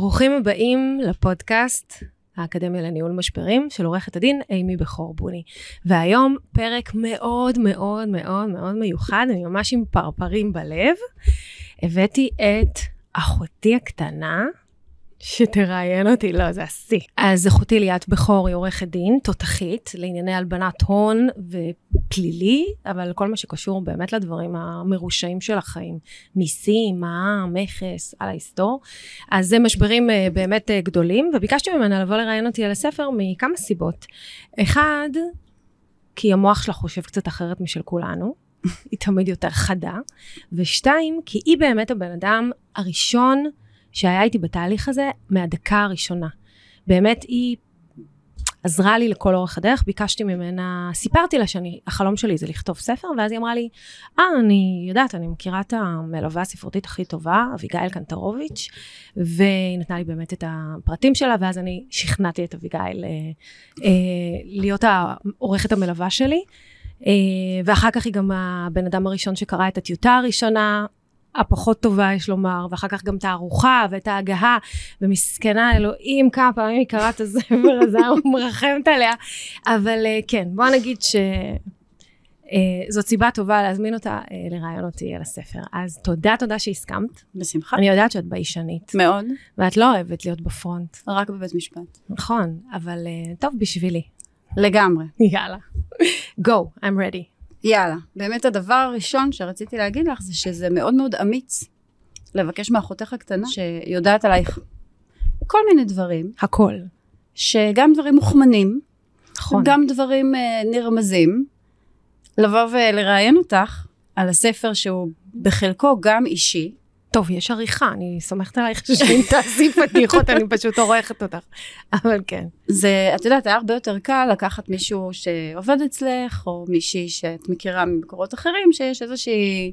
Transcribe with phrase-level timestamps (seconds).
[0.00, 1.92] ברוכים הבאים לפודקאסט
[2.36, 5.42] האקדמיה לניהול משברים של עורכת הדין אימי בכור בוני.
[5.84, 10.96] והיום פרק מאוד מאוד מאוד מאוד מיוחד, אני ממש עם פרפרים בלב.
[11.82, 12.78] הבאתי את
[13.12, 14.46] אחותי הקטנה,
[15.20, 17.00] שתראיין אותי, לא, זה השיא.
[17.16, 23.36] אז אחותי ליאת בכור היא עורכת דין, תותחית, לענייני הלבנת הון ופלילי, אבל כל מה
[23.36, 25.98] שקשור באמת לדברים המרושעים של החיים.
[26.36, 28.80] מיסים, מע"מ, מכס, על ההיסטור.
[29.30, 33.56] אז זה משברים אה, באמת אה, גדולים, וביקשתי ממנה לבוא לראיין אותי על הספר מכמה
[33.56, 34.06] סיבות.
[34.62, 35.08] אחד,
[36.16, 38.34] כי המוח שלה חושב קצת אחרת משל כולנו.
[38.90, 39.94] היא תמיד יותר חדה.
[40.52, 43.44] ושתיים, כי היא באמת הבן אדם הראשון
[43.92, 46.28] שהיה איתי בתהליך הזה מהדקה הראשונה.
[46.86, 47.56] באמת היא
[48.62, 53.30] עזרה לי לכל אורך הדרך, ביקשתי ממנה, סיפרתי לה שהחלום שלי זה לכתוב ספר, ואז
[53.30, 53.68] היא אמרה לי,
[54.18, 58.68] אה, אני יודעת, אני מכירה את המלווה הספרותית הכי טובה, אביגיל קנטרוביץ',
[59.16, 63.08] והיא נתנה לי באמת את הפרטים שלה, ואז אני שכנעתי את אביגיל אה,
[63.84, 63.90] אה,
[64.44, 66.42] להיות העורכת המלווה שלי.
[67.06, 67.12] אה,
[67.64, 70.86] ואחר כך היא גם הבן אדם הראשון שקרא את הטיוטה הראשונה,
[71.34, 74.58] הפחות טובה, יש לומר, ואחר כך גם את הארוחה ואת ההגהה,
[75.02, 77.98] ומסכנה אלוהים, כמה פעמים היא קראה את הספר הזה,
[78.32, 79.12] מרחמת עליה.
[79.66, 81.16] אבל אה, כן, בוא נגיד ש...
[82.52, 85.58] אה, זאת סיבה טובה להזמין אותה אה, לראיין אותי על הספר.
[85.72, 87.22] אז תודה, תודה שהסכמת.
[87.34, 87.76] בשמחה.
[87.76, 88.92] אני יודעת שאת ביישנית.
[88.94, 89.24] מאוד.
[89.58, 90.96] ואת לא אוהבת להיות בפרונט.
[91.08, 91.98] רק בבית משפט.
[92.08, 92.98] נכון, אבל
[93.38, 94.02] טוב בשבילי.
[94.56, 95.04] לגמרי.
[95.20, 95.56] יאללה.
[96.48, 97.37] go, I'm ready.
[97.64, 101.64] יאללה, באמת הדבר הראשון שרציתי להגיד לך זה שזה מאוד מאוד אמיץ
[102.34, 104.58] לבקש מאחותך הקטנה שיודעת עלייך
[105.46, 106.32] כל מיני דברים.
[106.40, 106.74] הכל.
[107.34, 108.80] שגם דברים מוכמנים,
[109.38, 109.62] נכון.
[109.66, 111.46] גם דברים אה, נרמזים,
[112.38, 113.86] לבוא ולראיין אותך
[114.16, 115.08] על הספר שהוא
[115.42, 116.72] בחלקו גם אישי,
[117.18, 121.38] טוב, יש עריכה, אני סומכת עלייך שאם תעשי פתיחות, אני פשוט עורכת אותך.
[121.92, 122.44] אבל כן.
[122.66, 127.84] זה, את יודעת, היה הרבה יותר קל לקחת מישהו שעובד אצלך, או מישהי שאת מכירה
[127.84, 129.72] ממקורות אחרים, שיש איזושהי...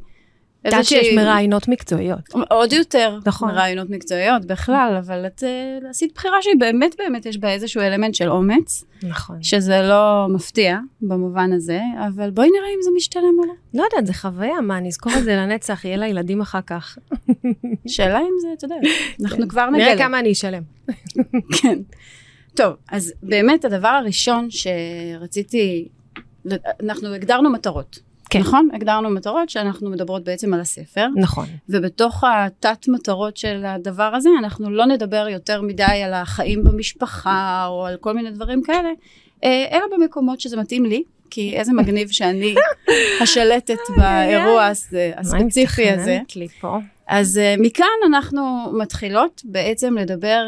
[0.65, 2.19] יודעת שיש מראיינות מקצועיות.
[2.49, 3.49] עוד יותר נכון.
[3.49, 8.15] מראיינות מקצועיות בכלל, אבל את uh, עשית בחירה שהיא באמת באמת יש בה איזשהו אלמנט
[8.15, 8.83] של אומץ.
[9.03, 9.43] נכון.
[9.43, 13.53] שזה לא מפתיע במובן הזה, אבל בואי נראה אם זה משתלם או לא.
[13.73, 16.97] לא יודעת, זה חוויה, מה, נזכור את זה לנצח, יהיה לילדים אחר כך.
[17.87, 18.75] שאלה אם זה, אתה יודע,
[19.23, 19.47] אנחנו כן.
[19.47, 19.85] כבר נגלה.
[19.85, 20.63] נראה כמה אני אשלם.
[21.61, 21.79] כן.
[22.55, 25.87] טוב, אז באמת הדבר הראשון שרציתי,
[26.83, 27.99] אנחנו הגדרנו מטרות.
[28.35, 28.41] כן.
[28.41, 28.69] נכון?
[28.73, 31.07] הגדרנו מטרות שאנחנו מדברות בעצם על הספר.
[31.16, 31.46] נכון.
[31.69, 37.85] ובתוך התת מטרות של הדבר הזה אנחנו לא נדבר יותר מדי על החיים במשפחה או
[37.85, 38.90] על כל מיני דברים כאלה,
[39.44, 41.03] אה, אלא במקומות שזה מתאים לי.
[41.29, 42.56] כי איזה מגניב שאני
[43.22, 44.69] השלטת באירוע
[45.18, 46.19] הספציפי הזה.
[46.35, 46.78] לי פה?
[47.07, 50.44] אז uh, מכאן אנחנו מתחילות בעצם לדבר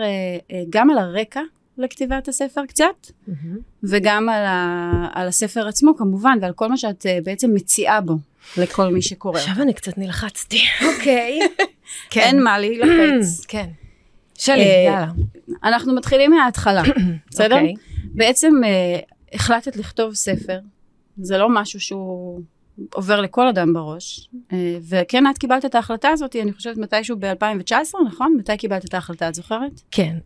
[0.70, 1.42] גם על הרקע
[1.78, 3.32] לכתיבת הספר קצת, mm-hmm.
[3.84, 8.14] וגם על, ה, על הספר עצמו כמובן, ועל כל מה שאת uh, בעצם מציעה בו
[8.58, 9.40] לכל מי שקורא.
[9.40, 10.60] עכשיו אני קצת נלחצתי.
[10.86, 11.40] אוקיי.
[12.12, 12.22] כן.
[12.22, 13.46] אין מה להילחץ.
[13.48, 13.70] כן.
[14.34, 15.08] שלי, יאללה.
[15.64, 16.84] אנחנו מתחילים מההתחלה,
[17.30, 17.56] בסדר?
[17.56, 17.74] אוקיי.
[18.14, 20.59] בעצם uh, החלטת לכתוב ספר,
[21.18, 22.42] זה לא משהו שהוא
[22.94, 27.74] עובר לכל אדם בראש, אה, וכן את קיבלת את ההחלטה הזאת, אני חושבת מתישהו ב-2019,
[28.08, 28.36] נכון?
[28.40, 29.82] מתי קיבלת את ההחלטה, את זוכרת?
[29.92, 30.18] כן,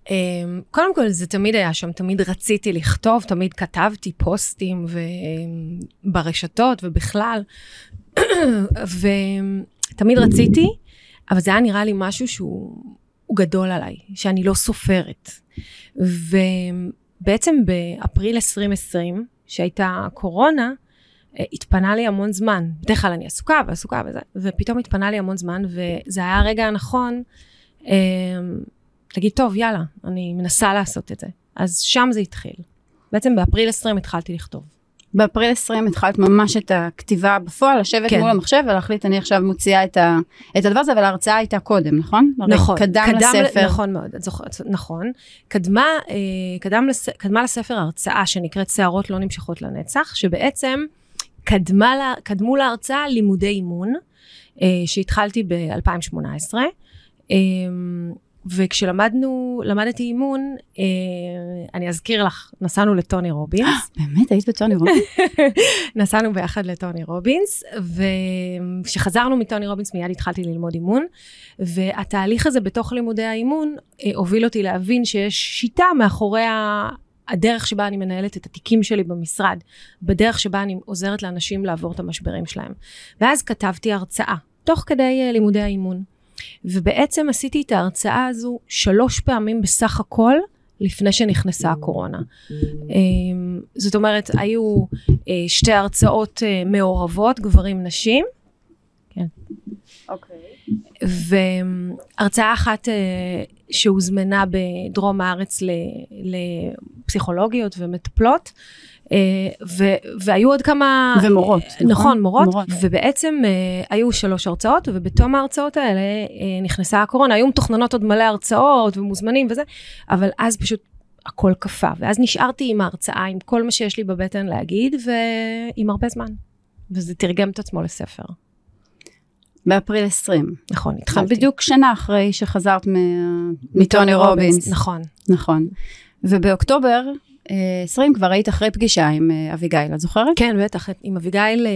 [0.72, 4.86] קודם כל זה תמיד היה שם, תמיד רציתי לכתוב, תמיד כתבתי פוסטים
[6.03, 7.44] ברשתות ובכלל,
[9.02, 10.68] ותמיד רציתי,
[11.32, 12.84] אבל זה היה נראה לי משהו שהוא
[13.34, 15.32] גדול עליי, שאני לא סופרת.
[15.96, 20.72] ובעצם באפריל 2020, שהייתה קורונה,
[21.54, 22.70] התפנה לי המון זמן.
[22.82, 27.24] בדרך כלל אני עסוקה ועסוקה וזה, ופתאום התפנה לי המון זמן, וזה היה הרגע הנכון
[27.88, 27.94] אה,
[29.18, 31.28] להגיד, טוב, יאללה, אני מנסה לעשות את זה.
[31.56, 32.56] אז שם זה התחיל.
[33.12, 34.64] בעצם באפריל 20 התחלתי לכתוב.
[35.14, 38.20] באפריל 20 התחלת ממש את הכתיבה בפועל, לשבת כן.
[38.20, 40.18] מול המחשב ולהחליט, אני עכשיו מוציאה את, ה,
[40.58, 42.34] את הדבר הזה, אבל ההרצאה הייתה קודם, נכון?
[42.48, 42.78] נכון.
[42.78, 43.66] קדם, קדם לספר.
[43.66, 45.12] נכון מאוד, את זוכרת, נכון.
[45.48, 46.16] קדמה, אה,
[46.60, 50.80] קדם לס, קדמה לספר הרצאה שנקראת שערות לא נמשכות לנצח, שבעצם
[51.43, 53.93] קדמה, לה- קדמו להרצאה לימודי אימון,
[54.61, 56.53] אה, שהתחלתי ב-2018.
[57.32, 57.38] אה,
[58.46, 60.84] וכשלמדנו, למדתי אימון, אה,
[61.73, 63.91] אני אזכיר לך, נסענו לטוני רובינס.
[63.97, 65.03] באמת, היית בטוני רובינס?
[65.96, 67.64] נסענו ביחד לטוני רובינס,
[68.84, 71.05] וכשחזרנו מטוני רובינס מיד התחלתי ללמוד אימון,
[71.59, 76.90] והתהליך הזה בתוך לימודי האימון אה, הוביל אותי להבין שיש שיטה מאחורי ה...
[77.32, 79.58] הדרך שבה אני מנהלת את התיקים שלי במשרד,
[80.04, 82.72] בדרך שבה אני עוזרת לאנשים לעבור את המשברים שלהם.
[83.22, 86.04] ואז כתבתי הרצאה, תוך כדי uh, לימודי האימון.
[86.66, 90.34] ובעצם עשיתי את ההרצאה הזו שלוש פעמים בסך הכל,
[90.80, 92.20] לפני שנכנסה הקורונה.
[92.50, 92.54] Um,
[93.76, 95.14] זאת אומרת, היו uh,
[95.48, 98.26] שתי הרצאות uh, מעורבות, גברים נשים,
[100.10, 100.36] אוקיי.
[102.18, 102.88] והרצאה אחת
[103.72, 105.59] שהוזמנה בדרום הארץ
[107.06, 108.52] לפסיכולוגיות ומטפלות,
[109.06, 109.09] uh,
[109.78, 111.16] ו- והיו עוד כמה...
[111.23, 112.22] ומורות, נכון, נכון?
[112.22, 112.68] מורות, מורות.
[112.82, 116.02] ובעצם uh, היו שלוש הרצאות, ובתום ההרצאות האלה
[116.62, 119.64] נכנסה הקורונה, היו מתוכננות עוד מלא הרצאות ומוזמנים וזה,
[120.09, 120.79] אבל אז פשוט
[121.26, 126.09] הכל קפא, ואז נשארתי עם ההרצאה, עם כל מה שיש לי בבטן להגיד, ועם הרבה
[126.09, 126.28] זמן.
[126.91, 128.23] וזה תרגם את עצמו לספר.
[129.66, 130.53] באפריל 20.
[130.72, 131.35] נכון, התחלתי.
[131.35, 132.87] בדיוק שנה אחרי שחזרת
[133.75, 134.67] מטוני רובינס.
[134.67, 135.02] נכון.
[135.29, 135.67] נכון.
[136.23, 137.03] ובאוקטובר
[137.52, 140.28] אה, 20 כבר היית אחרי פגישה עם אה, אביגיל, את זוכרת?
[140.35, 141.72] כן, בטח, עם אביגיל אה,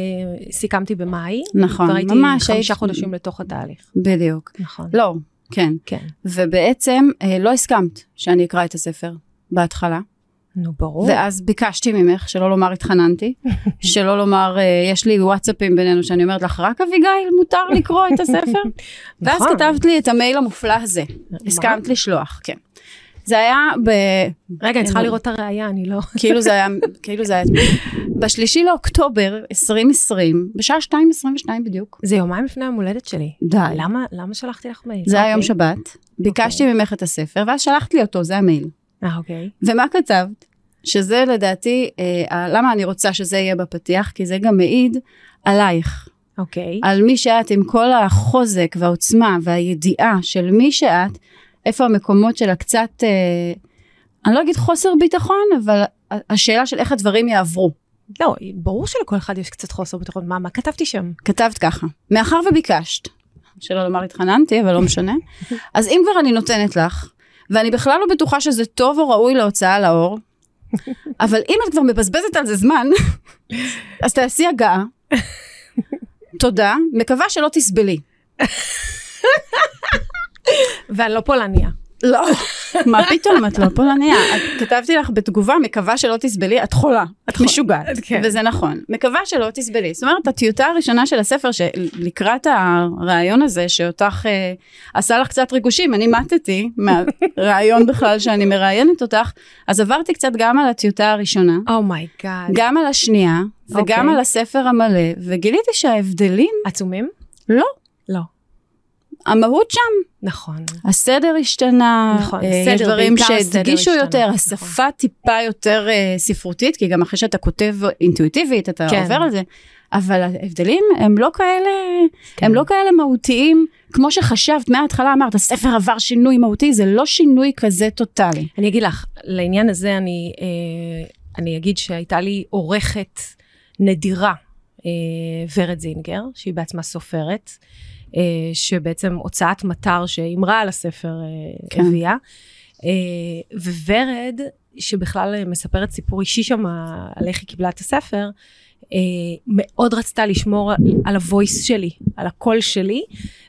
[0.51, 1.41] סיכמתי במאי.
[1.55, 3.91] נכון, כבר הייתי ממש חמישה היית- חודשים לתוך התהליך.
[3.95, 4.51] בדיוק.
[4.59, 4.89] נכון.
[4.93, 5.13] לא,
[5.51, 5.73] כן.
[5.85, 6.07] כן.
[6.25, 9.13] ובעצם אה, לא הסכמת שאני אקרא את הספר
[9.51, 9.99] בהתחלה.
[10.55, 11.05] נו, ברור.
[11.07, 13.33] ואז ביקשתי ממך, שלא לומר התחננתי,
[13.93, 18.19] שלא לומר, אה, יש לי וואטסאפים בינינו שאני אומרת לך, רק אביגיל מותר לקרוא את
[18.19, 18.61] הספר?
[19.21, 19.55] ואז נכון.
[19.55, 21.03] כתבת לי את המייל המופלא הזה,
[21.47, 22.53] הסכמת לשלוח, כן.
[23.25, 23.89] זה היה ב...
[24.61, 25.99] רגע, אני צריכה אין- לראות את הראייה, אני לא...
[26.19, 26.67] כאילו זה היה,
[27.03, 27.43] כאילו זה היה,
[28.19, 33.31] בשלישי לאוקטובר 2020, בשעה 2.22 בדיוק, זה יומיים לפני יום הולדת שלי.
[33.43, 33.57] די.
[33.75, 35.03] למה, למה שלחתי לך מייל?
[35.07, 35.47] זה היה יום אוקיי.
[35.47, 38.67] שבת, ביקשתי ממך את הספר, ואז שלחת לי אותו, זה המייל.
[39.03, 39.49] אה, אוקיי.
[39.67, 40.45] ומה כתבת?
[40.83, 44.11] שזה לדעתי, אה, למה אני רוצה שזה יהיה בפתיח?
[44.11, 44.97] כי זה גם מעיד
[45.43, 46.79] עלייך, אוקיי.
[46.83, 51.11] על מי שאת עם כל החוזק והעוצמה והידיעה של מי שאת,
[51.65, 53.53] איפה המקומות של הקצת, אה,
[54.25, 55.83] אני לא אגיד חוסר ביטחון, אבל
[56.29, 57.71] השאלה של איך הדברים יעברו.
[58.19, 60.27] לא, ברור שלכל אחד יש קצת חוסר ביטחון.
[60.27, 61.11] מה, מה כתבתי שם?
[61.25, 63.07] כתבת ככה, מאחר וביקשת,
[63.59, 65.13] שלא לומר התחננתי, אבל לא משנה,
[65.73, 67.09] אז אם כבר אני נותנת לך,
[67.49, 70.19] ואני בכלל לא בטוחה שזה טוב או ראוי להוצאה לאור,
[71.25, 72.87] אבל אם את כבר מבזבזת על זה זמן,
[74.03, 74.83] אז תעשי הגעה.
[76.39, 77.97] תודה, מקווה שלא תסבלי.
[80.89, 81.69] ואני לא פולניה.
[82.05, 82.25] לא,
[82.85, 84.15] מה פתאום, את לא פולניה.
[84.59, 87.87] כתבתי לך בתגובה, מקווה שלא תסבלי, את חולה, את משוגעת.
[88.01, 88.21] כן.
[88.23, 88.79] וזה נכון.
[88.89, 89.93] מקווה שלא תסבלי.
[89.93, 94.53] זאת אומרת, הטיוטה הראשונה של הספר, שלקראת הרעיון הזה, שאותך אה,
[94.93, 99.31] עשה לך קצת ריגושים, אני מתתי מהרעיון בכלל שאני מראיינת אותך,
[99.67, 102.49] אז עברתי קצת גם על הטיוטה הראשונה, oh my God.
[102.53, 103.95] גם על השנייה, וגם אוקיי.
[104.13, 107.09] על הספר המלא, וגיליתי שההבדלים, עצומים?
[107.49, 107.65] לא.
[109.25, 109.79] המהות שם.
[110.23, 110.65] נכון.
[110.85, 114.33] הסדר השתנה, נכון, אה, יש דברים שהדגישו יותר, נכון.
[114.33, 119.01] השפה טיפה יותר אה, ספרותית, כי גם אחרי שאתה כותב אינטואיטיבית, אתה כן.
[119.01, 119.41] עובר על זה,
[119.93, 121.69] אבל ההבדלים הם לא כאלה,
[122.35, 122.45] כן.
[122.45, 127.51] הם לא כאלה מהותיים, כמו שחשבת מההתחלה, אמרת, הספר עבר שינוי מהותי, זה לא שינוי
[127.57, 128.47] כזה טוטאלי.
[128.57, 133.19] אני אגיד לך, לעניין הזה אני, אה, אני אגיד שהייתה לי עורכת
[133.79, 134.33] נדירה,
[134.85, 134.91] אה,
[135.57, 137.51] ורד זינגר, שהיא בעצמה סופרת,
[138.53, 141.85] שבעצם הוצאת מטר שהימרה על הספר אה, כן.
[141.85, 142.15] הביאה.
[142.83, 144.39] אה, וורד,
[144.77, 146.65] שבכלל אה, מספרת סיפור אישי שם
[147.15, 148.29] על איך היא קיבלה את הספר, אה,
[149.47, 150.71] מאוד רצתה לשמור
[151.05, 153.01] על ה voice שלי, על הקול שלי,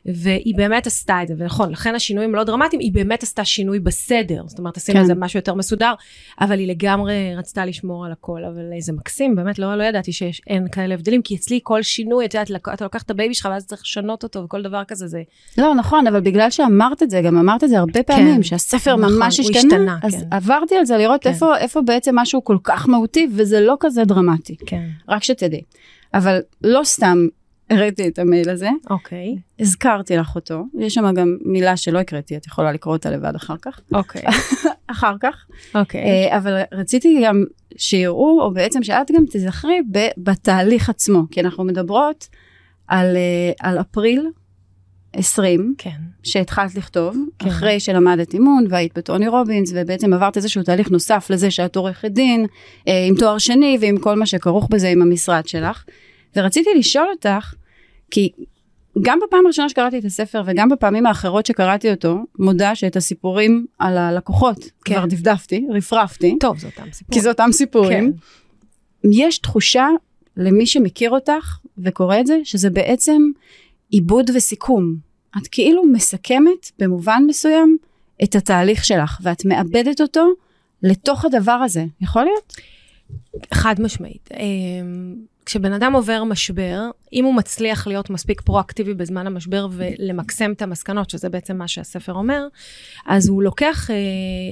[0.07, 4.43] והיא באמת עשתה את זה, ונכון, לכן השינויים לא דרמטיים, היא באמת עשתה שינוי בסדר,
[4.47, 5.02] זאת אומרת, עשינו כן.
[5.02, 5.93] איזה משהו יותר מסודר,
[6.40, 10.12] אבל היא לגמרי רצתה לשמור על הקול, אבל אה, זה מקסים, באמת, לא, לא ידעתי
[10.12, 13.49] שאין כאלה הבדלים, כי אצלי כל שינוי, את יודעת, אתה לוקח את ה baby שלך
[13.50, 15.23] ואז צריך לשנות אותו, וכל דבר כזה, זה...
[15.59, 18.97] לא, נכון, אבל בגלל שאמרת את זה, גם אמרת את זה הרבה פעמים, כן, שהספר
[18.97, 20.26] נכון, ממש השתנה, השתנה, אז כן.
[20.31, 21.31] עברתי על זה לראות כן.
[21.31, 24.83] איפה, איפה בעצם משהו כל כך מהותי, וזה לא כזה דרמטי, כן.
[25.09, 25.62] רק שתדעי.
[26.14, 27.26] אבל לא סתם
[27.71, 32.47] הראיתי את המייל הזה, אוקיי, הזכרתי לך אותו, יש שם גם מילה שלא הקראתי, את
[32.47, 34.23] יכולה לקרוא אותה לבד אחר כך, אוקיי,
[34.87, 36.00] אחר כך, אוקיי.
[36.00, 37.45] אה, אבל רציתי גם
[37.76, 42.28] שיראו, או בעצם שאת גם תזכרי ב- בתהליך עצמו, כי אנחנו מדברות
[42.88, 44.30] על, אה, על אפריל
[45.17, 45.91] 20, כן.
[46.23, 47.49] שהתחלת לכתוב, כן.
[47.49, 52.47] אחרי שלמדת אימון והיית בטוני רובינס, ובעצם עברת איזשהו תהליך נוסף לזה שאת עורכת דין,
[52.89, 55.85] אה, עם תואר שני ועם כל מה שכרוך בזה עם המשרד שלך.
[56.37, 57.55] ורציתי לשאול אותך,
[58.11, 58.31] כי
[59.03, 63.99] גם בפעם הראשונה שקראתי את הספר וגם בפעמים האחרות שקראתי אותו, מודה שאת הסיפורים על
[63.99, 64.95] הלקוחות כן.
[64.95, 67.15] כבר דפדפתי, רפרפתי, טוב, זה אותם סיפור.
[67.15, 68.13] כי זה אותם סיפורים.
[69.03, 69.09] כן.
[69.13, 69.89] יש תחושה
[70.37, 73.23] למי שמכיר אותך וקורא את זה, שזה בעצם
[73.91, 75.06] עיבוד וסיכום.
[75.38, 77.76] את כאילו מסכמת במובן מסוים
[78.25, 80.26] את התהליך שלך, ואת מאבדת אותו
[80.83, 81.85] לתוך הדבר הזה.
[82.00, 82.57] יכול להיות?
[83.55, 84.28] חד משמעית.
[84.33, 85.16] אמ,
[85.47, 91.11] כשבן אדם עובר משבר, אם הוא מצליח להיות מספיק פרואקטיבי בזמן המשבר ולמקסם את המסקנות,
[91.11, 92.47] שזה בעצם מה שהספר אומר,
[93.07, 93.97] אז הוא לוקח אה,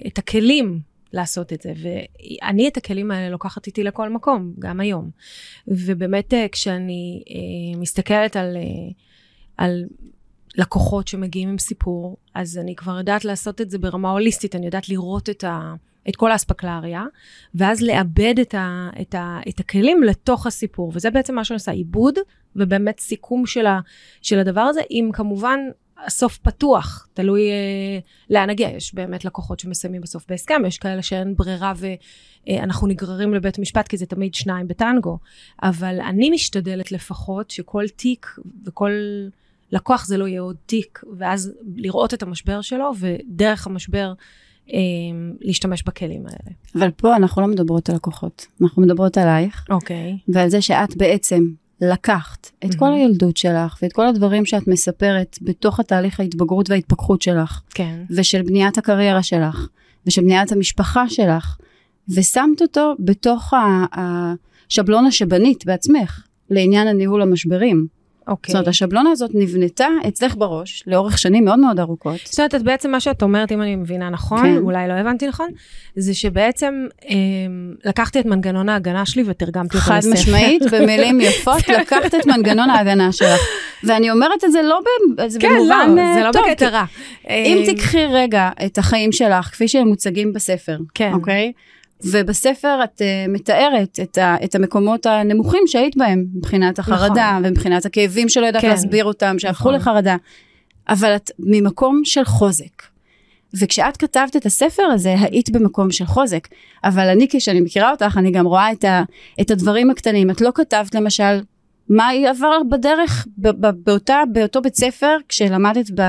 [0.07, 0.81] את הכלים
[1.15, 1.73] לעשות את זה.
[1.83, 5.11] ואני את הכלים האלה לוקחת איתי לכל מקום, גם היום.
[5.69, 8.93] ובאמת, אה, כשאני אה, מסתכלת על, אה,
[9.57, 9.85] על
[10.55, 14.89] לקוחות שמגיעים עם סיפור, אז אני כבר יודעת לעשות את זה ברמה הוליסטית, אני יודעת
[14.89, 15.75] לראות את ה...
[16.09, 17.05] את כל האספקלריה,
[17.55, 20.93] ואז לאבד את, ה, את, ה, את הכלים לתוך הסיפור.
[20.95, 22.15] וזה בעצם מה שאני עושה, עיבוד,
[22.57, 23.81] ובאמת סיכום של, ה,
[24.23, 25.59] של הדבר הזה, עם כמובן
[26.07, 27.99] הסוף פתוח, תלוי אה,
[28.31, 28.69] לאן נגיע.
[28.69, 31.73] יש באמת לקוחות שמסיימים בסוף בהסכם, יש כאלה שאין ברירה
[32.47, 35.19] ואנחנו נגררים לבית משפט, כי זה תמיד שניים בטנגו.
[35.63, 38.27] אבל אני משתדלת לפחות שכל תיק
[38.67, 38.91] וכל
[39.73, 44.13] לקוח זה לא יהיה עוד תיק, ואז לראות את המשבר שלו, ודרך המשבר
[44.73, 44.79] אה,
[45.41, 46.55] להשתמש בכלים האלה.
[46.75, 50.19] אבל פה אנחנו לא מדברות על לקוחות, אנחנו מדברות עלייך, אוקיי.
[50.29, 51.49] ועל זה שאת בעצם
[51.81, 52.97] לקחת את כל מהמם.
[52.97, 58.05] הילדות שלך ואת כל הדברים שאת מספרת בתוך התהליך ההתבגרות וההתפכחות שלך, כן.
[58.11, 59.69] ושל בניית הקריירה שלך,
[60.07, 61.57] ושל בניית המשפחה שלך,
[62.09, 63.55] ושמת אותו בתוך
[63.93, 67.87] השבלונה שבנית בעצמך, לעניין הניהול המשברים.
[68.29, 68.53] אוקיי.
[68.53, 72.17] זאת אומרת, השבלונה הזאת נבנתה אצלך בראש לאורך שנים מאוד מאוד ארוכות.
[72.25, 74.57] זאת אומרת, בעצם מה שאת אומרת, אם אני מבינה נכון, כן.
[74.57, 75.49] אולי לא הבנתי נכון,
[75.97, 77.15] זה שבעצם אה,
[77.85, 80.13] לקחתי את מנגנון ההגנה שלי ותרגמתי אותו חד לספר.
[80.13, 83.41] משמעית, במילים יפות, לקחת את מנגנון ההגנה שלך.
[83.85, 86.85] ואני אומרת את זה לא ב- כן, במובן לא, אה, זה לא טוב, בקטע רע.
[87.31, 91.13] אם אה, תיקחי רגע את החיים שלך, כפי שהם מוצגים בספר, כן.
[91.13, 91.53] אוקיי?
[92.05, 98.29] ובספר את uh, מתארת את, ה, את המקומות הנמוכים שהיית בהם, מבחינת החרדה, ומבחינת הכאבים
[98.29, 98.71] שלא ידעת נכון.
[98.71, 98.77] כן.
[98.77, 99.75] להסביר אותם, שהפכו נכון.
[99.75, 100.17] לחרדה.
[100.89, 102.83] אבל את ממקום של חוזק.
[103.61, 106.49] וכשאת כתבת את הספר הזה, היית במקום של חוזק.
[106.85, 109.03] אבל אני, כשאני מכירה אותך, אני גם רואה את, ה,
[109.41, 110.31] את הדברים הקטנים.
[110.31, 111.41] את לא כתבת למשל,
[111.89, 116.03] מה היא עבר בדרך, ב, ב, באותה, באותו בית ספר, כשלמדת ב,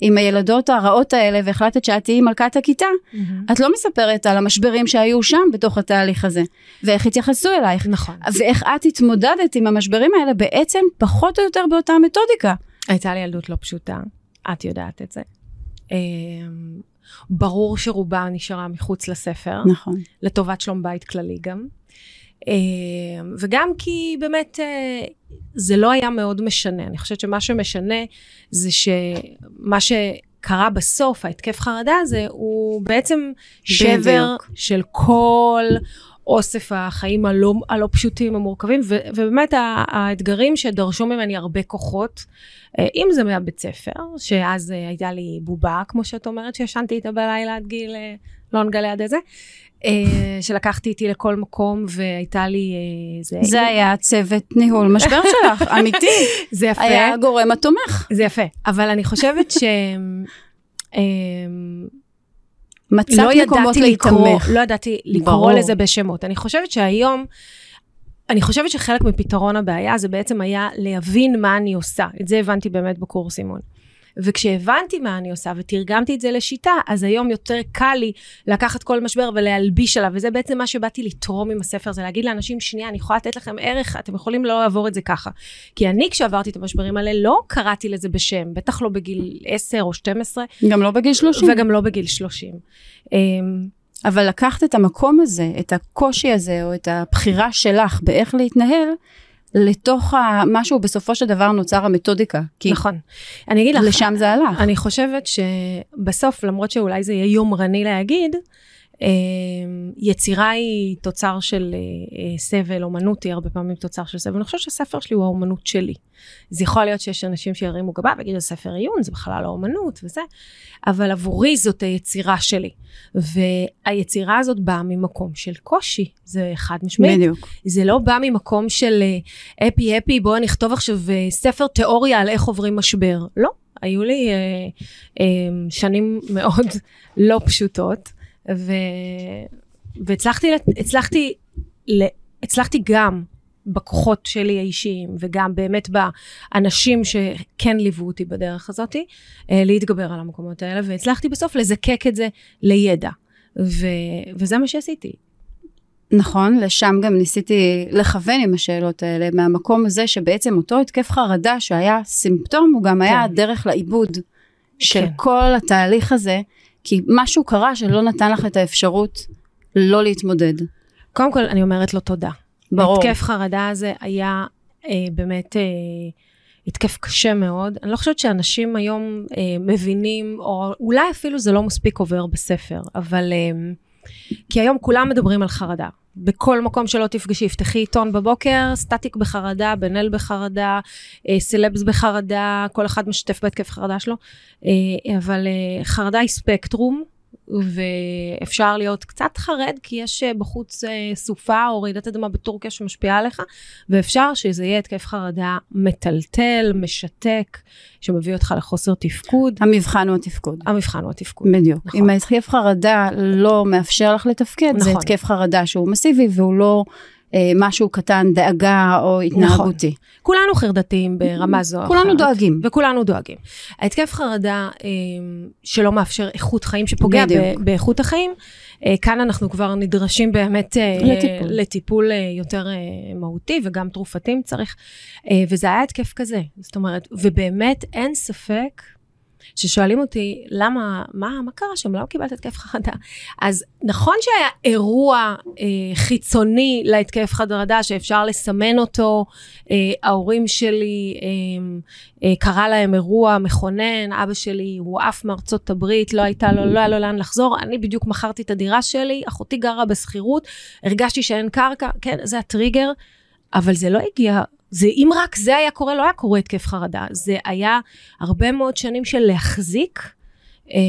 [0.00, 2.86] עם הילדות הרעות האלה, והחלטת שאת תהיי מלכת הכיתה.
[3.12, 3.44] מהמם.
[3.52, 6.42] את לא מספרת על המשברים שהיו שם בתוך התהליך הזה,
[6.82, 8.16] ואיך התייחסו אלייך, נכון.
[8.38, 12.54] ואיך את התמודדת עם המשברים האלה בעצם פחות או יותר באותה מתודיקה.
[12.88, 13.98] הייתה לי ילדות לא פשוטה,
[14.52, 15.20] את יודעת את זה.
[15.92, 15.96] אה,
[17.30, 19.94] ברור שרובה נשארה מחוץ לספר, נכון.
[20.22, 21.77] לטובת שלום בית כללי גם.
[22.48, 22.54] אה,
[23.38, 25.04] וגם כי באמת אה,
[25.54, 26.84] זה לא היה מאוד משנה.
[26.84, 28.04] אני חושבת שמה שמשנה
[28.50, 33.32] זה שמה שקרה בסוף, ההתקף חרדה הזה, הוא בעצם
[33.64, 34.50] שבר בדיוק.
[34.54, 35.64] של כל
[36.26, 39.54] אוסף החיים הלא, הלא פשוטים, המורכבים, ו, ובאמת
[39.88, 42.24] האתגרים שדרשו ממני הרבה כוחות,
[42.78, 47.56] אה, אם זה מהבית ספר, שאז הייתה לי בובה, כמו שאת אומרת, שישנתי איתה בלילה
[47.56, 47.96] עד גיל,
[48.52, 49.16] לא נגלה עד איזה,
[50.40, 52.72] שלקחתי איתי לכל מקום והייתה לי...
[52.74, 56.06] אה, זה, זה היה צוות ניהול משבר שלך, אמיתי.
[56.50, 56.82] זה יפה.
[56.82, 58.08] היה הגורם התומך.
[58.12, 59.64] זה יפה, אבל אני חושבת ש...
[60.96, 61.86] אמ,
[62.90, 64.48] מצאת לא מקומות להתמך.
[64.52, 65.52] לא ידעתי לקרוא ברור.
[65.52, 66.24] לזה בשמות.
[66.24, 67.24] אני חושבת שהיום,
[68.30, 72.06] אני חושבת שחלק מפתרון הבעיה זה בעצם היה להבין מה אני עושה.
[72.22, 73.60] את זה הבנתי באמת בקורס אימון.
[74.18, 78.12] וכשהבנתי מה אני עושה ותרגמתי את זה לשיטה, אז היום יותר קל לי
[78.46, 82.60] לקחת כל משבר ולהלביש עליו, וזה בעצם מה שבאתי לתרום עם הספר, זה להגיד לאנשים,
[82.60, 85.30] שנייה, אני יכולה לתת לכם ערך, אתם יכולים לא לעבור את זה ככה.
[85.76, 89.92] כי אני, כשעברתי את המשברים האלה, לא קראתי לזה בשם, בטח לא בגיל 10 או
[89.92, 91.48] 12, גם לא בגיל 30.
[91.50, 92.54] וגם לא בגיל 30.
[93.12, 93.18] אמ,
[94.04, 98.88] אבל לקחת את המקום הזה, את הקושי הזה, או את הבחירה שלך באיך להתנהל,
[99.54, 102.40] לתוך ה- מה שהוא בסופו של דבר נוצר המתודיקה.
[102.60, 102.98] כי נכון.
[103.50, 104.60] אני אגיד לך, לשם זה הלך.
[104.60, 108.36] אני חושבת שבסוף, למרות שאולי זה יהיה יומרני להגיד,
[109.96, 114.36] יצירה היא תוצר של אה, אה, סבל, אומנות היא הרבה פעמים תוצר של סבל.
[114.36, 115.94] אני חושבת שהספר שלי הוא האומנות שלי.
[116.50, 120.20] זה יכול להיות שיש אנשים שירימו גבה ויגידו, ספר עיון, זה בכלל לא אומנות וזה,
[120.86, 122.70] אבל עבורי זאת היצירה שלי.
[123.14, 127.18] והיצירה הזאת באה ממקום של קושי, זה חד משמעית.
[127.18, 127.48] בדיוק.
[127.64, 129.02] זה לא בא ממקום של
[129.68, 133.18] אפי אפי, בואו נכתוב עכשיו אה, ספר תיאוריה על איך עוברים משבר.
[133.36, 133.50] לא.
[133.82, 134.34] היו לי אה,
[135.20, 135.26] אה,
[135.70, 136.66] שנים מאוד
[137.16, 138.12] לא פשוטות,
[138.56, 138.72] ו...
[139.96, 141.32] והצלחתי, הצלחתי,
[142.42, 143.22] הצלחתי גם
[143.66, 148.96] בכוחות שלי האישיים, וגם באמת באנשים שכן ליוו אותי בדרך הזאת,
[149.50, 152.28] אה, להתגבר על המקומות האלה, והצלחתי בסוף לזקק את זה
[152.62, 153.10] לידע.
[153.58, 153.86] ו...
[154.36, 155.12] וזה מה שעשיתי.
[156.12, 162.00] נכון, לשם גם ניסיתי לכוון עם השאלות האלה, מהמקום הזה שבעצם אותו התקף חרדה שהיה
[162.04, 163.02] סימפטום, הוא גם כן.
[163.02, 164.18] היה הדרך לעיבוד
[164.78, 165.12] של כן.
[165.16, 166.40] כל התהליך הזה,
[166.88, 169.26] כי משהו קרה שלא נתן לך את האפשרות
[169.76, 170.54] לא להתמודד.
[171.12, 172.30] קודם כל, אני אומרת לו תודה.
[172.72, 172.98] ברור.
[172.98, 174.44] התקף חרדה הזה היה
[174.88, 175.62] אה, באמת אה,
[176.66, 177.78] התקף קשה מאוד.
[177.82, 182.80] אני לא חושבת שאנשים היום אה, מבינים, או אולי אפילו זה לא מספיק עובר בספר,
[182.94, 183.32] אבל...
[183.32, 183.72] אה,
[184.50, 185.88] כי היום כולם מדברים על חרדה.
[186.24, 190.80] בכל מקום שלא תפגשי, יפתחי עיתון בבוקר, סטטיק בחרדה, בן אל בחרדה,
[191.28, 194.14] אה, סלבס בחרדה, כל אחד משתף בהתקף חרדה שלו.
[194.64, 197.04] אה, אבל אה, חרדה היא ספקטרום,
[197.50, 203.18] ואפשר להיות קצת חרד, כי יש אה, בחוץ אה, סופה או רעידת אדמה בטורקיה שמשפיעה
[203.18, 203.42] עליך,
[203.88, 207.58] ואפשר שזה יהיה התקף חרדה מטלטל, משתק,
[208.00, 209.54] שמביא אותך לחוסר תפקוד.
[209.60, 210.58] המבחן הוא התפקוד.
[210.66, 211.48] המבחן הוא התפקוד.
[211.52, 211.86] בדיוק.
[211.86, 212.00] נכון.
[212.00, 214.80] אם ההתקף חרדה לא מאפשר לך לתפקד, נכון.
[214.80, 216.84] זה התקף חרדה שהוא מסיבי והוא לא...
[217.34, 219.86] אה, משהו קטן, דאגה או התנהגותי.
[219.86, 219.98] נכון.
[220.22, 221.96] כולנו חרדתיים ברמה זו או אחרת.
[221.96, 222.60] כולנו דואגים.
[222.64, 223.36] וכולנו דואגים.
[223.78, 224.88] ההתקף חרדה אה,
[225.64, 228.30] שלא מאפשר איכות חיים, שפוגע ב- באיכות החיים,
[228.86, 232.66] אה, כאן אנחנו כבר נדרשים באמת לטיפול, לטיפול יותר
[233.14, 234.76] מהותי וגם תרופתי אם צריך,
[235.48, 236.40] וזה היה התקף כזה.
[236.60, 238.82] זאת אומרת, ובאמת אין ספק
[239.56, 241.94] ששואלים אותי, למה, מה, מה קרה שם?
[241.94, 242.92] למה קיבלת התקף חרדה?
[243.42, 245.64] אז נכון שהיה אירוע אה,
[245.94, 249.26] חיצוני להתקף חרדה, שאפשר לסמן אותו,
[249.70, 251.28] אה, ההורים שלי, אה,
[252.24, 256.78] אה, קרה להם אירוע מכונן, אבא שלי הוא עף מארצות הברית, לא הייתה לו, לא
[256.78, 260.48] היה לו לאן לחזור, אני בדיוק מכרתי את הדירה שלי, אחותי גרה בשכירות,
[260.84, 262.90] הרגשתי שאין קרקע, כן, זה הטריגר,
[263.54, 267.06] אבל זה לא הגיע זה, אם רק זה היה קורה, לא היה קורה התקף חרדה.
[267.10, 267.80] זה היה
[268.20, 270.08] הרבה מאוד שנים של להחזיק,
[270.74, 270.80] אה,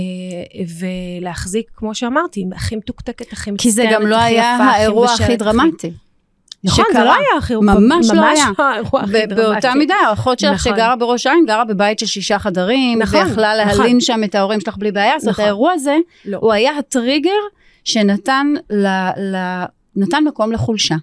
[1.22, 5.92] ולהחזיק, כמו שאמרתי, הכי מתוקתקת, הכי מצטערת, כי זה גם לא היה האירוע הכי דרמטי.
[6.64, 7.56] נכון, זה לא היה הכי...
[7.56, 8.46] ממש לא היה.
[8.58, 9.36] האירוע הכי דרמטי.
[9.36, 10.74] באותה מידה, האחות שלך נכון.
[10.74, 13.78] שגרה בראש העין, גרה בבית של שישה חדרים, נכון, ויכלה נכון.
[13.78, 16.38] להלין שם את ההורים שלך בלי בעיה, זאת אומרת, האירוע הזה, לא.
[16.42, 17.40] הוא היה הטריגר
[17.84, 18.54] שנתן
[20.00, 20.96] נתן מקום לחולשה.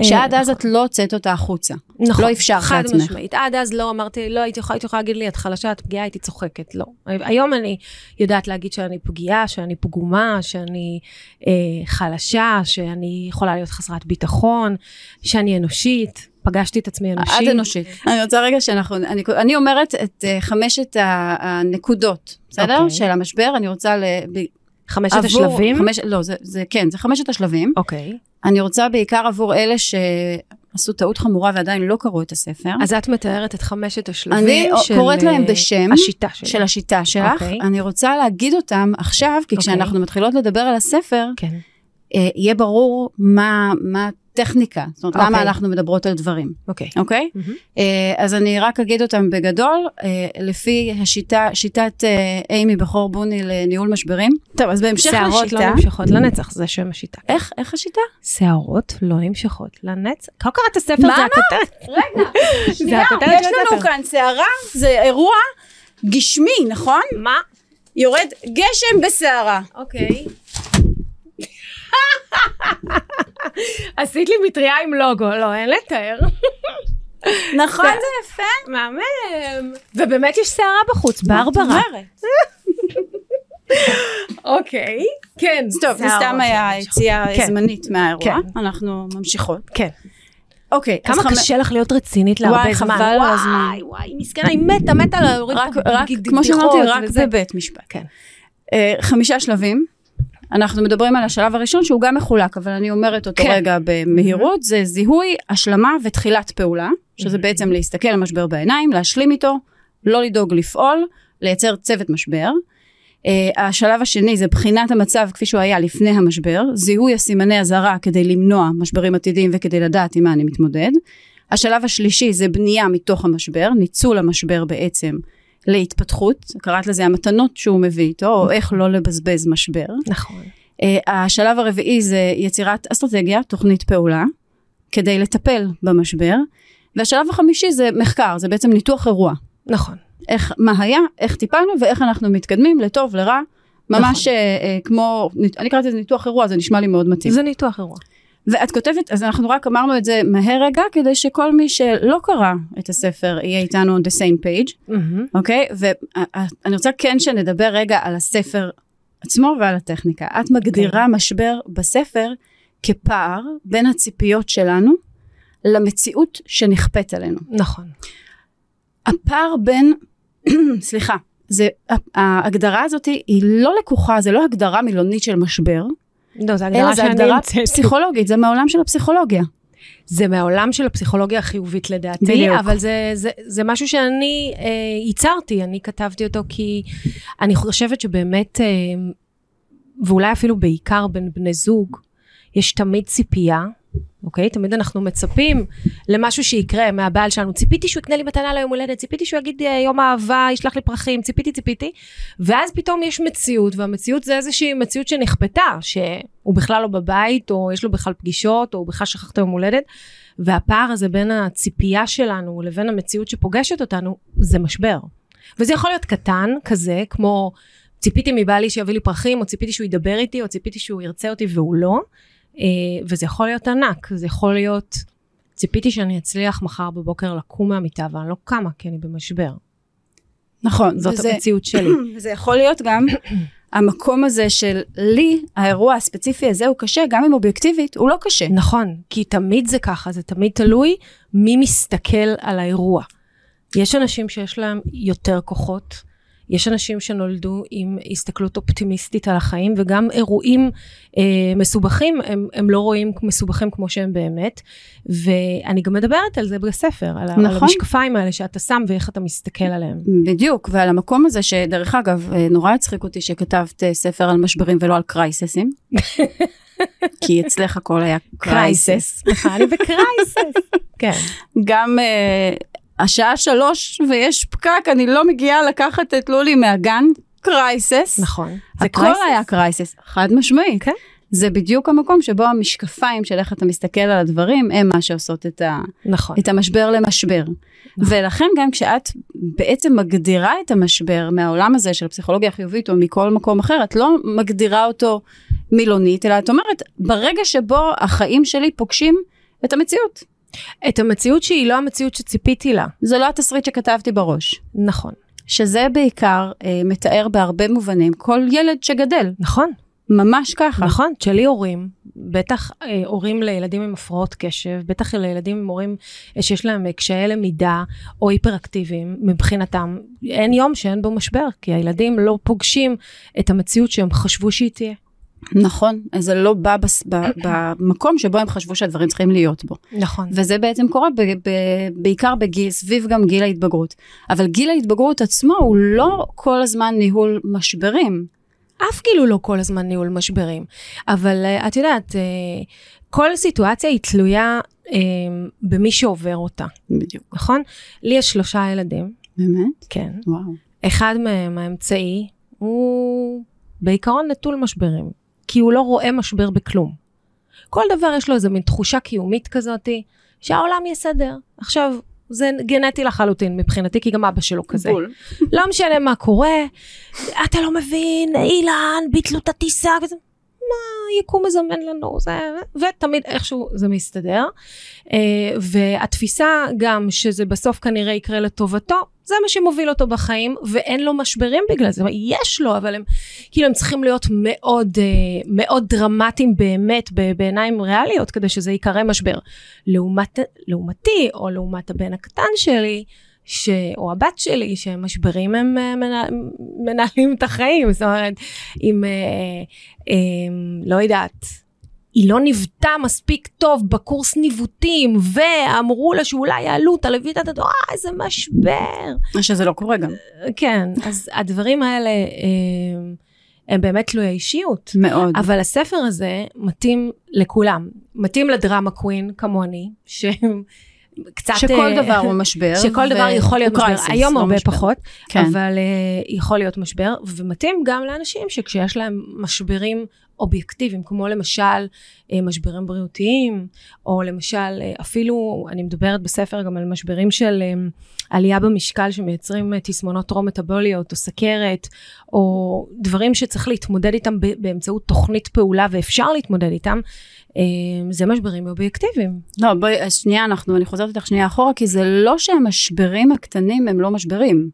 [0.00, 0.58] אה, שעד אז נכון.
[0.58, 1.74] את לא הוצאת אותה החוצה.
[2.00, 2.24] נכון.
[2.24, 2.90] לא אפשרת לעצמך.
[2.90, 3.34] חד משמעית.
[3.34, 6.04] עד אז לא אמרתי, לא הייתי יכולה, הייתי יכולה להגיד לי, את חלשה, את פגיעה,
[6.04, 6.74] הייתי צוחקת.
[6.74, 6.84] לא.
[7.06, 7.76] היום אני
[8.20, 11.00] יודעת להגיד שאני פגיעה, שאני פגומה, שאני
[11.46, 11.52] אה,
[11.86, 14.76] חלשה, שאני יכולה להיות חסרת ביטחון,
[15.22, 16.32] שאני אנושית.
[16.44, 17.42] פגשתי את עצמי אנושית.
[17.42, 17.86] את אנושית.
[18.06, 20.96] אני רוצה רגע שאנחנו, אני, אני אומרת את uh, חמשת
[21.38, 22.76] הנקודות, בסדר?
[22.76, 22.80] Okay.
[22.80, 22.90] אוקיי.
[22.90, 24.04] של המשבר, אני רוצה ל...
[24.92, 25.76] חמשת עבור, השלבים?
[25.78, 27.72] חמש, לא, זה, זה כן, זה חמשת השלבים.
[27.76, 28.12] אוקיי.
[28.12, 28.48] Okay.
[28.48, 32.70] אני רוצה בעיקר עבור אלה שעשו טעות חמורה ועדיין לא קראו את הספר.
[32.82, 34.92] אז את מתארת את חמשת השלבים של...
[34.94, 35.92] אני קוראת להם בשם.
[35.92, 36.48] השיטה שלי.
[36.48, 37.42] של השיטה שלך.
[37.42, 37.44] Okay.
[37.44, 37.58] אוקיי.
[37.60, 39.58] אני רוצה להגיד אותם עכשיו, כי okay.
[39.58, 40.02] כשאנחנו אוקיי.
[40.02, 41.56] מתחילות לדבר על הספר, כן.
[42.14, 45.18] אה, יהיה ברור מה, מה טכניקה, זאת אומרת, okay.
[45.18, 45.42] למה אוקיי.
[45.42, 46.52] אנחנו מדברות על דברים.
[46.68, 46.86] אוקיי.
[46.86, 47.00] Okay.
[47.00, 47.30] אוקיי?
[47.34, 47.38] Okay?
[47.38, 47.80] Mm-hmm.
[48.16, 50.04] אז אני רק אגיד אותם בגדול, uh,
[50.40, 54.32] לפי השיטה, שיטת uh, אימי בכור בוני לניהול משברים.
[54.56, 55.30] טוב, אז בהמשך לשיטה...
[55.30, 57.20] שערות לא נמשכות לנצח, זה שם השיטה.
[57.28, 58.00] איך, איך השיטה?
[58.22, 60.32] שערות לא נמשכות לנצח.
[60.44, 61.88] לא קראת הספר, זה הכותרת.
[61.98, 62.28] רגע,
[62.78, 63.02] שנייה,
[63.40, 65.34] יש לנו כאן שערה, זה אירוע
[66.04, 67.02] גשמי, נכון?
[67.16, 67.36] מה?
[67.96, 69.60] יורד גשם בסערה.
[69.74, 70.08] אוקיי.
[70.26, 70.30] Okay.
[73.96, 76.18] עשית לי מטריה עם לוגו, לא, אין לתאר.
[77.56, 78.42] נכון, זה יפה.
[78.66, 79.72] מהמם.
[79.94, 81.82] ובאמת יש שערה בחוץ, ברברה.
[84.44, 85.04] אוקיי,
[85.38, 85.68] כן.
[85.80, 87.46] טוב, זה סתם היה יציאה כן.
[87.46, 88.58] זמנית מהאירוע, כן.
[88.60, 89.60] אנחנו ממשיכות.
[89.74, 89.88] כן.
[90.72, 92.88] אוקיי, כמה קשה לך להיות רצינית להרבה זמן.
[92.88, 93.68] וואי, חבל על הזמן.
[93.68, 96.26] וואי, וואי, מסכנה, היא מתה, מתה להוריד את הבדיחות.
[96.28, 97.84] כמו שאמרתי, רק בבית משפט.
[97.88, 98.02] כן.
[98.72, 99.86] אה, חמישה שלבים.
[100.52, 103.50] אנחנו מדברים על השלב הראשון שהוא גם מחולק, אבל אני אומרת אותו כן.
[103.52, 104.66] רגע במהירות, mm-hmm.
[104.66, 107.40] זה זיהוי, השלמה ותחילת פעולה, שזה mm-hmm.
[107.40, 109.58] בעצם להסתכל על משבר בעיניים, להשלים איתו,
[110.04, 111.06] לא לדאוג לפעול,
[111.40, 112.50] לייצר צוות משבר.
[113.26, 118.24] Uh, השלב השני זה בחינת המצב כפי שהוא היה לפני המשבר, זיהוי הסימני אזהרה כדי
[118.24, 120.90] למנוע משברים עתידיים וכדי לדעת עם מה אני מתמודד.
[121.50, 125.16] השלב השלישי זה בנייה מתוך המשבר, ניצול המשבר בעצם
[125.66, 129.86] להתפתחות, קראת לזה המתנות שהוא מביא איתו, או איך לא לבזבז משבר.
[130.06, 130.42] נכון.
[130.82, 134.24] Uh, השלב הרביעי זה יצירת אסטרטגיה, תוכנית פעולה,
[134.92, 136.36] כדי לטפל במשבר.
[136.96, 139.32] והשלב החמישי זה מחקר, זה בעצם ניתוח אירוע.
[139.66, 139.94] נכון.
[140.28, 143.40] איך, מה היה, איך טיפלנו ואיך אנחנו מתקדמים לטוב, לרע.
[143.90, 144.32] ממש נכון.
[144.32, 147.34] אה, אה, כמו, אני קראתי לזה ניתוח אירוע, זה נשמע לי מאוד מתאים.
[147.34, 147.96] זה ניתוח אירוע.
[148.46, 152.52] ואת כותבת, אז אנחנו רק אמרנו את זה מהר רגע, כדי שכל מי שלא קרא
[152.78, 154.94] את הספר יהיה איתנו on the same page,
[155.34, 155.66] אוקיי?
[155.70, 155.72] Mm-hmm.
[155.72, 156.18] Okay?
[156.64, 158.70] ואני רוצה כן שנדבר רגע על הספר
[159.20, 160.26] עצמו ועל הטכניקה.
[160.40, 161.06] את מגדירה okay.
[161.06, 161.14] אוקיי.
[161.14, 162.32] משבר בספר
[162.82, 164.92] כפער בין הציפיות שלנו
[165.64, 167.38] למציאות שנכפית עלינו.
[167.50, 167.84] נכון.
[169.06, 169.92] הפער בין,
[170.80, 171.16] סליחה,
[171.48, 171.68] זה,
[172.14, 175.84] ההגדרה הזאת היא לא לקוחה, זה לא הגדרה מילונית של משבר,
[176.36, 179.42] לא, זו הגדרה שאני הגדרה פסיכולוגית, זה מהעולם של הפסיכולוגיה.
[180.06, 182.56] זה מהעולם של הפסיכולוגיה החיובית לדעתי, בדיוק.
[182.58, 184.68] אבל זה, זה, זה משהו שאני אה,
[185.06, 186.82] ייצרתי, אני כתבתי אותו כי
[187.40, 188.66] אני חושבת שבאמת, אה,
[190.06, 191.96] ואולי אפילו בעיקר בין בני זוג,
[192.54, 193.64] יש תמיד ציפייה
[194.24, 194.50] אוקיי?
[194.50, 195.66] תמיד אנחנו מצפים
[196.08, 197.52] למשהו שיקרה מהבעל שלנו.
[197.52, 200.82] ציפיתי שהוא יקנה לי מתנה ליום הולדת, ציפיתי שהוא יגיד אה, יום אהבה, ישלח לי
[200.82, 201.92] פרחים, ציפיתי, ציפיתי.
[202.40, 207.84] ואז פתאום יש מציאות, והמציאות זה איזושהי מציאות שנכפתה, שהוא בכלל לא בבית, או יש
[207.84, 209.82] לו בכלל פגישות, או הוא בכלל שכח את היום הולדת.
[210.38, 214.98] והפער הזה בין הציפייה שלנו לבין המציאות שפוגשת אותנו, זה משבר.
[215.58, 217.52] וזה יכול להיות קטן כזה, כמו
[217.98, 221.46] ציפיתי מבעלי שיביא לי פרחים, או ציפיתי שהוא ידבר איתי, או ציפיתי שהוא ירצה אותי
[221.48, 222.00] והוא לא.
[222.58, 222.64] אה,
[223.08, 224.96] וזה יכול להיות ענק, זה יכול להיות,
[225.54, 229.52] ציפיתי שאני אצליח מחר בבוקר לקום מהמיטה, ואני לא קמה כי אני במשבר.
[230.62, 230.98] נכון.
[230.98, 231.90] זאת וזה, המציאות שלי.
[232.16, 233.06] וזה יכול להיות גם
[233.72, 238.48] המקום הזה של לי, האירוע הספציפי הזה הוא קשה, גם אם אובייקטיבית, הוא לא קשה.
[238.48, 240.96] נכון, כי תמיד זה ככה, זה תמיד תלוי
[241.34, 243.02] מי מסתכל על האירוע.
[243.76, 246.02] יש אנשים שיש להם יותר כוחות,
[246.52, 250.70] יש אנשים שנולדו עם הסתכלות אופטימיסטית על החיים, וגם אירועים
[251.18, 251.22] אה,
[251.56, 254.60] מסובכים, הם, הם לא רואים מסובכים כמו שהם באמת.
[255.06, 257.46] ואני גם מדברת על זה בספר, על, נכון.
[257.46, 259.98] על המשקפיים האלה שאתה שם ואיך אתה מסתכל עליהם.
[260.26, 264.78] בדיוק, ועל המקום הזה שדרך אגב, אה, נורא הצחיק אותי שכתבת אה, ספר על משברים
[264.80, 265.70] ולא על קרייססים.
[267.20, 269.22] כי אצלך הכל היה crisis.
[269.44, 270.60] אני ב crisis,
[270.98, 271.12] כן.
[271.64, 277.04] גם uh, השעה שלוש ויש פקק, אני לא מגיעה לקחת את לולי מהגן,
[277.40, 278.18] crisis.
[278.22, 278.48] נכון.
[278.80, 279.20] זה הכל crisis.
[279.26, 280.82] היה crisis, חד משמעית.
[280.82, 280.92] כן.
[281.30, 285.60] זה בדיוק המקום שבו המשקפיים של איך אתה מסתכל על הדברים, הם מה שעושות את,
[285.60, 286.36] ה, נכון.
[286.38, 287.42] את המשבר למשבר.
[287.42, 287.54] נכון.
[288.18, 293.58] ולכן גם כשאת בעצם מגדירה את המשבר מהעולם הזה של פסיכולוגיה חיובית או מכל מקום
[293.58, 295.20] אחר, את לא מגדירה אותו
[295.72, 299.16] מילונית, אלא את אומרת, ברגע שבו החיים שלי פוגשים
[299.64, 300.24] את המציאות.
[300.88, 302.86] את המציאות שהיא לא המציאות שציפיתי לה.
[303.00, 304.60] זה לא התסריט שכתבתי בראש.
[304.74, 305.12] נכון.
[305.46, 309.32] שזה בעיקר אה, מתאר בהרבה מובנים כל ילד שגדל.
[309.38, 309.72] נכון.
[310.08, 310.84] ממש ככה.
[310.84, 315.96] נכון, תשאלי הורים, בטח אה, הורים לילדים עם הפרעות קשב, בטח לילדים עם הורים
[316.36, 317.84] אה, שיש להם אה, קשיי למידה
[318.22, 322.96] או היפראקטיביים מבחינתם, אין יום שאין בו משבר, כי הילדים לא פוגשים
[323.40, 324.94] את המציאות שהם חשבו שהיא תהיה.
[325.54, 329.76] נכון, זה לא בא בס, ב, במקום שבו הם חשבו שהדברים צריכים להיות בו.
[329.92, 330.28] נכון.
[330.32, 331.50] וזה בעצם קורה ב, ב,
[331.94, 333.94] בעיקר בגיל, סביב גם גיל ההתבגרות.
[334.30, 338.26] אבל גיל ההתבגרות עצמו הוא לא כל הזמן ניהול משברים.
[338.90, 340.64] אף כאילו לא כל הזמן ניהול משברים.
[341.08, 342.14] אבל uh, את יודעת, uh,
[343.10, 344.90] כל סיטואציה היא תלויה uh,
[345.62, 346.66] במי שעובר אותה.
[346.90, 347.24] בדיוק.
[347.32, 347.62] נכון?
[348.02, 349.12] לי יש שלושה ילדים.
[349.38, 349.86] באמת?
[349.90, 350.12] כן.
[350.26, 350.54] וואו.
[350.86, 352.28] אחד מהם, האמצעי,
[352.58, 353.44] הוא
[353.80, 355.21] בעיקרון נטול משברים.
[355.48, 356.92] כי הוא לא רואה משבר בכלום.
[357.70, 360.02] כל דבר יש לו איזה מין תחושה קיומית כזאתי,
[360.40, 361.36] שהעולם יסדר.
[361.58, 361.94] עכשיו,
[362.28, 364.90] זה גנטי לחלוטין מבחינתי, כי גם אבא שלו כזה.
[364.90, 365.12] בול.
[365.52, 366.64] לא משנה מה קורה,
[367.44, 370.16] אתה לא מבין, אילן, ביטלו את הטיסה, וזה,
[370.72, 372.38] מה, יקום מזמן לנו, זה,
[372.76, 374.44] ותמיד איכשהו זה מסתדר.
[375.04, 375.10] Uh,
[375.60, 381.64] והתפיסה גם שזה בסוף כנראה יקרה לטובתו, זה מה שמוביל אותו בחיים, ואין לו משברים
[381.70, 382.04] בגלל זה.
[382.10, 383.04] יש לו, אבל הם,
[383.50, 385.04] כאילו, הם צריכים להיות מאוד, אה,
[385.46, 389.38] מאוד דרמטיים באמת, בעיניים ריאליות, כדי שזה ייקרא משבר.
[389.86, 393.04] לעומת, לעומתי, או לעומת הבן הקטן שלי,
[393.44, 393.68] ש...
[393.96, 396.24] או הבת שלי, שמשברים הם אה, מנה...
[396.84, 398.34] מנהלים את החיים, זאת אומרת,
[398.82, 399.10] אם, אה,
[400.08, 400.54] אה,
[400.86, 401.46] לא יודעת,
[402.14, 407.92] היא לא ניווטה מספיק טוב בקורס ניווטים, ואמרו לה שאולי יעלו אותה את הדבר, אה,
[407.92, 409.12] איזה משבר.
[409.40, 410.10] שזה לא קורה גם.
[410.56, 413.14] כן, אז הדברים האלה הם,
[413.68, 414.90] אה, הם באמת תלויי אישיות.
[414.94, 415.36] מאוד.
[415.36, 417.88] אבל הספר הזה מתאים לכולם.
[418.14, 420.62] מתאים לדרמה קווין כמוני, שהם...
[421.34, 421.54] קצת...
[421.56, 422.74] שכל דבר הוא משבר.
[422.74, 424.12] שכל דבר יכול להיות משבר.
[424.12, 424.72] היום לא הרבה משבר.
[424.72, 424.96] פחות,
[425.28, 425.44] כן.
[425.44, 430.06] אבל uh, יכול להיות משבר, ומתאים גם לאנשים שכשיש להם משברים
[430.42, 431.86] אובייקטיביים, כמו למשל
[432.32, 433.66] אה, משברים בריאותיים,
[434.06, 437.74] או למשל אה, אפילו, אני מדברת בספר גם על משברים של אה,
[438.30, 441.88] עלייה במשקל שמייצרים תסמונות טרום-מטבוליות, או סכרת,
[442.32, 447.00] או דברים שצריך להתמודד איתם באמצעות תוכנית פעולה, ואפשר להתמודד איתם.
[448.10, 449.40] זה משברים אובייקטיביים.
[449.60, 454.00] לא, בואי, שנייה, אנחנו, אני חוזרת איתך שנייה אחורה, כי זה לא שהמשברים הקטנים הם
[454.00, 454.70] לא משברים.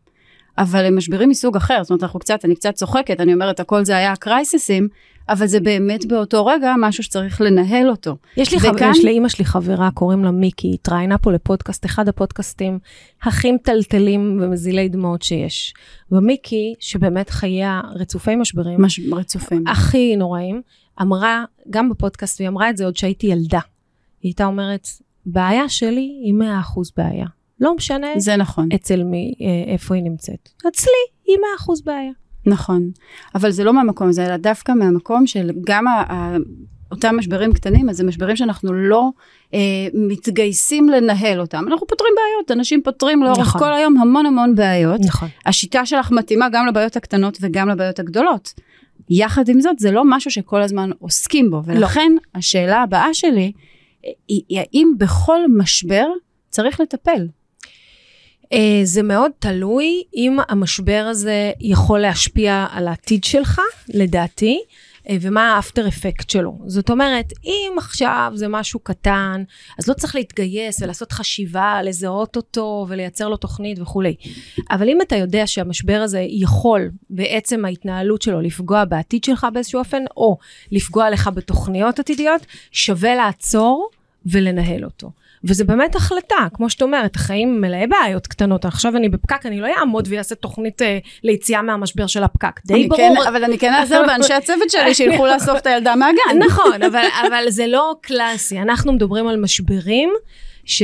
[0.58, 3.84] אבל הם משברים מסוג אחר, זאת אומרת, אנחנו קצת, אני קצת צוחקת, אני אומרת, הכל
[3.84, 4.88] זה היה קרייססים,
[5.28, 8.16] אבל זה באמת באותו רגע משהו שצריך לנהל אותו.
[8.36, 8.72] יש לי, וכאן...
[8.72, 12.78] חבר, יש לאימא שלי חברה, קוראים לה מיקי, היא התראיינה פה לפודקאסט, אחד הפודקאסטים
[13.22, 15.74] הכי מטלטלים ומזילי דמעות שיש.
[16.12, 19.00] ומיקי, שבאמת חייה רצופי משברים, מש...
[19.12, 20.62] רצופים, הכי נוראים,
[21.02, 23.61] אמרה, גם בפודקאסט, והיא אמרה את זה עוד שהייתי ילדה.
[24.22, 24.88] היא הייתה אומרת,
[25.26, 27.26] בעיה שלי היא 100% בעיה.
[27.61, 28.68] לא משנה זה נכון.
[28.74, 30.48] אצל מי, אה, איפה היא נמצאת.
[30.68, 30.92] אצלי
[31.26, 32.12] היא 100% בעיה.
[32.46, 32.90] נכון,
[33.34, 36.37] אבל זה לא מהמקום הזה, אלא דווקא מהמקום של גם ה, ה,
[36.90, 39.11] אותם משברים קטנים, אז זה משברים שאנחנו לא
[39.54, 39.58] אה,
[39.94, 41.64] מתגייסים לנהל אותם.
[41.68, 43.61] אנחנו פותרים בעיות, אנשים פותרים לאורך נכון.
[43.61, 45.00] כל היום המון המון בעיות.
[45.04, 45.28] נכון.
[45.46, 48.54] השיטה שלך מתאימה גם לבעיות הקטנות וגם לבעיות הגדולות.
[49.11, 51.62] יחד עם זאת, זה לא משהו שכל הזמן עוסקים בו, לא.
[51.66, 52.38] ולכן לא.
[52.38, 53.52] השאלה הבאה שלי,
[54.28, 56.06] היא האם בכל משבר
[56.50, 57.28] צריך לטפל?
[58.44, 64.61] Uh, זה מאוד תלוי אם המשבר הזה יכול להשפיע על העתיד שלך, לדעתי,
[65.21, 66.59] ומה האפטר אפקט שלו.
[66.66, 69.42] זאת אומרת, אם עכשיו זה משהו קטן,
[69.79, 74.14] אז לא צריך להתגייס ולעשות חשיבה, לזהות אותו ולייצר לו תוכנית וכולי.
[74.71, 80.03] אבל אם אתה יודע שהמשבר הזה יכול בעצם ההתנהלות שלו לפגוע בעתיד שלך באיזשהו אופן,
[80.16, 80.38] או
[80.73, 83.88] לפגוע לך בתוכניות עתידיות, שווה לעצור
[84.27, 85.11] ולנהל אותו.
[85.44, 89.66] וזה באמת החלטה, כמו שאת אומרת, החיים מלאי בעיות קטנות, עכשיו אני בפקק, אני לא
[89.79, 92.96] אעמוד ואעשה תוכנית אה, ליציאה מהמשבר של הפקק, די ברור.
[92.96, 96.38] כן, אבל אני כן אעזר באנשי הצוות שלי שילכו לאסוף את הילדה מהגן.
[96.46, 100.11] נכון, אבל, אבל זה לא קלאסי, אנחנו מדברים על משברים.
[100.68, 100.83] ש,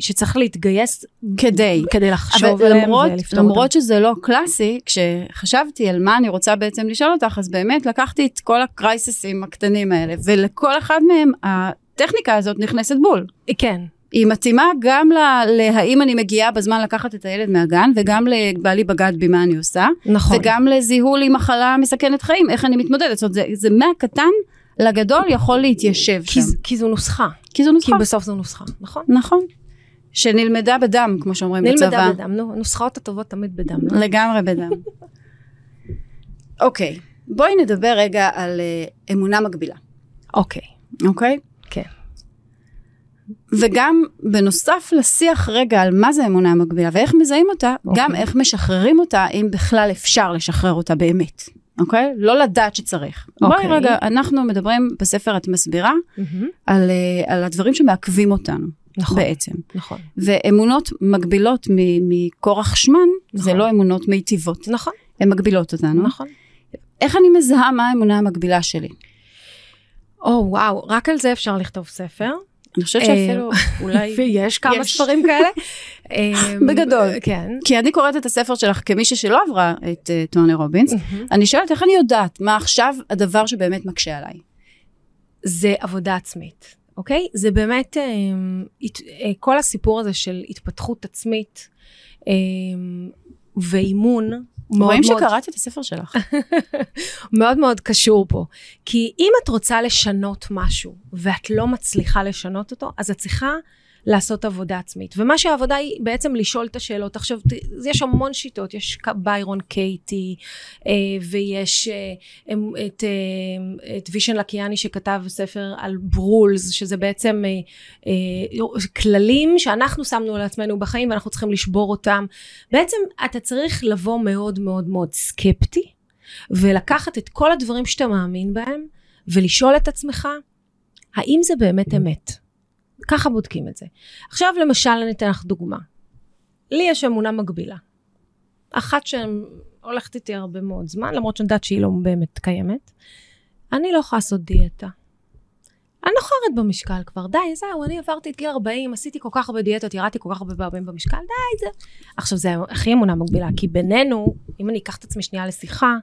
[0.00, 1.04] שצריך להתגייס
[1.36, 3.48] כדי, כדי לחשוב עליהם ולפתור אותם.
[3.48, 8.26] למרות שזה לא קלאסי, כשחשבתי על מה אני רוצה בעצם לשאול אותך, אז באמת לקחתי
[8.26, 13.26] את כל הקרייססים הקטנים האלה, ולכל אחד מהם הטכניקה הזאת נכנסת בול.
[13.58, 13.80] כן.
[14.14, 15.08] היא מתאימה גם
[15.46, 19.88] להאם אני מגיעה בזמן לקחת את הילד מהגן, וגם לבעלי בגד בי מה אני עושה.
[20.06, 20.36] נכון.
[20.36, 23.18] וגם לזיהוי עם מחלה מסכנת חיים, איך אני מתמודדת.
[23.18, 24.30] זאת אומרת, זה, זה מהקטן
[24.78, 26.48] לגדול יכול להתיישב כי, שם.
[26.62, 27.28] כי זו נוסחה.
[27.54, 27.92] כי זו נוסחה.
[27.92, 29.04] כי בסוף זו נוסחה, נכון?
[29.08, 29.40] נכון.
[30.12, 32.04] שנלמדה בדם, כמו שאומרים נלמדה בצבא.
[32.04, 33.78] נלמדה בדם, נו, הנוסחאות הטובות תמיד בדם.
[33.82, 34.00] לא?
[34.00, 34.70] לגמרי בדם.
[36.60, 36.98] אוקיי,
[37.28, 39.76] בואי נדבר רגע על uh, אמונה מגבילה.
[40.34, 40.62] אוקיי.
[41.06, 41.38] אוקיי?
[41.70, 41.82] כן.
[43.60, 47.90] וגם בנוסף לשיח רגע על מה זה אמונה מגבילה ואיך מזהים אותה, okay.
[47.94, 48.22] גם אוקיי.
[48.22, 51.42] איך משחררים אותה, אם בכלל אפשר לשחרר אותה באמת,
[51.80, 52.04] אוקיי?
[52.04, 52.16] Okay?
[52.16, 53.26] לא לדעת שצריך.
[53.28, 53.46] Okay.
[53.48, 53.70] בואי אוקיי.
[53.70, 56.44] רגע, אנחנו מדברים בספר את מסבירה mm-hmm.
[56.66, 58.66] על, uh, על הדברים שמעכבים אותנו.
[58.98, 59.52] נכון, בעצם.
[59.74, 59.98] נכון.
[60.16, 61.66] ואמונות מגבילות
[62.08, 62.98] מכורח שמן,
[63.34, 63.44] נכון.
[63.44, 64.68] זה לא אמונות מיטיבות.
[64.68, 64.92] נכון.
[65.20, 66.02] הן מגבילות אותנו.
[66.02, 66.26] נכון.
[67.00, 68.88] איך אני מזהה מה האמונה המגבילה שלי?
[70.22, 72.30] או oh, וואו, רק על זה אפשר לכתוב ספר.
[72.76, 74.14] אני חושבת שאפילו אולי...
[74.40, 75.48] יש כמה ספרים כאלה.
[76.12, 77.08] אמ, בגדול.
[77.22, 77.48] כן.
[77.64, 80.92] כי אני קוראת את הספר שלך כמישהי שלא עברה את אה, טוני רובינס,
[81.30, 84.34] אני שואלת איך אני יודעת מה עכשיו הדבר שבאמת מקשה עליי.
[85.42, 87.26] זה עבודה עצמית, אוקיי?
[87.34, 91.68] זה באמת אמ, אה, כל הסיפור הזה של התפתחות עצמית
[92.26, 93.10] אמ,
[94.70, 96.16] ואימון רואים שקראתי את הספר שלך.
[97.38, 98.44] מאוד מאוד קשור פה.
[98.84, 103.50] כי אם את רוצה לשנות משהו ואת לא מצליחה לשנות אותו, אז את צריכה
[104.06, 105.14] לעשות עבודה עצמית.
[105.18, 107.16] ומה שהעבודה היא בעצם לשאול את השאלות.
[107.16, 107.38] עכשיו,
[107.84, 110.36] יש המון שיטות, יש ביירון קייטי,
[110.86, 110.92] אה,
[111.30, 112.54] ויש אה,
[112.86, 117.42] את, אה, את וישן לקיאני שכתב ספר על ברולס, שזה בעצם
[118.96, 122.26] כללים שאנחנו שמנו לעצמנו בחיים ואנחנו צריכים לשבור אותם.
[122.72, 125.92] בעצם אתה צריך לבוא מאוד מאוד מאוד סקפטי,
[126.50, 128.86] ולקחת את כל הדברים שאתה מאמין בהם,
[129.28, 130.28] ולשאול את עצמך,
[131.16, 132.43] האם זה באמת אמת?
[133.08, 133.86] ככה בודקים את זה.
[134.30, 135.78] עכשיו למשל אני אתן לך דוגמה.
[136.70, 137.76] לי יש אמונה מגבילה.
[138.70, 142.90] אחת שהולכת איתי הרבה מאוד זמן, למרות שאני יודעת שהיא לא באמת קיימת.
[143.72, 144.88] אני לא יכולה לעשות דיאטה.
[146.04, 149.48] אני לא חורת במשקל כבר, די, זהו, אני עברתי את גיל 40, עשיתי כל כך
[149.48, 151.66] הרבה דיאטות, ירדתי כל כך הרבה פעמים במשקל, די, זה...
[152.16, 155.96] עכשיו, זה הכי אמונה מגבילה, כי בינינו, אם אני אקח את עצמי שנייה לשיחה,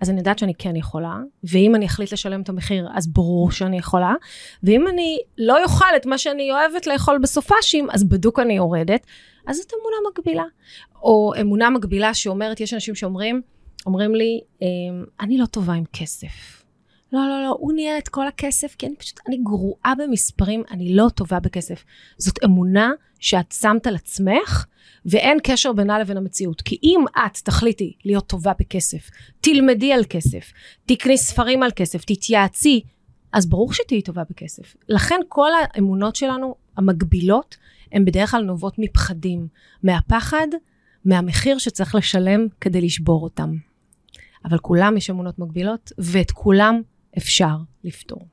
[0.00, 3.78] אז אני יודעת שאני כן יכולה, ואם אני אחליט לשלם את המחיר, אז ברור שאני
[3.78, 4.14] יכולה,
[4.62, 9.06] ואם אני לא אוכל את מה שאני אוהבת לאכול בסופאשים, אז בדוק אני יורדת,
[9.46, 10.44] אז זאת אמונה מגבילה.
[11.02, 13.42] או אמונה מגבילה שאומרת, יש אנשים שאומרים,
[13.86, 16.55] אומרים לי, אמ, אני לא טובה עם כסף.
[17.12, 20.94] לא, לא, לא, הוא ניהל את כל הכסף, כי אני פשוט, אני גרועה במספרים, אני
[20.94, 21.84] לא טובה בכסף.
[22.18, 24.66] זאת אמונה שאת שמת על עצמך,
[25.06, 26.62] ואין קשר בינה לבין המציאות.
[26.62, 30.52] כי אם את תחליטי להיות טובה בכסף, תלמדי על כסף,
[30.86, 32.80] תקני ספרים על כסף, תתייעצי,
[33.32, 34.76] אז ברור שתהיי טובה בכסף.
[34.88, 37.56] לכן כל האמונות שלנו, המקבילות,
[37.92, 39.48] הן בדרך כלל נובעות מפחדים,
[39.82, 40.46] מהפחד,
[41.04, 43.56] מהמחיר שצריך לשלם כדי לשבור אותם.
[44.44, 46.80] אבל כולם יש אמונות מגבילות, ואת כולם
[47.18, 48.28] אפשר לפתור.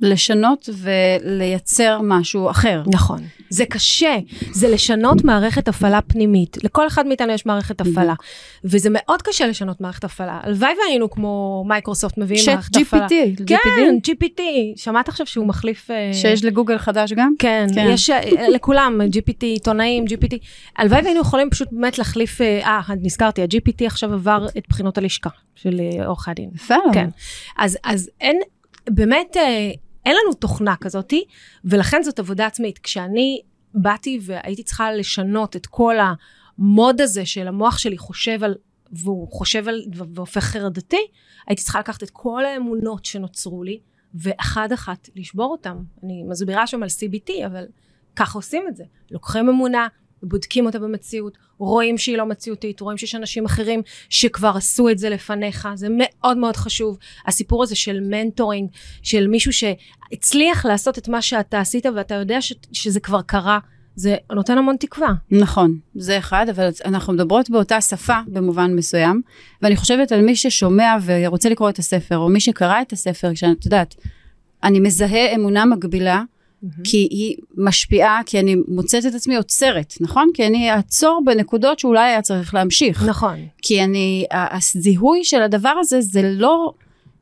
[0.00, 2.82] לשנות ולייצר משהו אחר.
[2.86, 3.22] נכון.
[3.50, 4.16] זה קשה,
[4.52, 6.64] זה לשנות מערכת הפעלה פנימית.
[6.64, 8.14] לכל אחד מאיתנו יש מערכת הפעלה,
[8.64, 10.40] וזה מאוד קשה לשנות מערכת הפעלה.
[10.42, 13.06] הלוואי והיינו כמו מייקרוסופט מביאים מערכת הפעלה.
[13.06, 14.40] GPT, כן, GPT.
[14.76, 15.90] שמעת עכשיו שהוא מחליף...
[15.90, 17.34] אה, שיש לגוגל חדש גם?
[17.38, 17.86] כן, כן.
[17.90, 20.36] יש אה, לכולם, GPT, עיתונאים, GPT.
[20.76, 25.30] הלוואי והיינו יכולים פשוט באמת להחליף, אה, אה, נזכרתי, ה-GPT עכשיו עבר את בחינות הלשכה
[25.54, 26.50] של עורכי הדין.
[26.54, 26.74] יפה.
[26.92, 27.08] כן.
[27.56, 28.40] אז, אז אין,
[28.90, 29.36] באמת,
[30.06, 31.24] אין לנו תוכנה כזאתי,
[31.64, 32.78] ולכן זאת עבודה עצמית.
[32.78, 33.42] כשאני
[33.74, 35.94] באתי והייתי צריכה לשנות את כל
[36.58, 38.54] המוד הזה של המוח שלי חושב על,
[38.92, 39.82] והוא חושב על,
[40.14, 41.06] והופך חרדתי,
[41.46, 43.80] הייתי צריכה לקחת את כל האמונות שנוצרו לי,
[44.14, 45.76] ואחד אחת לשבור אותם.
[46.02, 47.66] אני מסבירה שם על CBT, אבל
[48.16, 48.84] ככה עושים את זה.
[49.10, 49.88] לוקחים אמונה,
[50.22, 55.10] בודקים אותה במציאות, רואים שהיא לא מציאותית, רואים שיש אנשים אחרים שכבר עשו את זה
[55.10, 56.98] לפניך, זה מאוד מאוד חשוב.
[57.26, 58.68] הסיפור הזה של מנטורינג,
[59.02, 63.58] של מישהו שהצליח לעשות את מה שאתה עשית ואתה יודע ש- שזה כבר קרה,
[63.96, 65.12] זה נותן המון תקווה.
[65.30, 69.22] נכון, זה אחד, אבל אנחנו מדברות באותה שפה במובן מסוים,
[69.62, 73.64] ואני חושבת על מי ששומע ורוצה לקרוא את הספר, או מי שקרא את הספר, כשאת
[73.64, 73.94] יודעת,
[74.62, 75.64] אני מזהה אמונה
[76.62, 80.30] מקבילה, כי היא משפיעה, כי אני מוצאת את עצמי עוצרת, נכון?
[80.34, 83.02] כי אני אעצור בנקודות שאולי היה צריך להמשיך.
[83.02, 83.38] נכון.
[83.62, 86.72] כי אני, הזיהוי של הדבר הזה, זה לא,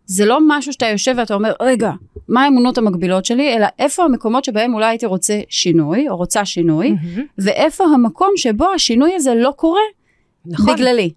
[0.06, 1.92] זה לא משהו שאתה יושב ואתה אומר, רגע,
[2.28, 6.90] מה האמונות המקבילות שלי, אלא איפה המקומות שבהם אולי הייתי רוצה שינוי, או רוצה שינוי,
[6.90, 7.24] מהמם.
[7.38, 9.80] ואיפה המקום שבו השינוי הזה לא קורה
[10.46, 10.74] נכון.
[10.74, 11.10] בגללי.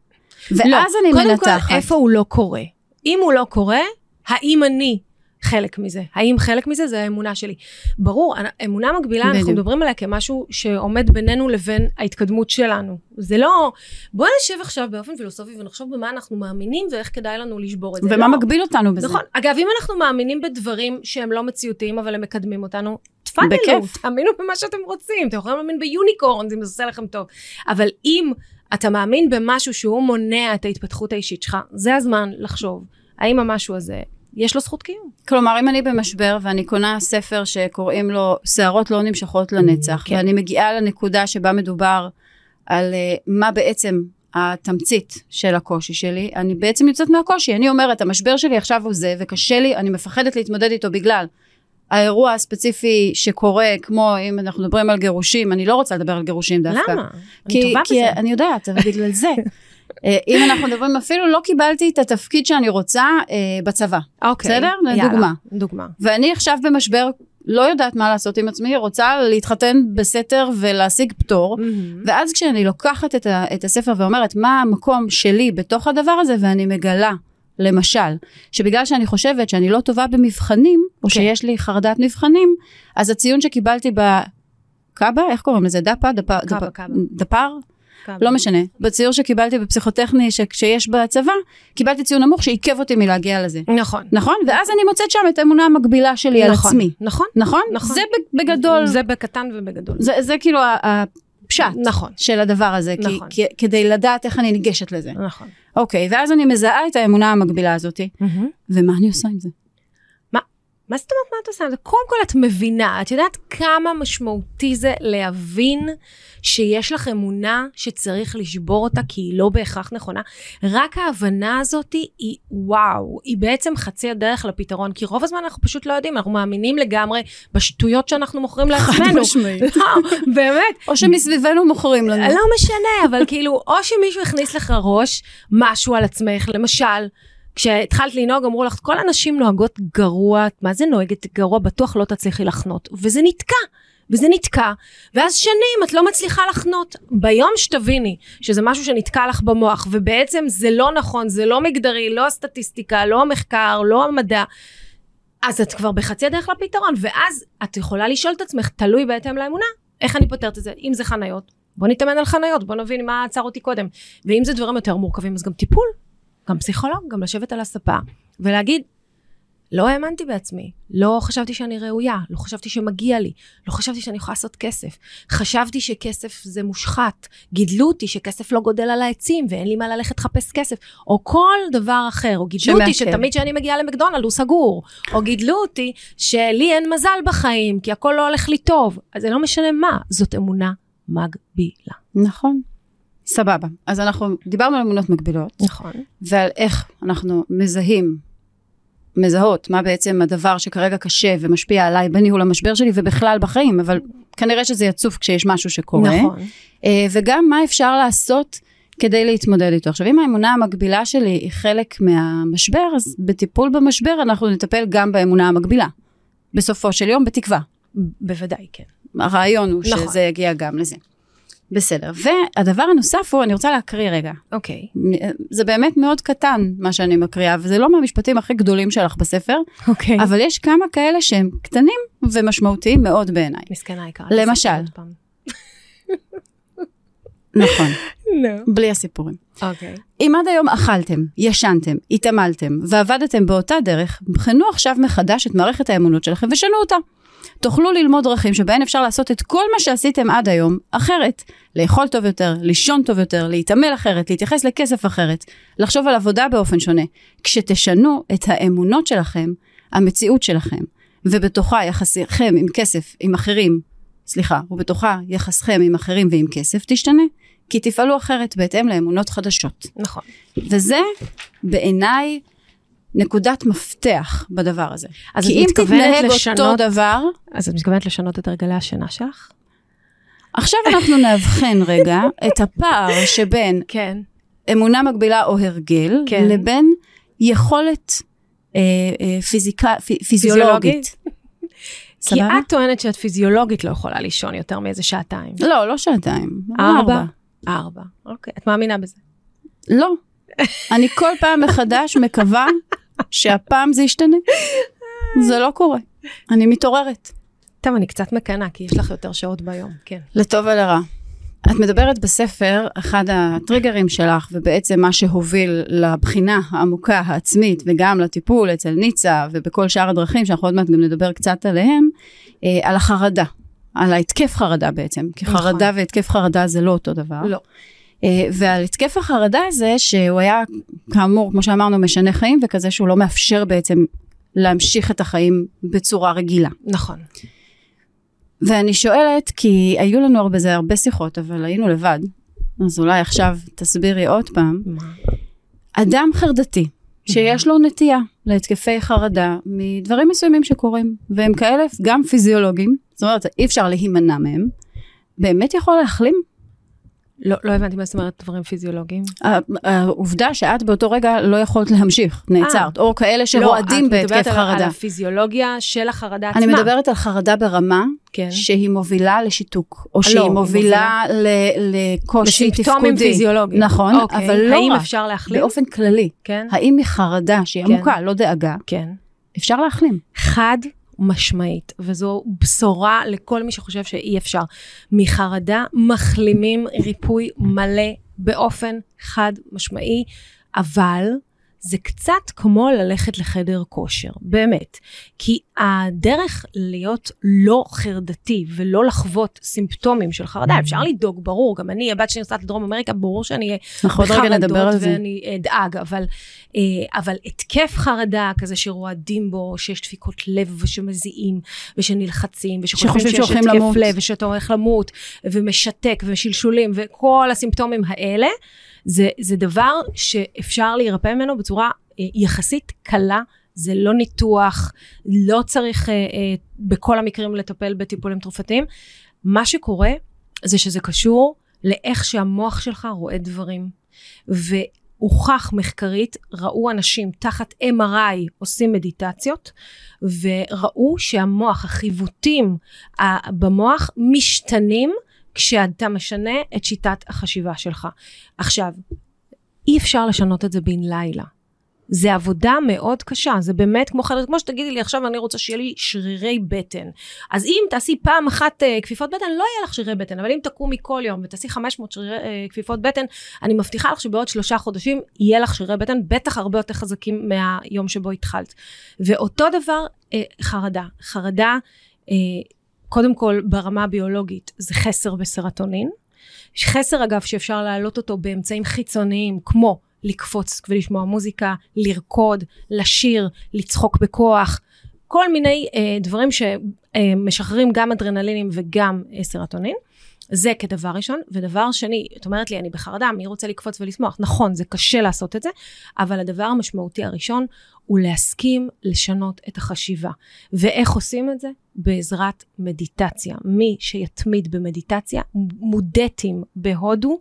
[0.51, 1.67] ואז לא, אני קודם מנתחת.
[1.67, 2.63] כל, איפה הוא לא קורה?
[3.05, 3.81] אם הוא לא קורה,
[4.27, 4.99] האם אני
[5.41, 6.03] חלק מזה?
[6.15, 7.55] האם חלק מזה זה האמונה שלי?
[7.99, 9.49] ברור, אמונה אנחנו בדיוק.
[9.49, 12.97] מדברים עליה כמשהו שעומד בינינו לבין ההתקדמות שלנו.
[13.17, 13.71] זה לא,
[14.13, 18.15] בוא נשב עכשיו באופן פילוסופי ונחשוב במה אנחנו מאמינים ואיך כדאי לנו לשבור את זה.
[18.15, 18.37] ומה לא.
[18.37, 19.07] מגביל אותנו בזה.
[19.07, 19.21] נכון.
[19.33, 23.57] אגב, אם אנחנו מאמינים בדברים שהם לא מציאותיים, אבל הם מקדמים אותנו, תפאדלו.
[24.01, 25.27] תאמינו במה שאתם רוצים.
[25.27, 27.27] אתם יכולים להאמין ביוניקורנס, אם זה עושה לכם טוב.
[27.67, 28.31] אבל אם
[28.73, 32.83] אתה מאמין במשהו שהוא מונע את ההתפתחות האישית שלך, זה הזמן לחשוב,
[33.19, 34.01] האם המשהו הזה,
[34.37, 35.09] יש לו זכות קיום?
[35.27, 40.15] כלומר, אם אני במשבר ואני קונה ספר שקוראים לו שערות לא נמשכות לנצח, כן.
[40.15, 42.07] ואני מגיעה לנקודה שבה מדובר
[42.65, 44.01] על uh, מה בעצם
[44.33, 47.55] התמצית של הקושי שלי, אני בעצם יוצאת מהקושי.
[47.55, 51.25] אני אומרת, המשבר שלי עכשיו הוא זה, וקשה לי, אני מפחדת להתמודד איתו בגלל
[51.91, 56.63] האירוע הספציפי שקורה, כמו אם אנחנו מדברים על גירושים, אני לא רוצה לדבר על גירושים
[56.63, 56.91] דווקא.
[56.91, 57.07] למה?
[57.49, 58.11] כי, אני טובה כי בזה.
[58.11, 59.27] אני יודעת, אבל בגלל זה.
[60.05, 63.99] אה, אם אנחנו מדברים, אפילו לא קיבלתי את התפקיד שאני רוצה אה, בצבא.
[64.21, 64.51] אוקיי.
[64.51, 64.71] בסדר?
[64.85, 65.33] יאללה, לדוגמה.
[65.53, 65.87] דוגמה.
[65.99, 67.09] ואני עכשיו במשבר,
[67.45, 71.57] לא יודעת מה לעשות עם עצמי, רוצה להתחתן בסתר ולהשיג פטור.
[71.57, 72.03] מהמם.
[72.05, 76.65] ואז כשאני לוקחת את, ה, את הספר ואומרת מה המקום שלי בתוך הדבר הזה, ואני
[76.65, 77.11] מגלה,
[77.59, 78.15] למשל,
[78.51, 81.13] שבגלל שאני חושבת שאני לא טובה במבחנים, או כן.
[81.13, 82.55] שיש לי חרדת מבחנים,
[82.95, 85.81] אז הציון שקיבלתי בקאבה, איך קוראים לזה?
[85.81, 86.11] דפה?
[86.11, 86.37] דפה?
[86.45, 86.83] דפה-.
[87.11, 87.49] דפר?
[88.21, 88.57] לא משנה.
[88.79, 91.31] בציור שקיבלתי בפסיכוטכני ש- שיש בצבא,
[91.75, 93.61] קיבלתי ציון נמוך שעיכב אותי מלהגיע לזה.
[93.77, 94.03] נכון.
[94.11, 94.35] נכון?
[94.47, 96.89] ואז אני מוצאת שם את האמונה המקבילה שלי על נכון, עצמי.
[97.01, 97.27] נכון.
[97.35, 97.61] נכון?
[97.73, 97.95] נכון.
[97.95, 98.01] זה
[98.33, 99.95] בגדול, זה, בקטן ובגדול.
[99.99, 102.11] זה, זה כאילו הפשט נכון.
[102.17, 103.27] של הדבר הזה, נכון.
[103.29, 105.11] כי, כי, כדי לדעת איך אני ניגשת לזה.
[105.13, 105.47] נכון.
[105.75, 108.01] אוקיי, ואז אני מזהה את האמונה המקבילה הזאת,
[108.69, 109.49] ומה אני עושה עם זה?
[110.89, 111.65] מה זאת אומרת מה את עושה?
[111.83, 115.89] קודם כל את מבינה, את יודעת כמה משמעותי זה להבין
[116.41, 120.21] שיש לך אמונה שצריך לשבור אותה כי היא לא בהכרח נכונה.
[120.63, 125.85] רק ההבנה הזאת היא וואו, היא בעצם חצי הדרך לפתרון, כי רוב הזמן אנחנו פשוט
[125.85, 127.21] לא יודעים, אנחנו מאמינים לגמרי
[127.53, 129.21] בשטויות שאנחנו מוכרים לעצמנו.
[129.21, 129.75] משמעית.
[129.75, 129.85] לא,
[130.33, 130.75] באמת.
[130.87, 132.33] או שמסביבנו מוכרים לנו.
[132.33, 137.07] לא משנה, אבל כאילו, או שמישהו הכניס לך ראש משהו על עצמך, למשל,
[137.57, 141.59] כשהתחלת לנהוג אמרו לך, כל הנשים נוהגות גרוע, מה זה נוהגת גרוע?
[141.59, 142.89] בטוח לא תצליחי לחנות.
[142.93, 143.55] וזה נתקע,
[144.09, 144.73] וזה נתקע,
[145.13, 146.95] ואז שנים את לא מצליחה לחנות.
[147.11, 152.27] ביום שתביני שזה משהו שנתקע לך במוח, ובעצם זה לא נכון, זה לא מגדרי, לא
[152.27, 154.43] הסטטיסטיקה, לא המחקר, לא המדע,
[155.43, 159.65] אז את כבר בחצי הדרך לפתרון, ואז את יכולה לשאול את עצמך, תלוי בהתאם לאמונה,
[160.01, 160.73] איך אני פותרת את זה?
[160.83, 163.87] אם זה חניות, בוא נתאמן על חניות, בוא נבין מה עצר אותי קודם.
[164.25, 165.87] ואם זה דברים יותר מורכבים, אז גם טיפול,
[166.49, 167.97] גם פסיכולוג, גם לשבת על הספה
[168.39, 168.81] ולהגיד,
[169.71, 173.31] לא האמנתי בעצמי, לא חשבתי שאני ראויה, לא חשבתי שמגיע לי,
[173.67, 174.97] לא חשבתי שאני יכולה לעשות כסף.
[175.31, 180.19] חשבתי שכסף זה מושחת, גידלו אותי שכסף לא גודל על העצים ואין לי מה ללכת
[180.19, 180.75] לחפש כסף,
[181.07, 183.11] או כל דבר אחר, או גידלו אותי שמעכב.
[183.11, 184.83] שתמיד כשאני מגיעה למקדונלד הוא סגור,
[185.13, 188.99] או גידלו אותי שלי אין מזל בחיים, כי הכל לא הולך לי טוב.
[189.13, 190.71] אז זה לא משנה מה, זאת אמונה
[191.09, 191.95] מגבילה.
[192.15, 192.61] נכון.
[193.27, 193.67] סבבה.
[193.85, 195.91] אז אנחנו דיברנו על אמונות מגבילות, נכון.
[196.21, 198.17] ועל איך אנחנו מזהים,
[199.17, 203.99] מזהות, מה בעצם הדבר שכרגע קשה ומשפיע עליי בניהול המשבר שלי ובכלל בחיים, אבל
[204.37, 206.17] כנראה שזה יצוף כשיש משהו שקורה.
[206.17, 206.39] נכון.
[206.85, 208.59] אה, וגם מה אפשר לעשות
[208.99, 209.89] כדי להתמודד איתו.
[209.89, 215.47] עכשיו, אם האמונה המקבילה שלי היא חלק מהמשבר, אז בטיפול במשבר אנחנו נטפל גם באמונה
[215.47, 215.87] המקבילה.
[216.53, 217.59] בסופו של יום, בתקווה.
[218.21, 218.83] בוודאי, כן.
[219.19, 220.07] הרעיון הוא נכון.
[220.07, 220.95] שזה יגיע גם לזה.
[221.71, 222.11] בסדר.
[222.15, 224.31] והדבר הנוסף הוא, אני רוצה להקריא רגע.
[224.51, 224.87] אוקיי.
[225.51, 229.57] זה באמת מאוד קטן מה שאני מקריאה, וזה לא מהמשפטים הכי גדולים שלך בספר,
[229.87, 230.17] אוקיי.
[230.23, 231.99] אבל יש כמה כאלה שהם קטנים
[232.31, 233.63] ומשמעותיים מאוד בעיניי.
[233.71, 234.27] מסכנה יקרה.
[234.31, 234.69] למשל.
[237.55, 237.87] נכון,
[238.41, 238.73] נו.
[238.73, 239.35] בלי הסיפורים.
[239.61, 239.95] אוקיי.
[240.21, 246.23] אם עד היום אכלתם, ישנתם, התעמלתם ועבדתם באותה דרך, בחנו עכשיו מחדש את מערכת האמונות
[246.23, 246.95] שלכם ושנו אותה.
[247.59, 251.43] תוכלו ללמוד דרכים שבהן אפשר לעשות את כל מה שעשיתם עד היום אחרת.
[251.75, 255.45] לאכול טוב יותר, לישון טוב יותר, להתעמל אחרת, להתייחס לכסף אחרת,
[255.79, 257.01] לחשוב על עבודה באופן שונה.
[257.43, 259.49] כשתשנו את האמונות שלכם,
[259.91, 260.83] המציאות שלכם,
[261.25, 263.79] ובתוכה יחסיכם עם כסף, עם אחרים,
[264.27, 267.23] סליחה, ובתוכה יחסכם עם אחרים ועם כסף, תשתנה.
[267.69, 269.85] כי תפעלו אחרת בהתאם לאמונות חדשות.
[269.95, 270.23] נכון.
[270.57, 270.99] וזה
[271.63, 272.39] בעיניי
[273.15, 275.07] נקודת מפתח בדבר הזה.
[275.35, 279.51] אז כי אם תתנהג אותו לשנות- דבר, אז את מתכוונת לשנות את הרגלי השינה שלך?
[280.53, 284.17] עכשיו אנחנו נאבחן רגע את הפער שבין כן.
[284.71, 286.47] אמונה מקבילה או הרגל, כן.
[286.47, 286.93] לבין
[287.39, 288.11] יכולת
[288.75, 288.81] אה,
[289.21, 291.15] אה, פיזיקה, פי, פיזיולוגית.
[292.29, 292.41] כי?
[292.41, 295.55] את טוענת שאת פיזיולוגית לא יכולה לישון יותר מאיזה שעתיים.
[295.59, 296.61] לא, לא שעתיים.
[296.79, 297.23] ארבע?
[297.67, 298.01] ארבע.
[298.25, 298.53] אוקיי.
[298.57, 299.15] את מאמינה בזה?
[299.87, 300.13] לא.
[300.91, 302.67] אני כל פעם מחדש מקווה
[303.31, 304.37] שהפעם זה ישתנה.
[305.41, 305.99] זה לא קורה.
[306.51, 307.31] אני מתעוררת.
[307.81, 309.91] טוב, אני קצת מקנאה, כי יש לך יותר שעות ביום.
[310.05, 310.19] כן.
[310.35, 310.99] לטוב ולרע.
[311.71, 318.91] את מדברת בספר, אחד הטריגרים שלך, ובעצם מה שהוביל לבחינה העמוקה העצמית, וגם לטיפול אצל
[318.91, 322.09] ניצה, ובכל שאר הדרכים, שאנחנו עוד מעט גם נדבר קצת עליהם,
[322.63, 323.43] אה, על החרדה.
[323.97, 325.57] על ההתקף חרדה בעצם, כי נכון.
[325.57, 327.41] חרדה והתקף חרדה זה לא אותו דבר.
[327.43, 327.59] לא.
[328.23, 330.63] אה, ועל התקף החרדה הזה, שהוא היה,
[331.13, 334.05] כאמור, כמו שאמרנו, משנה חיים, וכזה שהוא לא מאפשר בעצם
[334.55, 336.69] להמשיך את החיים בצורה רגילה.
[336.85, 337.19] נכון.
[338.61, 342.19] ואני שואלת, כי היו לנו הרבה זה הרבה שיחות, אבל היינו לבד,
[342.85, 344.81] אז אולי עכשיו תסבירי עוד פעם.
[344.85, 345.03] מה?
[345.93, 346.87] אדם חרדתי,
[347.25, 353.65] שיש לו נטייה להתקפי חרדה מדברים מסוימים שקורים, והם כאלה גם פיזיולוגיים, זאת אומרת, אי
[353.65, 354.67] אפשר להימנע מהם,
[355.37, 356.41] באמת יכול להחלים?
[357.45, 359.23] לא, לא הבנתי מה זאת אומרת דברים פיזיולוגיים.
[359.83, 364.51] העובדה שאת באותו רגע לא יכולת להמשיך, נעצרת, או כאלה שרועדים לא, את מדברת בהתקף
[364.51, 364.87] על- על חרדה.
[364.87, 366.63] הפיזיולוגיה של החרדה עצמה.
[366.63, 368.51] אני מדברת על חרדה ברמה כן.
[368.51, 371.47] שהיא מובילה לשיתוק, או לא, שהיא היא מובילה ל-
[371.95, 372.81] לקושי תפקודי.
[372.83, 373.83] לסימפטומים פיזיולוגיים.
[373.83, 374.45] נכון, אוקיי.
[374.45, 375.01] אבל לא האם רק.
[375.01, 375.61] אפשר להחלים?
[375.61, 376.29] באופן כללי.
[376.43, 376.67] כן.
[376.71, 377.91] האם מחרדה שהיא כן.
[377.93, 379.07] עמוקה, לא דאגה, כן.
[379.57, 380.19] אפשר להחלים?
[380.35, 380.77] חד
[381.19, 384.61] משמעית, וזו בשורה לכל מי שחושב שאי אפשר.
[385.11, 390.23] מחרדה מחלימים ריפוי מלא באופן חד משמעי,
[390.75, 391.23] אבל
[391.79, 394.97] זה קצת כמו ללכת לחדר כושר, באמת.
[395.39, 402.11] כי הדרך להיות לא חרדתי ולא לחוות סימפטומים של חרדה, אפשר לדאוג, ברור, גם אני,
[402.11, 403.77] הבת שלי נוסעת לדרום אמריקה, ברור שאני אהיה
[404.97, 405.09] זה.
[405.09, 406.23] ואני אדאג, אבל,
[406.75, 406.81] אה,
[407.19, 411.59] אבל התקף חרדה כזה שרועדים בו, שיש דפיקות לב ושמזיעים
[411.97, 413.95] ושנלחצים ושחושבים שחושבים שיש התקף למות.
[413.95, 415.11] לב ושאתה הולך למות
[415.43, 418.47] ומשתק ושלשולים וכל הסימפטומים האלה,
[419.07, 423.41] זה, זה דבר שאפשר להירפא ממנו בצורה אה, יחסית קלה.
[423.73, 424.91] זה לא ניתוח,
[425.25, 428.85] לא צריך אה, אה, בכל המקרים לטפל בטיפולים תרופתיים.
[429.43, 430.11] מה שקורה
[430.65, 433.89] זה שזה קשור לאיך שהמוח שלך רואה דברים.
[434.47, 439.71] והוכח מחקרית, ראו אנשים תחת MRI עושים מדיטציות,
[440.21, 442.77] וראו שהמוח, החיווטים
[443.49, 445.13] במוח משתנים
[445.57, 448.07] כשאתה משנה את שיטת החשיבה שלך.
[448.57, 448.91] עכשיו,
[449.87, 451.43] אי אפשר לשנות את זה בן לילה.
[452.07, 455.77] זה עבודה מאוד קשה, זה באמת כמו חדר, כמו שתגידי לי עכשיו אני רוצה שיהיה
[455.77, 457.09] לי שרירי בטן.
[457.51, 460.59] אז אם תעשי פעם אחת uh, כפיפות בטן, לא יהיה לך שרירי בטן, אבל אם
[460.63, 463.25] תקומי כל יום ותעשי 500 שרירי uh, כפיפות בטן,
[463.63, 468.07] אני מבטיחה לך שבעוד שלושה חודשים יהיה לך שרירי בטן, בטח הרבה יותר חזקים מהיום
[468.07, 468.73] שבו התחלת.
[469.19, 471.03] ואותו דבר, uh, חרדה.
[471.21, 471.77] חרדה,
[472.25, 472.76] uh,
[473.09, 476.09] קודם כל ברמה הביולוגית, זה חסר בסרטונין.
[476.83, 484.79] חסר אגב שאפשר להעלות אותו באמצעים חיצוניים כמו לקפוץ ולשמוע מוזיקה, לרקוד, לשיר, לצחוק בכוח,
[485.27, 489.95] כל מיני אה, דברים שמשחררים גם אדרנלינים וגם אה, סרטונין.
[490.51, 491.41] זה כדבר ראשון.
[491.51, 494.37] ודבר שני, את אומרת לי, אני בחרדה, מי רוצה לקפוץ ולשמוח?
[494.39, 495.69] נכון, זה קשה לעשות את זה,
[496.19, 497.65] אבל הדבר המשמעותי הראשון
[498.05, 500.31] הוא להסכים לשנות את החשיבה.
[500.73, 501.69] ואיך עושים את זה?
[501.97, 503.55] בעזרת מדיטציה.
[503.65, 505.41] מי שיתמיד במדיטציה,
[505.79, 507.39] מודטים בהודו,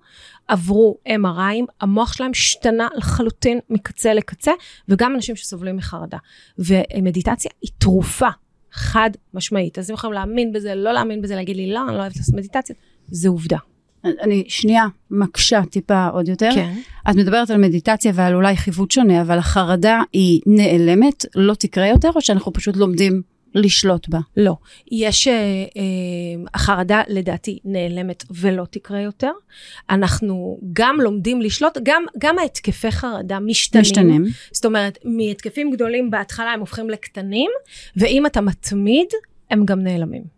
[0.49, 4.53] עברו MRIים, המוח שלהם השתנה לחלוטין מקצה לקצה,
[4.89, 6.19] וגם אנשים שסובלים מחרדה.
[6.59, 8.29] ומדיטציה היא תרופה.
[8.73, 9.79] חד משמעית.
[9.79, 12.35] אז הם יכולים להאמין בזה, לא להאמין בזה, להגיד לי, לא, אני לא אוהבת לעשות
[12.35, 12.77] מדיטציה,
[13.09, 13.59] זה עובדה.
[14.05, 16.51] אני שנייה מקשה טיפה עוד יותר.
[16.55, 16.75] כן.
[17.11, 22.11] את מדברת על מדיטציה ועל אולי חיווט שונה, אבל החרדה היא נעלמת, לא תקרה יותר,
[22.15, 23.23] או שאנחנו פשוט לומדים
[23.57, 24.19] לשלוט בה?
[24.37, 24.57] לא.
[24.93, 25.83] יש, אה, אה,
[26.55, 29.31] החרדה לדעתי נעלמת ולא תקרה יותר.
[29.91, 33.83] אנחנו גם לומדים לשלוט, גם, גם ההתקפי חרדה משתנים.
[33.83, 34.25] משתנים.
[34.53, 37.51] זאת אומרת, מהתקפים גדולים בהתחלה הם הופכים לקטנים,
[37.97, 39.09] ואם אתה מתמיד,
[39.51, 40.37] הם גם נעלמים.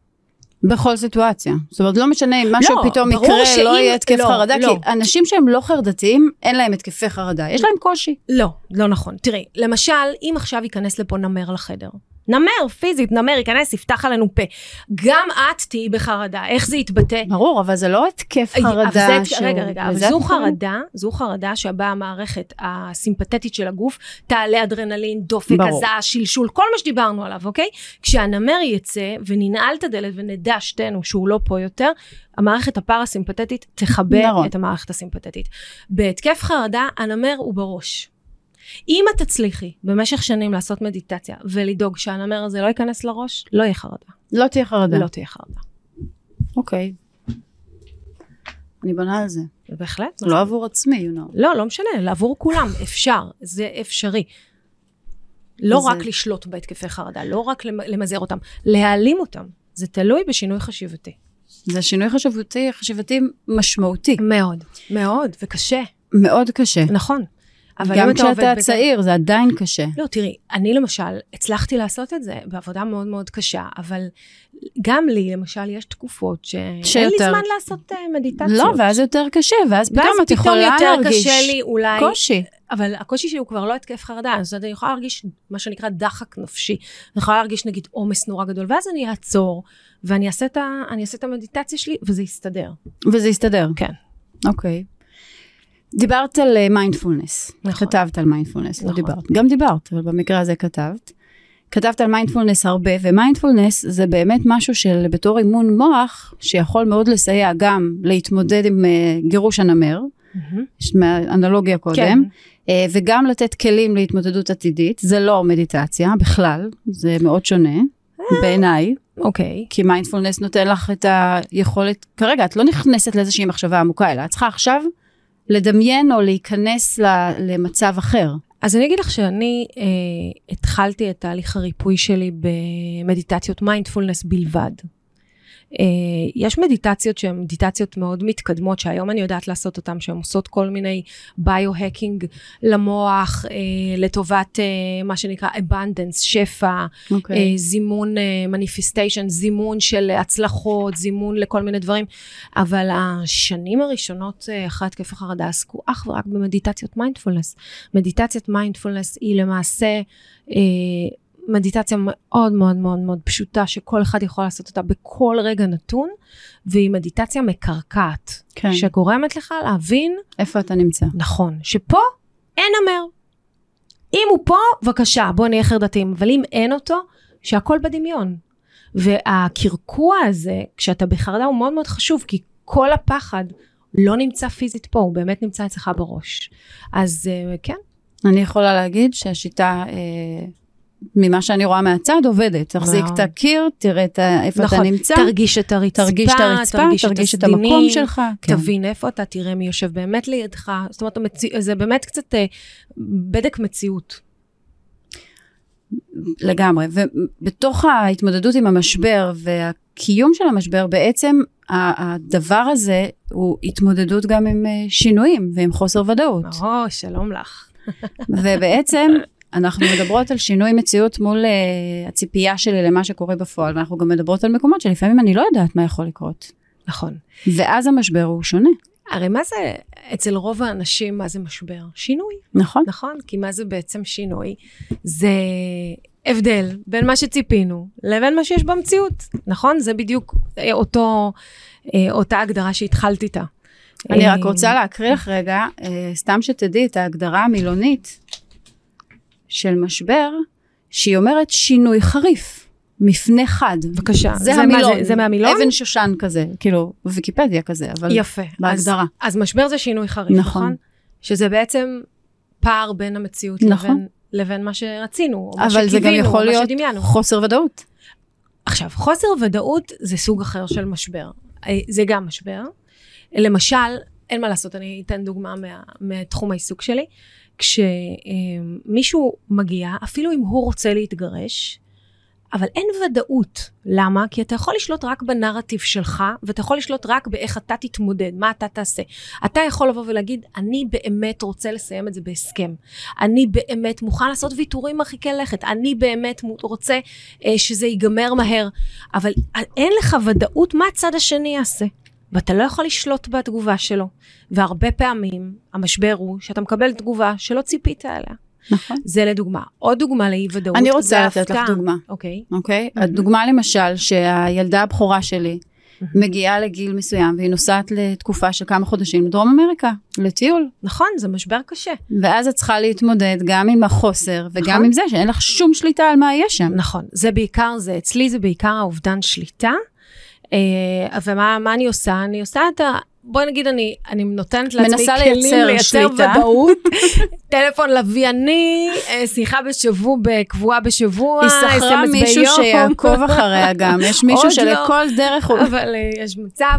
[0.62, 1.53] בכל סיטואציה.
[1.71, 4.59] זאת אומרת, לא משנה אם משהו לא, פתאום יקרה, שאם- לא יהיה התקף לא, חרדה,
[4.59, 4.77] לא.
[4.85, 8.14] כי אנשים שהם לא חרדתיים, אין להם התקפי חרדה, יש להם קושי.
[8.29, 9.16] לא, לא נכון.
[9.23, 9.93] תראי, למשל,
[10.23, 11.89] אם עכשיו ייכנס לפה נמר לחדר,
[12.29, 14.43] נמר, פיזית, נמר ייכנס, יפתח עלינו פה.
[14.95, 17.22] גם את תהיי בחרדה, איך זה יתבטא?
[17.29, 18.91] ברור, אבל זה לא התקף אבל חרדה.
[18.91, 20.20] זה, שהוא- רגע, רגע, אבל זו?
[20.20, 25.57] חרדה, זו חרדה שבה המערכת הסימפתטית של הגוף תעלה אדרנלין, דופק.
[25.68, 27.68] הזעה, שלשול, כל מה שדיברנו עליו, אוקיי?
[28.03, 31.91] כשהנמר יצא וננעל את הדלת ונדע שתינו שהוא לא פה יותר,
[32.39, 34.47] המערכת הפרסימפתטית תכבה נכון.
[34.47, 35.49] את המערכת הסימפתטית.
[35.91, 38.09] בהתקף חרדה, הנמר הוא בראש.
[38.89, 43.75] אם את תצליחי במשך שנים לעשות מדיטציה ולדאוג שהנמר הזה לא ייכנס לראש, לא יהיה
[43.75, 43.97] חרדה.
[44.33, 44.99] לא תהיה חרדה.
[44.99, 45.61] לא תהיה חרדה.
[46.57, 46.93] אוקיי.
[48.85, 49.41] אני בונה על זה.
[49.69, 50.23] בהחלט.
[50.23, 51.31] לא עבור עצמי, you know.
[51.35, 54.25] לא, לא משנה, לעבור כולם, אפשר, זה אפשרי.
[55.61, 59.47] לא זה- רק לשלוט בהתקפי חרדה, לא רק למ- למזער אותם, להעלים אותם.
[59.75, 61.12] זה תלוי בשינוי חשיבתי.
[61.49, 64.16] זה שינוי חשיבתי, חשיבתי משמעותי.
[64.21, 65.83] מאוד, מאוד, וקשה,
[66.14, 66.85] מאוד קשה.
[66.85, 67.25] נכון.
[67.81, 69.87] אבל גם כשאתה צעיר, זה עדיין קשה.
[69.99, 74.01] לא, תראי, אני למשל, הצלחתי לעשות את זה בעבודה מאוד מאוד קשה, אבל
[74.83, 78.51] גם לי, למשל, יש תקופות שאין לי זמן לעשות uh, מדיטציות.
[78.51, 82.45] לא, ואז יותר קשה, ואז פתאום ואז את יכולה יותר להרגיש קשה לי אולי, קושי.
[82.70, 86.39] אבל הקושי שלי הוא כבר לא התקף חרדה, אז אני יכולה להרגיש מה שנקרא דחק
[86.39, 86.72] נפשי.
[86.72, 89.62] אני יכולה להרגיש נגיד עומס נורא גדול, ואז אני אעצור,
[90.05, 92.70] ואני אעשה את, ה, אעשה את המדיטציה שלי, וזה יסתדר.
[93.12, 93.68] וזה יסתדר.
[93.76, 93.93] כן.
[94.47, 94.85] אוקיי.
[95.95, 97.53] דיברת על מיינדפולנס.
[97.64, 97.89] נכון.
[97.89, 99.05] כתבת על מיינדפולנס, לא נכון.
[99.05, 99.32] דיברת.
[99.32, 101.12] גם דיברת, אבל במקרה הזה כתבת.
[101.70, 107.53] כתבת על מיינדפולנס הרבה, ומיינדפולנס זה באמת משהו של בתור אימון מוח, שיכול מאוד לסייע
[107.57, 110.01] גם להתמודד עם אה, גירוש הנמר,
[110.80, 112.18] יש מהאנלוגיה קודם, כן.
[112.68, 114.99] אה, וגם לתת כלים להתמודדות עתידית.
[114.99, 117.78] זה לא מדיטציה בכלל, זה מאוד שונה
[118.43, 118.95] בעיניי.
[119.18, 119.66] אוקיי.
[119.70, 121.05] כי מיינדפולנס נותן לך את
[121.51, 124.82] היכולת, כרגע את לא נכנסת לאיזושהי מחשבה עמוקה, אלא את צריכה עכשיו
[125.49, 126.99] לדמיין או להיכנס
[127.39, 128.33] למצב אחר.
[128.63, 129.83] אז אני אגיד לך שאני אה,
[130.51, 134.71] התחלתי את תהליך הריפוי שלי במדיטציות מיינדפולנס בלבד.
[135.73, 135.85] אה,
[136.35, 141.03] יש מדיטציות שהן מדיטציות מאוד מתקדמות, שהיום אני יודעת לעשות אותן, שהן עושות כל מיני
[141.39, 142.25] ביו-הקינג
[142.62, 143.57] למוח, אה,
[143.97, 144.64] לטובת אה,
[145.05, 147.37] מה שנקרא abundance, שפע, אוקיי.
[147.37, 148.14] אה, זימון
[148.49, 152.05] manifestation, זימון של הצלחות, זימון לכל מיני דברים,
[152.57, 157.57] אבל השנים הראשונות אחרי התקף החרדה עסקו אך ורק במדיטציות מיינדפולנס.
[157.95, 160.01] מדיטציית מיינדפולנס היא למעשה
[161.49, 166.09] מדיטציה מאוד מאוד מאוד מאוד פשוטה, שכל אחד יכול לעשות אותה בכל רגע נתון,
[166.67, 168.73] והיא מדיטציה מקרקעת, כן.
[168.73, 171.07] שגורמת לך להבין איפה אתה נמצא?
[171.15, 171.99] נכון, שפה
[172.57, 173.05] אין נמר.
[174.15, 177.01] אם הוא פה, בבקשה, בוא נהיה חרדתיים, אבל אם אין אותו,
[177.43, 178.37] שהכל בדמיון.
[178.95, 183.45] והקרקוע הזה, כשאתה בחרדה, הוא מאוד מאוד חשוב, כי כל הפחד
[183.95, 186.51] לא נמצא פיזית פה, הוא באמת נמצא אצלך בראש.
[186.93, 187.77] אז אה, כן,
[188.25, 190.47] אני יכולה להגיד שהשיטה אה,
[191.17, 192.69] ממה שאני רואה מהצד, עובדת.
[192.69, 193.05] תחזיק.
[193.15, 196.79] את הקיר, תראה את ה- איפה נכון, אתה נמצא, תרגיש את הרצפה, תרגיש את הרצפה,
[197.09, 198.21] תרגיש את המקום הסדינים, שלך.
[198.43, 198.57] כן.
[198.57, 200.73] תבין איפה אתה, תראה מי יושב באמת לידך.
[200.91, 202.45] זאת אומרת, המציא, זה באמת קצת אה,
[203.31, 204.21] בדק מציאות.
[206.41, 206.87] לגמרי.
[206.91, 214.71] ובתוך ההתמודדות עם המשבר והקיום של המשבר, בעצם הדבר הזה הוא התמודדות גם עם אה,
[214.89, 216.45] שינויים ועם חוסר ודאות.
[216.63, 217.69] או, שלום לך.
[218.29, 219.11] ובעצם
[219.55, 224.45] אנחנו מדברות על שינוי מציאות מול uh, הציפייה שלי למה שקורה בפועל, ואנחנו גם מדברות
[224.45, 226.53] על מקומות שלפעמים אני לא יודעת מה יכול לקרות.
[226.89, 227.17] נכון.
[227.57, 228.71] ואז המשבר הוא שונה,
[229.11, 229.75] הרי מה זה,
[230.15, 231.81] אצל רוב האנשים, מה זה משבר?
[231.95, 232.85] שינוי, נכון?
[232.87, 233.19] נכון?
[233.27, 234.55] כי מה זה בעצם שינוי?
[235.05, 235.29] זה
[236.27, 239.81] הבדל בין מה שציפינו לבין מה שיש במציאות, נכון?
[239.81, 241.33] זה בדיוק אה, אותו,
[241.95, 243.45] אה, אותה הגדרה שהתחלת איתה.
[244.11, 245.67] אני רק רוצה להקריא לך רגע,
[246.15, 248.21] סתם שתדעי את ההגדרה המילונית
[249.49, 250.31] של משבר,
[250.91, 252.69] שהיא אומרת שינוי חריף,
[253.01, 253.77] מפנה חד.
[253.85, 255.57] בבקשה, זה זה מה המילון, זה- זה מהמילון?
[255.57, 258.43] אבן שושן כזה, כאילו, ויקיפדיה כזה, אבל יפה.
[258.59, 259.03] בהגדרה.
[259.21, 260.63] אז, אז משבר זה שינוי חריף, נכון.
[260.63, 260.77] נכון?
[261.21, 262.01] שזה בעצם
[262.61, 263.91] פער בין המציאות נכון.
[263.91, 267.01] לבין, לבין מה שרצינו, או מה אבל זה גם שקיווינו, יכול או מה להיות שדמיינו.
[267.01, 267.85] חוסר ודאות.
[268.67, 271.31] עכשיו, חוסר ודאות זה סוג אחר של משבר.
[271.67, 272.63] אה, זה גם משבר.
[273.37, 273.77] למשל,
[274.31, 275.69] אין מה לעשות, אני אתן דוגמה מה,
[276.01, 277.05] מתחום העיסוק שלי.
[277.59, 281.81] כשמישהו מגיע, אפילו אם הוא רוצה להתגרש,
[282.53, 283.71] אבל אין ודאות.
[283.87, 284.25] למה?
[284.31, 288.51] כי אתה יכול לשלוט רק בנרטיב שלך, ואתה יכול לשלוט רק באיך אתה תתמודד, מה
[288.51, 289.03] אתה תעשה.
[289.45, 292.75] אתה יכול לבוא ולהגיד, אני באמת רוצה לסיים את זה בהסכם.
[293.21, 295.65] אני באמת מוכן לעשות ויתורים מרחיקי לכת.
[295.65, 296.99] אני באמת רוצה
[297.45, 298.69] אה, שזה ייגמר מהר.
[299.15, 299.33] אבל
[299.77, 301.87] אין לך ודאות מה הצד השני יעשה.
[302.33, 304.09] ואתה לא יכול לשלוט בתגובה שלו.
[304.51, 308.35] והרבה פעמים המשבר הוא שאתה מקבל תגובה שלא ציפית עליה.
[308.70, 308.97] נכון.
[309.05, 309.62] זה לדוגמה.
[309.79, 310.76] עוד דוגמה לאי ודאות.
[310.76, 311.59] אני רוצה לתת לך.
[311.66, 311.95] דוגמה.
[312.09, 312.43] אוקיי.
[312.53, 312.91] אוקיי?
[312.95, 313.09] מהמם.
[313.11, 315.59] הדוגמה למשל, שהילדה הבכורה שלי
[316.01, 316.20] מהמם.
[316.20, 320.68] מגיעה לגיל מסוים והיא נוסעת לתקופה של כמה חודשים לדרום אמריקה, לטיול.
[320.83, 321.93] נכון, זה משבר קשה.
[322.20, 324.85] ואז את צריכה להתמודד גם עם החוסר וגם נכון.
[324.85, 326.72] עם זה שאין לך שום שליטה על מה יש שם.
[326.74, 329.72] נכון, זה בעיקר זה, אצלי זה בעיקר האובדן שליטה.
[330.53, 332.25] אה, ומה מה אני עושה?
[332.25, 332.99] אני עושה את ה...
[333.25, 336.09] בואי נגיד, אני, אני נותנת לעצמי מנסה כלים לייצר לייצר.
[336.15, 336.79] ודאות,
[337.51, 340.17] טלפון לווייני, אה, שיחה בשבוע,
[340.49, 342.45] קבועה בשבוע, היא שכרה מישהו.
[342.57, 345.61] שיעקוב אחריה גם, יש מישהו שלכל דרך הוא...
[345.61, 346.79] אבל אה, יש מצב.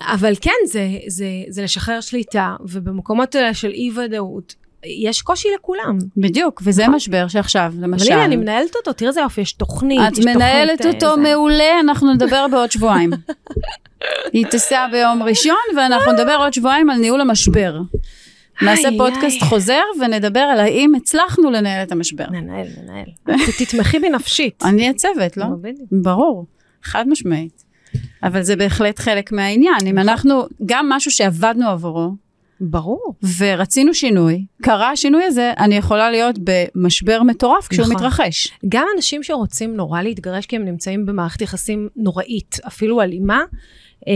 [0.00, 4.54] אבל כן, זה, זה, זה לשחרר שליטה, ובמקומות האלה של אי-ודאות,
[4.84, 5.98] יש קושי לכולם.
[6.16, 6.94] בדיוק, וזה נכון.
[6.94, 10.24] משבר שעכשיו, אבל למשל, הנה, אני מנהלת אותו, תראה איזה יופי, יש תוכנית, את יש
[10.24, 11.22] מנהלת תוכנית, אותו אה, זה.
[11.22, 13.10] מעולה, אנחנו נדבר בעוד שבועיים.
[14.32, 17.80] היא תיסע ביום ראשון, ואנחנו נדבר עוד שבועיים על ניהול המשבר.
[18.62, 19.42] נעשה פודקאסט.
[19.42, 22.24] חוזר ונדבר על האם הצלחנו לנהל את המשבר.
[22.30, 23.38] ננהל, ננהל.
[23.58, 24.62] תתמכי בי נפשית.
[24.64, 25.46] אני הצוות, לא?
[26.02, 26.46] ברור,
[26.82, 27.64] חד משמעית.
[28.22, 29.86] אבל זה בהחלט חלק מהעניין.
[29.86, 29.98] אם.
[29.98, 32.10] אנחנו, גם משהו שעבדנו עבורו,
[32.62, 33.14] ברור.
[33.38, 37.96] ורצינו שינוי, קרה השינוי הזה, אני יכולה להיות במשבר מטורף כשהוא נכון.
[37.96, 38.48] מתרחש.
[38.68, 43.42] גם אנשים שרוצים נורא להתגרש כי הם נמצאים במערכת יחסים נוראית, אפילו אלימה,
[44.08, 44.12] אה,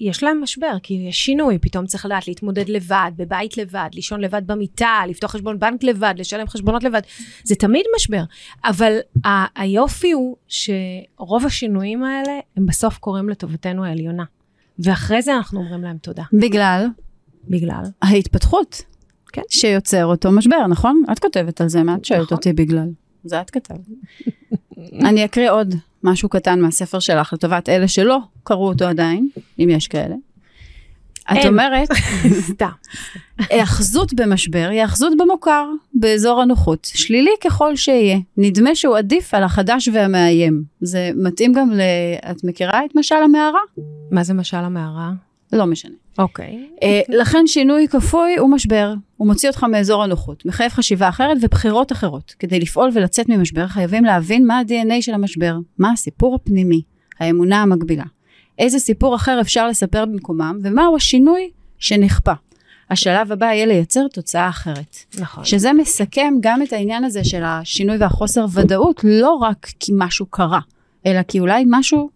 [0.00, 4.42] יש להם משבר, כי יש שינוי, פתאום צריך לדעת להתמודד לבד, בבית לבד, לישון לבד
[4.46, 7.00] במיטה, לפתוח חשבון בנק לבד, לשלם חשבונות לבד,
[7.44, 8.22] זה תמיד משבר.
[8.64, 14.24] אבל ה- היופי הוא שרוב השינויים האלה, הם בסוף קורים לטובתנו העליונה.
[14.78, 16.22] ואחרי זה אנחנו אומרים להם תודה.
[16.32, 16.86] בגלל
[17.48, 17.82] בגלל.
[18.02, 18.82] ההתפתחות
[19.32, 19.42] כן.
[19.50, 21.02] שיוצר אותו משבר, נכון?
[21.12, 22.36] את כותבת על זה, מה את שואלת נכון.
[22.36, 22.88] אותי בגלל?
[23.24, 23.78] זה את כתבת.
[25.08, 29.28] אני אקריא עוד משהו קטן מהספר שלך לטובת אלה שלא קראו אותו עדיין,
[29.58, 30.14] אם יש כאלה.
[31.32, 31.46] את.
[31.46, 31.88] אומרת,
[32.50, 32.68] סתם.
[33.38, 38.18] היאחזות במשבר היא היאחזות במוכר, באזור הנוחות, שלילי ככל שיהיה.
[38.36, 40.62] נדמה שהוא עדיף על החדש והמאיים.
[40.80, 41.80] זה מתאים גם ל...
[42.30, 43.60] את מכירה את משל המערה?
[44.10, 45.12] מה זה משל המערה?
[45.52, 46.03] לא משנה.
[46.18, 46.68] אוקיי.
[46.82, 51.92] אה, לכן שינוי כפוי הוא משבר, הוא מוציא אותך מאזור הנוחות, מחייב חשיבה אחרת ובחירות
[51.92, 52.34] אחרות.
[52.38, 56.82] כדי לפעול ולצאת ממשבר חייבים להבין מה ה-DNA של המשבר, מה הסיפור הפנימי,
[57.20, 58.04] האמונה המקבילה.
[58.58, 62.32] איזה סיפור אחר אפשר לספר במקומם, ומהו השינוי שנכפה.
[62.90, 64.96] השלב הבא יהיה לייצר תוצאה אחרת.
[65.18, 65.44] נכון.
[65.44, 70.60] שזה מסכם גם את העניין הזה של השינוי והחוסר ודאות, לא רק כי משהו קרה,
[71.06, 72.10] אלא כי אולי משהו,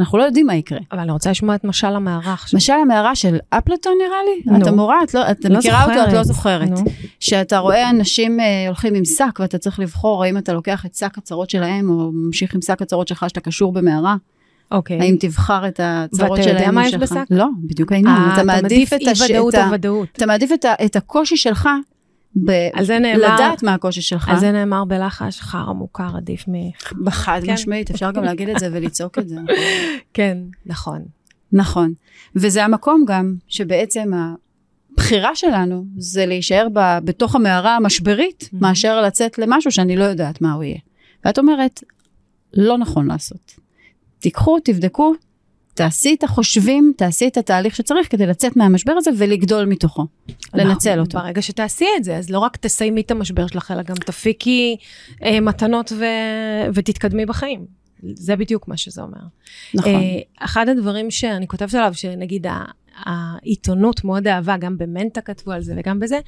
[0.00, 0.78] אנחנו לא יודעים מה יקרה.
[0.92, 2.56] אבל אני רוצה לשמוע את משל המערה עכשיו.
[2.56, 4.62] משל המערה של אפלטון נראה לי, נו.
[4.62, 6.68] את המורה, את, לא, את לא מכירה אותו, את לא זוכרת.
[6.68, 6.84] זוכרת.
[6.86, 6.90] נו.
[7.20, 11.18] שאתה רואה אנשים אה, הולכים עם שק ואתה צריך לבחור האם אתה לוקח את שק
[11.18, 14.16] הצרות שלהם או ממשיך עם שק הצרות שלך שאתה קשור במערה,
[14.72, 15.00] אוקיי.
[15.00, 16.94] האם תבחר את הצרות ואתה שלהם יודע או מה יש.
[16.94, 17.14] בשק?
[17.30, 20.08] לא, בדיוק העניין, אה, אתה מעדיף את אי ודאות או ודאות.
[20.12, 21.68] אתה מעדיף את ה- את הקושי שלך
[22.36, 24.28] ב- על זה נאמר, לדעת מה הקושי שלך.
[24.28, 26.52] על זה נאמר בלחש, חרא מוכר עדיף מ...
[27.04, 27.52] בחד כן.
[27.52, 29.36] משמעית, אפשר גם להגיד את זה ולצעוק את זה.
[30.14, 31.04] כן, נכון.
[31.52, 31.92] נכון.
[32.36, 34.10] וזה המקום גם שבעצם
[34.92, 38.48] הבחירה שלנו זה להישאר ב, בתוך המערה המשברית.
[38.52, 40.78] מאשר לצאת למשהו שאני לא יודעת מה הוא יהיה.
[41.24, 41.82] ואת אומרת,
[42.54, 43.54] לא נכון לעשות.
[44.18, 45.14] תיקחו, תבדקו,
[45.78, 50.06] תעשי את החושבים, תעשי את התהליך שצריך כדי לצאת מהמשבר הזה ולגדול מתוכו.
[50.54, 51.18] לנצל נכון, אותו.
[51.18, 54.76] ברגע שתעשי את זה, אז לא רק תסיימי את המשבר שלך, אלא גם תפיקי
[55.24, 56.04] אה, מתנות ו...
[56.74, 57.66] ותתקדמי בחיים.
[58.02, 59.20] זה בדיוק מה שזה אומר.
[59.74, 59.94] נכון.
[59.94, 60.00] אה,
[60.38, 62.64] אחד הדברים שאני כותבת עליו, שנגיד ה-
[63.04, 66.18] העיתונות מאוד אהבה, גם במנטה כתבו על זה וגם בזה,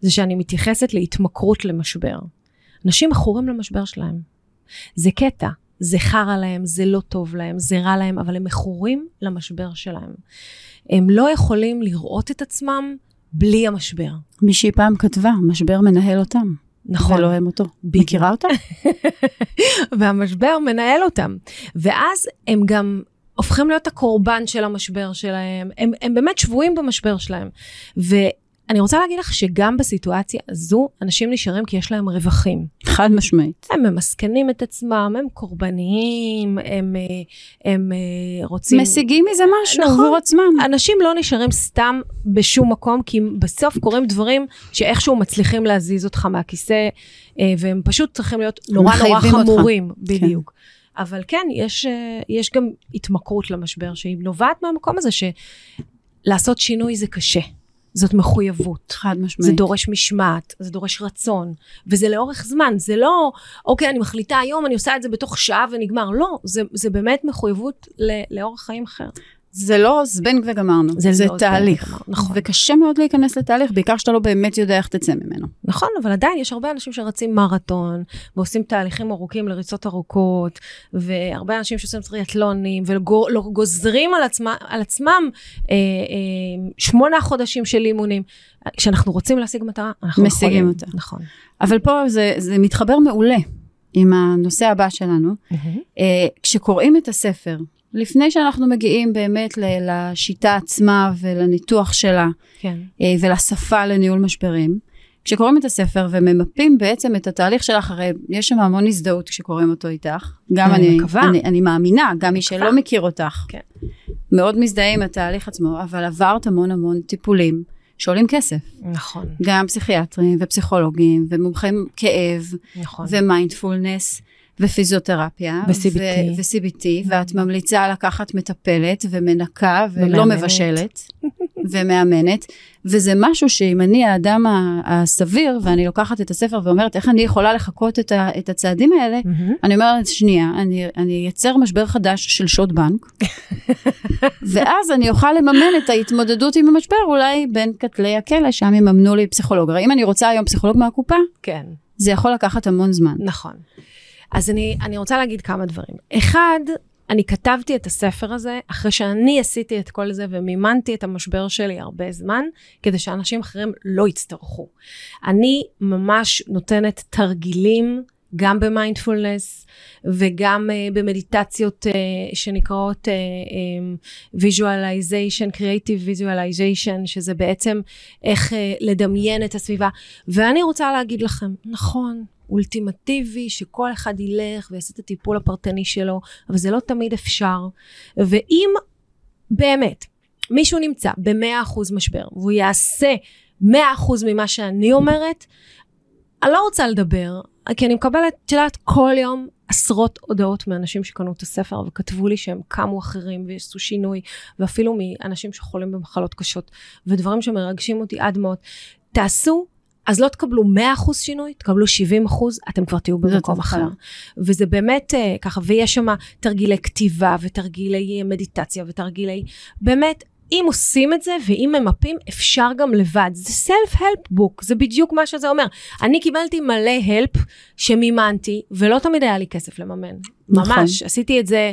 [0.00, 2.18] זה שאני מתייחסת להתמכרות למשבר.
[2.86, 4.20] אנשים מכורים למשבר שלהם.
[4.94, 5.48] זה קטע,
[5.80, 10.10] זה חרא להם, זה לא טוב להם, זה רע להם, אבל הם מכורים למשבר שלהם.
[10.90, 12.96] הם לא יכולים לראות את עצמם
[13.32, 14.10] בלי המשבר.
[14.42, 16.54] מישהי פעם כתבה, משבר מנהל אותם.
[16.86, 17.18] נכון.
[17.18, 17.64] ולא הם אותו.
[17.84, 18.04] בדיוק.
[18.04, 18.48] מכירה אותה?
[19.98, 21.36] והמשבר מנהל אותם.
[21.74, 23.02] ואז הם גם
[23.34, 25.70] הופכים להיות הקורבן של המשבר שלהם.
[25.78, 27.48] הם, הם באמת שבויים במשבר שלהם.
[28.70, 32.66] ואני רוצה להגיד לך שגם בסיטואציה הזו, אנשים נשארים כי יש להם רווחים.
[32.84, 33.66] חד משמעית.
[33.70, 37.02] הם ממסכנים את עצמם, הם קורבניים, הם, אה,
[37.72, 38.80] הם אה, רוצים...
[38.80, 39.94] משיגים מזה משהו נכון.
[39.94, 40.60] עבור עצמם.
[40.64, 46.88] אנשים לא נשארים סתם בשום מקום, כי בסוף קורים דברים שאיכשהו מצליחים להזיז אותך מהכיסא,
[47.40, 49.50] אה, והם פשוט צריכים להיות נורא נורא מחייבים אותך.
[49.50, 49.90] חמורים.
[49.98, 50.52] בדיוק.
[50.98, 57.06] אבל כן, יש, אה, יש גם התמכרות למשבר, שהיא נובעת מהמקום הזה שלעשות שינוי זה
[57.06, 57.40] קשה.
[57.94, 58.92] זאת מחויבות.
[58.92, 59.56] חד זה משמעית.
[59.56, 61.52] דורש משמעת, זה דורש רצון,
[61.86, 63.32] וזה לאורך זמן, זה לא,
[63.66, 66.10] אוקיי, אני מחליטה היום, אני עושה את זה בתוך שעה ונגמר.
[66.10, 69.08] לא, זה, זה באמת מחויבות ל- לאורח חיים אחר.
[69.52, 71.88] זה לא זבנג וגמרנו, זה זה, לא תהליך.
[71.88, 72.36] זבנג נכון.
[72.38, 75.46] וקשה מאוד להיכנס לתהליך, בעיקר שאתה לא באמת יודע איך תצא ממנו.
[75.64, 78.02] נכון, אבל עדיין יש הרבה אנשים שרצים מרתון,
[78.36, 80.58] ועושים תהליכים ארוכים לריצות ארוכות,
[80.92, 85.30] והרבה אנשים שעושים טריאטלונים, וגוזרים על, עצמה, על עצמם
[85.70, 88.22] אה, אה, שמונה חודשים של אימונים.
[88.76, 90.68] כשאנחנו רוצים להשיג מטרה, אנחנו משיגים יכולים.
[90.68, 90.86] אותה.
[90.94, 91.20] נכון.
[91.60, 93.36] אבל פה זה, זה מתחבר מעולה
[93.92, 95.34] עם הנושא הבא שלנו.
[95.98, 97.58] אה, כשקוראים את הספר,
[97.94, 102.28] לפני שאנחנו מגיעים באמת לשיטה עצמה ולניתוח שלה,
[102.60, 102.78] כן.
[103.00, 104.78] אה, ולשפה לניהול משברים,
[105.24, 109.88] כשקוראים את הספר וממפים בעצם את התהליך שלך, הרי יש שם המון הזדהות כשקוראים אותו
[109.88, 110.32] איתך.
[110.52, 111.22] גם אני אני, מקווה.
[111.28, 112.42] אני, אני מאמינה, גם מי.
[112.42, 113.58] שלא מכיר אותך, כן.
[114.32, 117.62] מאוד מזדהה עם התהליך עצמו, אבל עברת המון המון טיפולים
[117.98, 118.56] שעולים כסף.
[118.82, 122.42] נכון, גם פסיכיאטרים ופסיכולוגים ומומחים כאב
[122.76, 123.06] נכון.
[123.10, 124.22] ומיינדפולנס
[124.60, 125.62] ופיזיותרפיה.
[125.68, 126.36] ו-CBT.
[126.36, 130.26] ו-CBT, ואת ממליצה לקחת מטפלת ומנקה ולא.
[130.26, 131.02] מבשלת
[131.70, 132.46] ומאמנת,
[132.84, 134.44] וזה משהו שאם אני האדם
[134.84, 139.20] הסביר ואני לוקחת את הספר ואומרת איך אני יכולה לחקות את, ה- את הצעדים האלה.
[139.64, 143.06] אני אומרת, שנייה, אני, אני אייצר משבר חדש של שוד בנק,
[144.52, 149.26] ואז אני אוכל לממן את ההתמודדות עם המשבר אולי בין כתלי הכלא, שם יממנו לי
[149.26, 149.70] פסיכולוג.
[149.70, 151.62] הרי אם אני רוצה היום פסיכולוג מהקופה, כן.
[151.96, 153.14] זה יכול לקחת המון זמן.
[153.18, 153.52] נכון.
[154.32, 155.96] אז אני, אני רוצה להגיד כמה דברים.
[156.12, 156.60] אחד,
[157.10, 161.80] אני כתבתי את הספר הזה אחרי שאני עשיתי את כל זה ומימנתי את המשבר שלי
[161.80, 162.44] הרבה זמן,
[162.82, 164.68] כדי שאנשים אחרים לא יצטרכו.
[165.24, 168.02] אני ממש נותנת תרגילים,
[168.36, 169.66] גם במיינדפולנס
[170.04, 173.10] וגם uh, במדיטציות uh, שנקראות uh,
[173.50, 175.50] um, visualization,
[177.06, 177.80] שזה בעצם
[178.24, 179.88] איך uh, לדמיין את הסביבה.
[180.28, 186.58] ואני רוצה להגיד לכם, נכון, אולטימטיבי, שכל אחד ילך ויעשה את הטיפול הפרטני שלו, אבל
[186.58, 187.58] זה לא תמיד אפשר.
[188.16, 188.70] ואם
[189.50, 190.04] באמת
[190.50, 193.14] מישהו נמצא ב-100% משבר, והוא יעשה
[193.62, 193.66] 100%
[194.26, 195.46] ממה שאני אומרת,
[196.42, 197.40] אני לא רוצה לדבר,
[197.76, 202.36] כי אני מקבלת, את יודעת, כל יום עשרות הודעות מאנשים שקנו את הספר וכתבו לי
[202.36, 204.20] שהם קמו אחרים ועשו שינוי,
[204.58, 206.70] ואפילו מאנשים שחולים במחלות קשות,
[207.06, 208.58] ודברים שמרגשים אותי עד מאוד.
[209.12, 209.66] תעשו
[210.06, 210.62] אז לא תקבלו
[211.08, 211.88] 100% שינוי, תקבלו 70%,
[212.68, 213.84] אתם כבר תהיו במקום אחר.
[214.38, 216.06] וזה באמת uh, ככה, ויש שם
[216.40, 219.44] תרגילי כתיבה ותרגילי מדיטציה ותרגילי,
[219.80, 223.30] באמת, אם עושים את זה ואם ממפים, אפשר גם לבד.
[223.32, 225.66] זה self-help book, זה בדיוק מה שזה אומר.
[226.02, 227.38] אני קיבלתי מלא help
[227.76, 230.14] שמימנתי, ולא תמיד היה לי כסף לממן.
[230.48, 230.78] נכון.
[230.78, 231.72] ממש, עשיתי את זה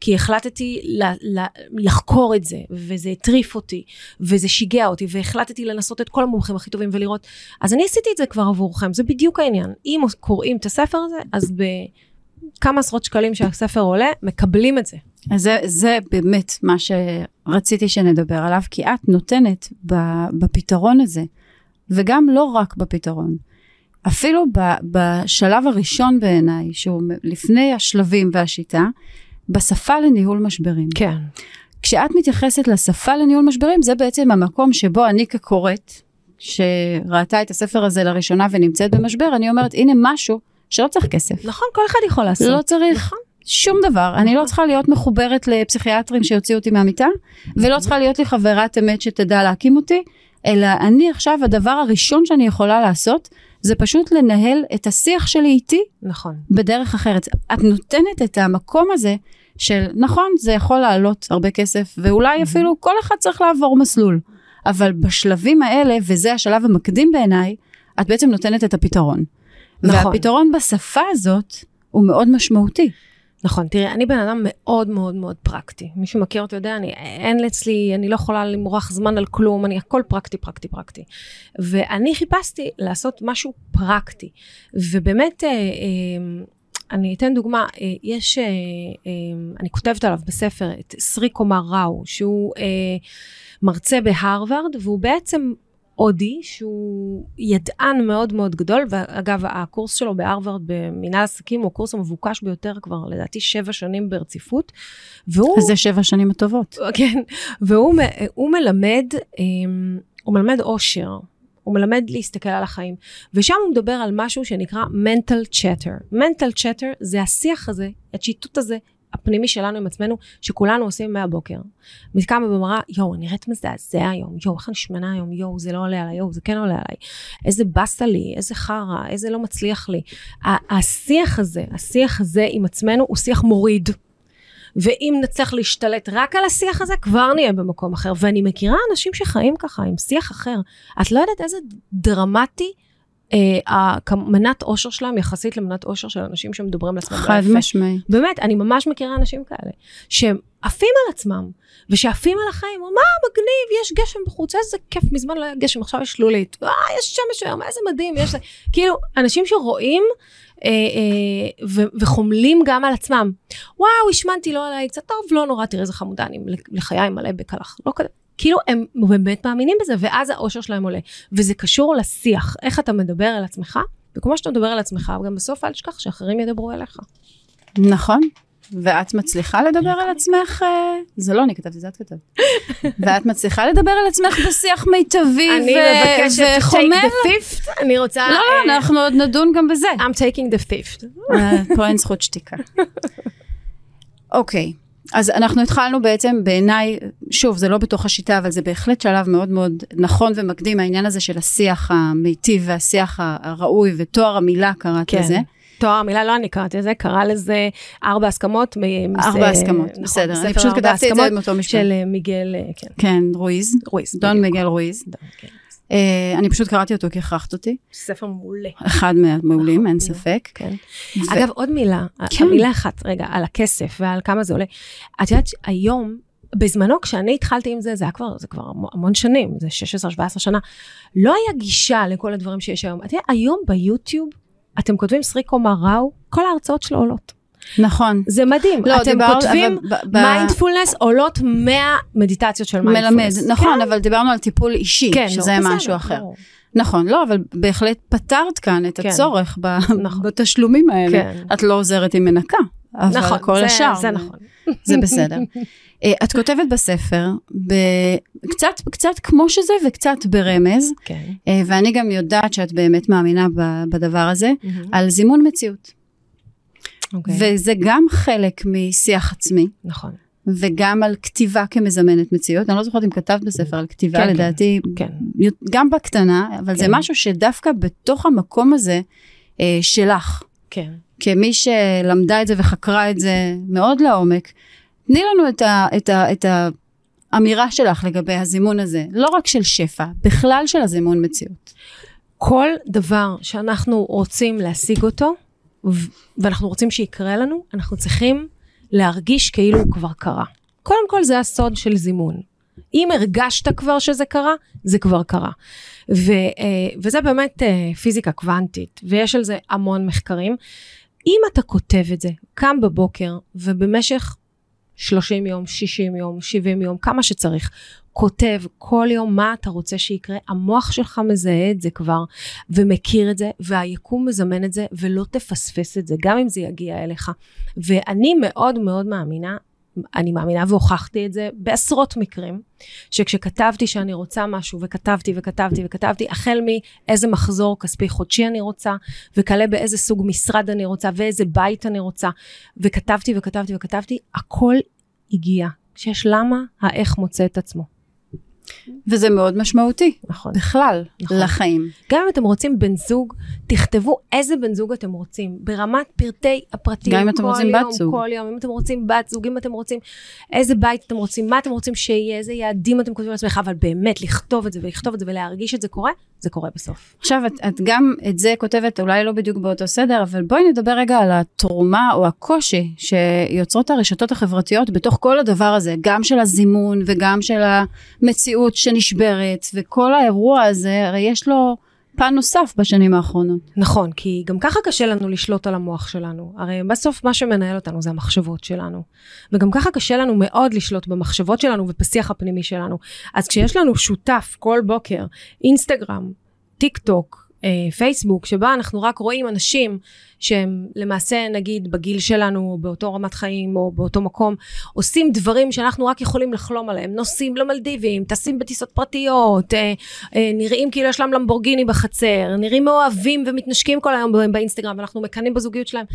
[0.00, 1.46] כי החלטתי ל- ל-
[1.84, 3.84] לחקור את זה, וזה הטריף אותי,
[4.20, 7.26] וזה שיגע אותי, והחלטתי לנסות את כל המומחים הכי טובים ולראות.
[7.60, 9.72] אז אני עשיתי את זה כבר עבורכם, זה בדיוק העניין.
[9.86, 11.52] אם קוראים את הספר הזה, אז
[12.58, 14.96] בכמה עשרות שקלים שהספר עולה, מקבלים את זה.
[15.30, 19.68] אז זה, זה באמת מה שרציתי שנדבר עליו, כי את נותנת
[20.32, 21.24] בפתרון הזה
[21.90, 23.36] וגם לא רק בפתרון.
[24.06, 24.44] אפילו
[24.82, 28.84] בשלב הראשון בעיניי, שהוא לפני השלבים והשיטה,
[29.48, 30.88] בשפה לניהול משברים.
[30.94, 31.16] כן.
[31.82, 35.92] כשאת מתייחסת לשפה לניהול משברים, זה בעצם המקום שבו אני כקוראת,
[36.38, 40.40] שראתה את הספר הזה לראשונה ונמצאת במשבר, אני אומרת, הנה משהו
[40.70, 41.44] שלא צריך כסף.
[41.44, 42.48] נכון, כל אחד יכול לעשות.
[42.48, 43.18] לא צריך נכון.
[43.44, 44.14] שום דבר.
[44.16, 47.06] אני לא צריכה להיות מחוברת לפסיכיאטרים שיוציאו אותי מהמיטה,
[47.56, 50.02] ולא צריכה להיות לי חברת אמת שתדע להקים אותי,
[50.46, 53.28] אלא אני עכשיו, הדבר הראשון שאני יכולה לעשות,
[53.60, 56.34] זה פשוט לנהל את השיח שלי איתי נכון.
[56.50, 57.28] בדרך אחרת.
[57.52, 59.16] את נותנת את המקום הזה
[59.58, 64.20] של, נכון, זה יכול לעלות הרבה כסף, ואולי אפילו כל אחד צריך לעבור מסלול,
[64.66, 67.56] אבל בשלבים האלה, וזה השלב המקדים בעיניי,
[68.00, 69.24] את בעצם נותנת את הפתרון.
[69.82, 70.06] נכון.
[70.06, 71.54] והפתרון בשפה הזאת
[71.90, 72.90] הוא מאוד משמעותי.
[73.44, 75.90] נכון, תראה, אני בן אדם מאוד מאוד מאוד פרקטי.
[75.96, 79.78] מי שמכיר אותי יודע, אני, אין אצלי, אני לא יכולה למרוח זמן על כלום, אני
[79.78, 81.04] הכל פרקטי, פרקטי, פרקטי.
[81.58, 84.30] ואני חיפשתי לעשות משהו פרקטי.
[84.74, 86.44] ובאמת, אה, אה,
[86.90, 88.44] אני אתן דוגמה, אה, יש, אה,
[89.06, 89.10] אה,
[89.60, 92.52] אני כותבת עליו בספר את סרי קומר ראו, שהוא
[93.62, 95.52] מרצה בהרווארד, והוא בעצם
[95.98, 102.42] הודי, שהוא ידען מאוד מאוד גדול, ואגב, הקורס שלו בהרווארד במנהל עסקים הוא הקורס המבוקש
[102.42, 104.72] ביותר כבר, לדעתי, שבע שנים ברציפות.
[105.28, 105.58] והוא...
[105.58, 106.78] אז זה שבע שנים הטובות.
[106.98, 107.22] כן,
[107.60, 109.06] והוא מלמד,
[109.38, 111.18] אמ, הוא מלמד אושר.
[111.62, 112.94] הוא מלמד להסתכל על החיים.
[113.34, 116.14] ושם הוא מדבר על משהו שנקרא mental chatter.
[116.14, 118.78] mental chatter זה השיח הזה, השיטוט הזה,
[119.14, 121.58] הפנימי שלנו עם עצמנו, שכולנו עושים מהבוקר.
[122.14, 125.78] מתקמה במראה, יואו, אני נראית מזעזע היום, יואו, איך אני שמנה היום, יואו, זה לא
[125.78, 126.96] עולה עליי, יואו, זה כן עולה עליי.
[127.44, 130.02] איזה באסה לי, איזה חרא, איזה לא מצליח לי.
[130.70, 133.88] השיח הזה, השיח הזה עם עצמנו הוא שיח מוריד.
[134.76, 138.12] ואם נצליח להשתלט רק על השיח הזה, כבר נהיה במקום אחר.
[138.16, 140.56] ואני מכירה אנשים שחיים ככה, עם שיח אחר.
[141.02, 141.56] את לא יודעת איזה
[141.92, 142.72] דרמטי
[143.32, 147.16] אה, מנת אושר שלהם יחסית למנת אושר של אנשים שמדברים על עצמם.
[147.16, 147.42] חד.
[147.54, 147.98] משמעי.
[148.08, 149.70] באמת, אני ממש מכירה אנשים כאלה,
[150.08, 151.50] שהם עפים על עצמם,
[151.90, 152.86] ושעפים על החיים, מה,
[153.30, 156.68] מגניב, יש גשם בחוץ, איזה כיף, מזמן לא היה גשם, עכשיו יש שלולית, אה,
[156.98, 158.30] יש שמש היום, איזה מדהים, יש...
[158.72, 160.02] כאילו, אנשים שרואים
[160.64, 163.32] אה, אה, ו- וחומלים גם על עצמם.
[163.78, 166.38] וואו, השמנתי, לא עליי, קצת טוב, לא נורא, תראה איזה חמודה, אני
[166.72, 168.08] לחיי מלא בקלח, לא כזה.
[168.38, 170.98] כאילו, הם באמת מאמינים בזה, ואז האושר שלהם עולה.
[171.32, 173.78] וזה קשור לשיח, איך אתה מדבר על עצמך,
[174.16, 176.96] וכמו שאתה מדבר על עצמך, גם בסוף אל תשכח שאחרים ידברו אליך.
[177.78, 178.20] נכון.
[178.82, 182.18] ואת מצליחה לדבר על עצמך, אה, זה לא אני כתבתי, זה את כתבת.
[183.00, 186.96] ואת מצליחה לדבר על עצמך בשיח מיטבי אני ו- מבקשת to וחומר.
[186.96, 188.28] take the fifth, אני רוצה...
[188.28, 189.88] לא, אה, לא, אנחנו עוד נדון גם בזה.
[189.98, 191.04] I'm taking the fifth.
[191.34, 192.56] אה, פה אין זכות שתיקה.
[194.32, 194.72] אוקיי,
[195.14, 196.98] אז אנחנו התחלנו בעצם בעיניי,
[197.30, 201.20] שוב, זה לא בתוך השיטה, אבל זה בהחלט שלב מאוד מאוד נכון ומקדים, העניין הזה
[201.20, 205.20] של השיח המיטיב והשיח הראוי, ותואר המילה קראת כן.
[205.20, 205.38] לזה.
[205.78, 207.68] תואר המילה לא אני קראתי לזה, קרא לזה
[208.04, 208.76] ארבע הסכמות.
[209.18, 211.70] ארבע הסכמות, נכון, בסדר, אני פשוט כתבתי את זה עם אותו משפט.
[211.70, 214.14] של אה, מיגל, אה, כן, כן, רואיז, רויז.
[214.20, 214.40] דון.
[214.40, 215.04] מיגל רואיז.
[215.06, 215.48] דון, כן.
[215.92, 218.68] אה, אני פשוט קראתי אותו כי הכרחת אותי, ספר מעולה.
[218.86, 220.48] אחד מהמעולים, אין נכון, ספק.
[220.54, 220.74] כן.
[221.16, 222.46] ו- אגב, עוד מילה, כן.
[222.46, 224.64] מילה אחת, רגע, על הכסף ועל כמה זה עולה.
[225.22, 226.16] את יודעת, היום,
[226.56, 228.62] בזמנו, כשאני התחלתי עם זה, זה היה כבר, זה כבר
[228.92, 229.68] המון שנים, זה
[230.08, 230.58] 16-17 שנה,
[231.16, 233.00] לא היה גישה לכל הדברים שיש היום.
[233.04, 234.28] את יודעת, היום ביוטיוב,
[234.78, 237.37] אתם כותבים סריקומר ראו, כל ההרצאות שלו עולות.
[237.78, 238.22] נכון.
[238.26, 238.82] זה מדהים.
[238.86, 239.78] לא, אתם דיברת- כותבים
[240.12, 241.74] מיינדפולנס, עולות 100
[242.14, 243.50] מדיטציות של מלמד, מיינדפולנס.
[243.50, 246.18] נכון, אבל דיברנו על טיפול אישי, כן, שזה לא, בסדר, משהו אחר.
[246.18, 246.34] ברור.
[246.74, 249.08] נכון, לא, אבל בהחלט פתרת כאן את כן.
[249.08, 250.22] הצורך ב- נכון.
[250.22, 251.10] בתשלומים האלה.
[251.22, 251.42] כן.
[251.54, 252.56] את לא עוזרת עם מנקה,
[252.94, 253.94] אבל נכון, כל זה- השאר.
[253.94, 254.36] זה נכון.
[254.84, 255.36] זה בסדר.
[256.04, 257.26] אה, את כותבת בספר,
[257.66, 258.16] ב-
[258.50, 261.20] קצת, קצת כמו שזה וקצת ברמז, כן.
[261.48, 263.46] אה, ואני גם יודעת שאת באמת מאמינה
[263.88, 264.52] בדבר הזה,
[264.92, 265.97] על זימון מציאות.
[267.14, 267.34] אוקיי.
[267.40, 270.10] וזה גם חלק משיח עצמי, נכון.
[270.46, 272.70] וגם על כתיבה כמזמנת מציאות.
[272.70, 274.34] אני לא זוכרת אם כתבת בספר על כתיבה, כן, כן.
[274.34, 275.08] לדעתי, כן.
[275.70, 276.94] גם בקטנה, אבל זה כן.
[276.94, 279.00] משהו שדווקא בתוך המקום הזה
[279.60, 280.90] אה, שלך, כן.
[281.20, 284.52] כמי שלמדה את זה וחקרה את זה מאוד לעומק,
[285.06, 286.44] תני לנו את, ה, את, ה, את
[287.32, 291.72] האמירה שלך לגבי הזימון הזה, לא רק של שפע, בכלל של הזימון מציאות.
[292.36, 295.34] כל דבר שאנחנו רוצים להשיג אותו,
[296.38, 298.48] ואנחנו רוצים שיקרה לנו, אנחנו צריכים
[298.92, 300.44] להרגיש כאילו הוא כבר קרה.
[300.82, 302.40] קודם כל זה הסוד של זימון.
[302.94, 305.50] אם הרגשת כבר שזה קרה, זה כבר קרה.
[306.14, 310.56] ו, אה, וזה באמת אה, פיזיקה קוונטית, ויש על זה המון מחקרים.
[311.26, 314.36] אם אתה כותב את זה, קם בבוקר, ובמשך
[314.96, 317.70] 30 יום, 60 יום, 70 יום, כמה שצריך,
[318.20, 322.24] כותב כל יום מה אתה רוצה שיקרה, המוח שלך מזהה את זה כבר
[322.70, 327.04] ומכיר את זה, והיקום מזמן את זה, ולא תפספס את זה, גם אם זה יגיע
[327.04, 327.30] אליך.
[327.76, 329.56] ואני מאוד מאוד מאמינה,
[330.16, 332.62] אני מאמינה והוכחתי את זה בעשרות מקרים,
[333.10, 338.96] שכשכתבתי שאני רוצה משהו, וכתבתי וכתבתי וכתבתי, החל מאיזה מחזור כספי חודשי אני רוצה,
[339.36, 342.30] וכלה באיזה סוג משרד אני רוצה, ואיזה בית אני רוצה,
[342.76, 344.74] וכתבתי וכתבתי וכתבתי, הכל
[345.32, 345.68] הגיע.
[345.94, 347.97] כשיש למה, האיך מוצא את עצמו.
[349.06, 350.18] וזה מאוד משמעותי.
[350.28, 350.52] נכון.
[350.52, 351.38] בכלל, נכון.
[351.40, 351.88] לחיים.
[352.12, 353.34] גם אם אתם רוצים בן זוג,
[353.66, 357.12] תכתבו איזה בן זוג אתם רוצים, ברמת פרטי הפרטים.
[357.12, 358.14] גם אם אתם רוצים יום, בת זוג.
[358.14, 359.98] כל יום, אם אתם רוצים בת זוג, אם אתם רוצים
[360.52, 364.22] איזה בית אתם רוצים, מה אתם רוצים שיהיה, איזה יעדים אתם כותבים לעצמך, אבל באמת,
[364.22, 367.14] לכתוב את זה ולכתוב את זה ולהרגיש את זה קורה, זה קורה בסוף.
[367.18, 370.92] עכשיו, את, את גם את זה כותבת, אולי לא בדיוק באותו סדר, אבל בואי נדבר
[370.92, 377.02] רגע על התרומה או הקושי שיוצרות הרשתות החברתיות בתוך כל הדבר הזה, גם של הזימון
[377.06, 377.60] וגם של
[378.22, 381.76] המציאות שנשברת, וכל האירוע הזה, הרי יש לו
[382.18, 383.60] פן נוסף בשנים האחרונות.
[383.76, 386.54] נכון, כי גם ככה קשה לנו לשלוט על המוח שלנו.
[386.58, 389.02] הרי בסוף מה שמנהל אותנו זה המחשבות שלנו.
[389.52, 392.98] וגם ככה קשה לנו מאוד לשלוט במחשבות שלנו ובשיח הפנימי שלנו.
[393.34, 395.26] אז כשיש לנו שותף כל בוקר,
[395.64, 396.32] אינסטגרם,
[396.78, 397.47] טיק טוק,
[397.96, 399.98] פייסבוק, שבה אנחנו רק רואים אנשים
[400.40, 404.54] שהם למעשה נגיד בגיל שלנו, או באותו רמת חיים, או באותו מקום,
[404.92, 407.14] עושים דברים שאנחנו רק יכולים לחלום עליהם.
[407.14, 409.92] נוסעים למלדיבים, טסים בטיסות פרטיות, אה,
[410.36, 415.54] אה, נראים כאילו יש להם למבורגיני בחצר, נראים מאוהבים ומתנשקים כל היום באינסטגרם, ואנחנו מקנאים
[415.54, 416.06] בזוגיות שלהם.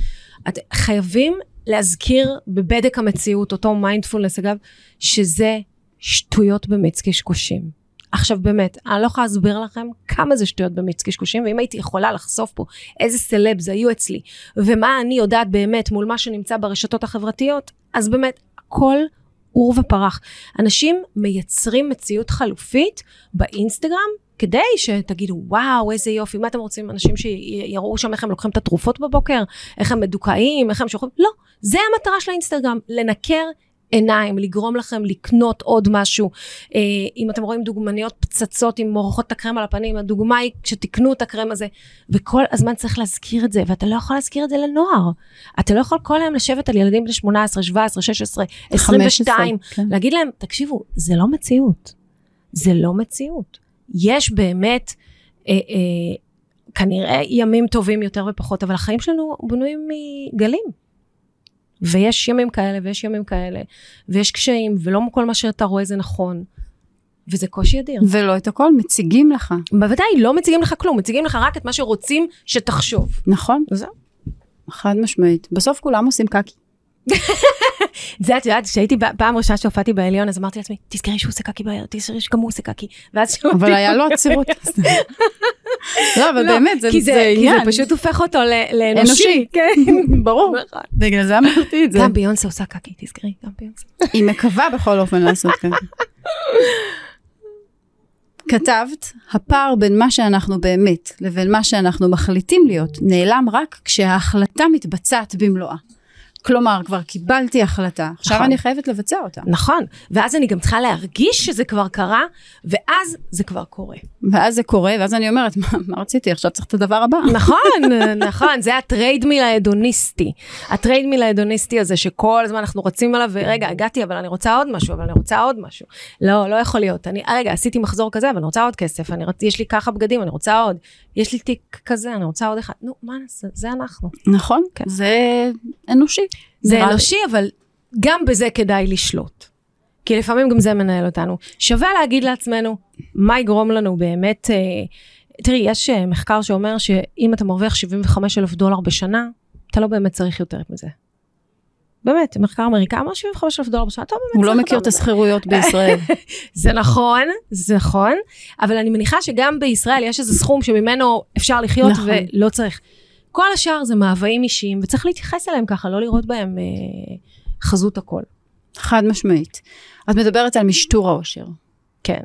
[0.49, 1.33] את, חייבים
[1.67, 4.57] להזכיר בבדק המציאות, אותו מיינדפולנס אגב,
[4.99, 5.57] שזה
[5.99, 7.82] שטויות במיץ קשקושים.
[8.13, 12.11] עכשיו באמת, אני לא יכולה להסביר לכם כמה זה שטויות במיץ קשקושים, ואם הייתי יכולה
[12.11, 12.65] לחשוף פה
[12.99, 14.21] איזה סלבס היו אצלי,
[14.57, 18.97] ומה אני יודעת באמת מול מה שנמצא ברשתות החברתיות, אז באמת, הכל
[19.51, 20.21] עור ופרח.
[20.59, 23.03] אנשים מייצרים מציאות חלופית
[23.33, 24.09] באינסטגרם,
[24.39, 26.89] כדי שתגידו, וואו, איזה יופי, מה אתם רוצים?
[26.89, 29.43] אנשים שיראו שם איך הם לוקחים את התרופות בבוקר,
[29.77, 31.11] איך הם מדוכאים, איך הם שוכבים?
[31.19, 31.29] לא,
[31.61, 33.43] זה המטרה של האינסטגרם, לנקר
[33.93, 36.31] עיניים, לגרום לכם לקנות עוד משהו.
[36.75, 36.79] אה,
[37.17, 41.21] אם אתם רואים דוגמניות פצצות עם מורחות את הקרם על הפנים, הדוגמה היא שתקנו את
[41.21, 41.67] הקרם הזה.
[42.09, 45.11] וכל הזמן צריך להזכיר את זה, ואתה לא יכול להזכיר את זה לנוער.
[45.59, 49.85] אתה לא יכול כל היום לשבת על ילדים בני 18, 17, 16, 22, כן.
[49.89, 51.93] להגיד להם, תקשיבו, זה לא מציאות.
[52.51, 53.59] זה לא מציאות.
[53.95, 54.93] יש באמת,
[55.47, 56.15] אה, אה,
[56.75, 60.82] כנראה ימים טובים יותר ופחות, אבל החיים שלנו בנויים מגלים.
[61.83, 63.61] ויש ימים כאלה ויש ימים כאלה,
[64.09, 66.43] ויש קשיים, ולא כל מה שאתה רואה זה נכון.
[67.27, 68.01] וזה קושי אדיר.
[68.07, 69.53] ולא את הכל, מציגים לך.
[69.71, 73.09] בוודאי, לא מציגים לך כלום, מציגים לך רק את מה שרוצים שתחשוב.
[73.27, 73.91] נכון, זהו.
[74.69, 75.47] חד משמעית.
[75.51, 76.53] בסוף כולם עושים קקי.
[78.19, 81.63] זה את יודעת, כשהייתי פעם ראשונה שהופעתי בעליון, אז אמרתי לעצמי, תזכרי שהוא עושה קקי
[81.63, 82.87] בערב, תזכרי שגם הוא עושה קקי.
[83.13, 83.57] ואז שמעתי...
[83.57, 84.47] אבל היה לו עצירות.
[86.17, 87.59] לא, אבל לא, באמת, זה זה כי עניין.
[87.59, 88.39] זה פשוט הופך אותו
[88.73, 89.01] לאנושי.
[89.01, 89.73] אנושי, כן,
[90.23, 90.55] ברור.
[90.67, 90.81] נכון.
[90.93, 91.99] בגלל זה אמרתי את זה.
[91.99, 93.85] גם ביונסה עושה קקי, תזכרי, גם ביונסה.
[94.13, 95.75] היא מקווה בכל אופן לעשות ככה.
[98.49, 105.35] כתבת, הפער בין מה שאנחנו באמת לבין מה שאנחנו מחליטים להיות נעלם רק כשההחלטה מתבצעת
[105.35, 105.75] במלואה.
[106.45, 108.45] כלומר, כבר קיבלתי החלטה, עכשיו נכון.
[108.45, 109.41] אני חייבת לבצע אותה.
[109.45, 112.21] נכון, ואז אני גם צריכה להרגיש שזה כבר קרה,
[112.65, 113.97] ואז זה כבר קורה.
[114.31, 116.31] ואז זה קורה, ואז אני אומרת, מה, מה רציתי?
[116.31, 117.17] עכשיו צריך את הדבר הבא.
[117.33, 117.57] נכון,
[118.27, 120.31] נכון, זה ה treadmill ההדוניסטי.
[120.69, 124.71] ה treadmill ההדוניסטי הזה שכל הזמן אנחנו רצים עליו, ורגע, הגעתי, אבל אני רוצה עוד
[124.71, 125.85] משהו, אבל אני רוצה עוד משהו.
[126.21, 127.07] לא, לא יכול להיות.
[127.07, 129.43] אני, רגע, עשיתי מחזור כזה, אבל אני רוצה עוד כסף, אני רצ...
[129.43, 130.77] יש לי ככה בגדים, אני רוצה עוד.
[131.15, 132.73] יש לי תיק כזה, אני רוצה עוד אחד.
[132.81, 133.47] נו, מה נעשה?
[133.53, 134.09] זה אנחנו.
[134.27, 134.83] נכון, כן.
[134.87, 135.51] זה
[135.89, 136.21] אנושי.
[136.61, 136.83] זה.
[136.83, 137.49] אנושי, אבל
[137.99, 139.45] גם בזה כדאי לשלוט.
[140.05, 141.37] כי לפעמים גם זה מנהל אותנו.
[141.59, 142.77] שווה להגיד לעצמנו,
[143.15, 144.49] מה יגרום לנו באמת...
[144.53, 144.57] אה,
[145.43, 149.27] תראי, יש אה, מחקר שאומר שאם אתה מרוויח 75 אלף דולר בשנה,
[149.71, 150.87] אתה לא באמת צריך יותר מזה.
[152.05, 154.77] באמת, מחקר אמריקאי אמר 75 אלף דולר בשנה, אתה לא באמת הוא לא צריך מכיר
[154.77, 154.87] את.
[154.87, 155.97] הסחירויות בישראל.
[156.53, 158.13] זה נכון, זה נכון,
[158.61, 162.09] אבל אני מניחה שגם בישראל יש איזה סכום שממנו אפשר לחיות נכון.
[162.33, 162.81] ולא צריך.
[163.33, 167.15] כל השאר זה מאוויים אישיים, וצריך להתייחס אליהם ככה, לא לראות בהם אה,
[167.63, 168.21] חזות הכל.
[168.77, 169.61] חד משמעית.
[170.09, 171.45] את מדברת על משטור האושר.
[172.03, 172.23] כן.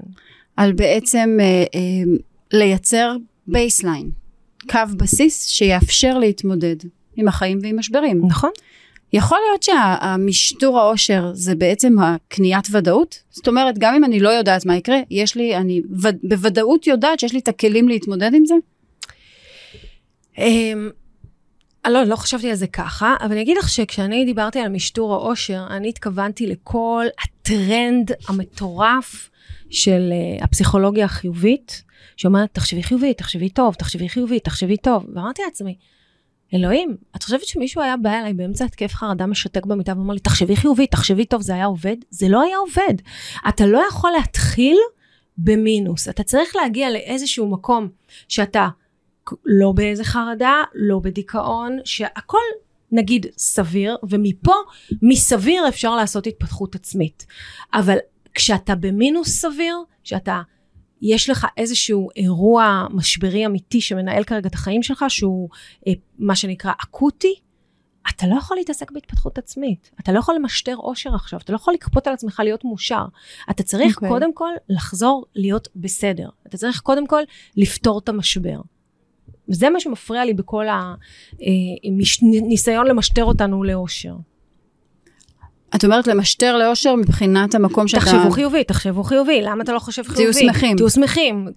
[0.56, 1.80] על בעצם אה, אה,
[2.52, 4.11] לייצר baseline,
[4.70, 6.76] קו בסיס שיאפשר להתמודד
[7.16, 8.22] עם החיים ועם משברים.
[8.26, 8.50] נכון.
[9.12, 13.22] יכול להיות שהמשטור האושר זה בעצם הקניית ודאות?
[13.30, 17.20] זאת אומרת, גם אם אני לא יודעת מה יקרה, יש לי, אני ו- בוודאות יודעת
[17.20, 18.54] שיש לי את הכלים להתמודד עם זה?
[21.89, 25.66] לא, לא חשבתי על זה ככה, אבל אני אגיד לך שכשאני דיברתי על משטור העושר,
[25.70, 29.30] אני התכוונתי לכל הטרנד המטורף
[29.70, 31.82] של uh, הפסיכולוגיה החיובית,
[32.16, 35.07] שאומרת, תחשבי חיובי, תחשבי טוב, תחשבי חיובי, תחשבי טוב.
[35.14, 35.76] ואמרתי לעצמי,
[36.55, 40.57] אלוהים, את חושבת שמישהו היה בא אליי באמצע התקף חרדה משתק במיטה ואומר לי, תחשבי
[40.57, 41.97] חיובי, תחשבי טוב, זה היה עובד?
[42.11, 42.95] זה לא היה עובד.
[43.49, 44.76] אתה לא יכול להתחיל
[45.39, 46.09] במינוס.
[46.09, 47.89] אתה צריך להגיע לאיזשהו מקום
[48.28, 48.68] שאתה
[49.44, 52.38] לא באיזה חרדה, לא בדיכאון, שהכל
[52.92, 54.54] נגיד סביר, ומפה,
[55.02, 57.26] מסביר אפשר לעשות התפתחות עצמית.
[57.74, 57.96] אבל
[58.34, 60.42] כשאתה במינוס סביר, שאתה,
[61.02, 65.48] יש לך איזשהו אירוע משברי אמיתי שמנהל כרגע את החיים שלך, שהוא
[65.86, 67.34] אה, מה שנקרא אקוטי,
[68.10, 69.90] אתה לא יכול להתעסק בהתפתחות עצמית.
[70.00, 73.04] אתה לא יכול למשטר אושר עכשיו, אתה לא יכול לכפות על עצמך להיות מאושר.
[73.50, 73.96] אתה צריך okay.
[73.96, 74.08] אוקיי.
[74.08, 76.28] קודם כל לחזור להיות בסדר.
[76.46, 77.22] אתה צריך קודם כל
[77.56, 78.60] לפתור את המשבר.
[79.49, 84.14] וזה מה שמפריע לי בכל הניסיון אה, למשטר אותנו לאושר.
[85.76, 88.05] את אומרת למשטר לאושר מבחינת המקום שאתה...
[88.05, 90.32] תחשבו חיובי, תחשבו חיובי, למה אתה לא חושב חיובי?
[90.32, 90.76] תהיו שמחים.
[90.76, 91.49] תהיו שמחים.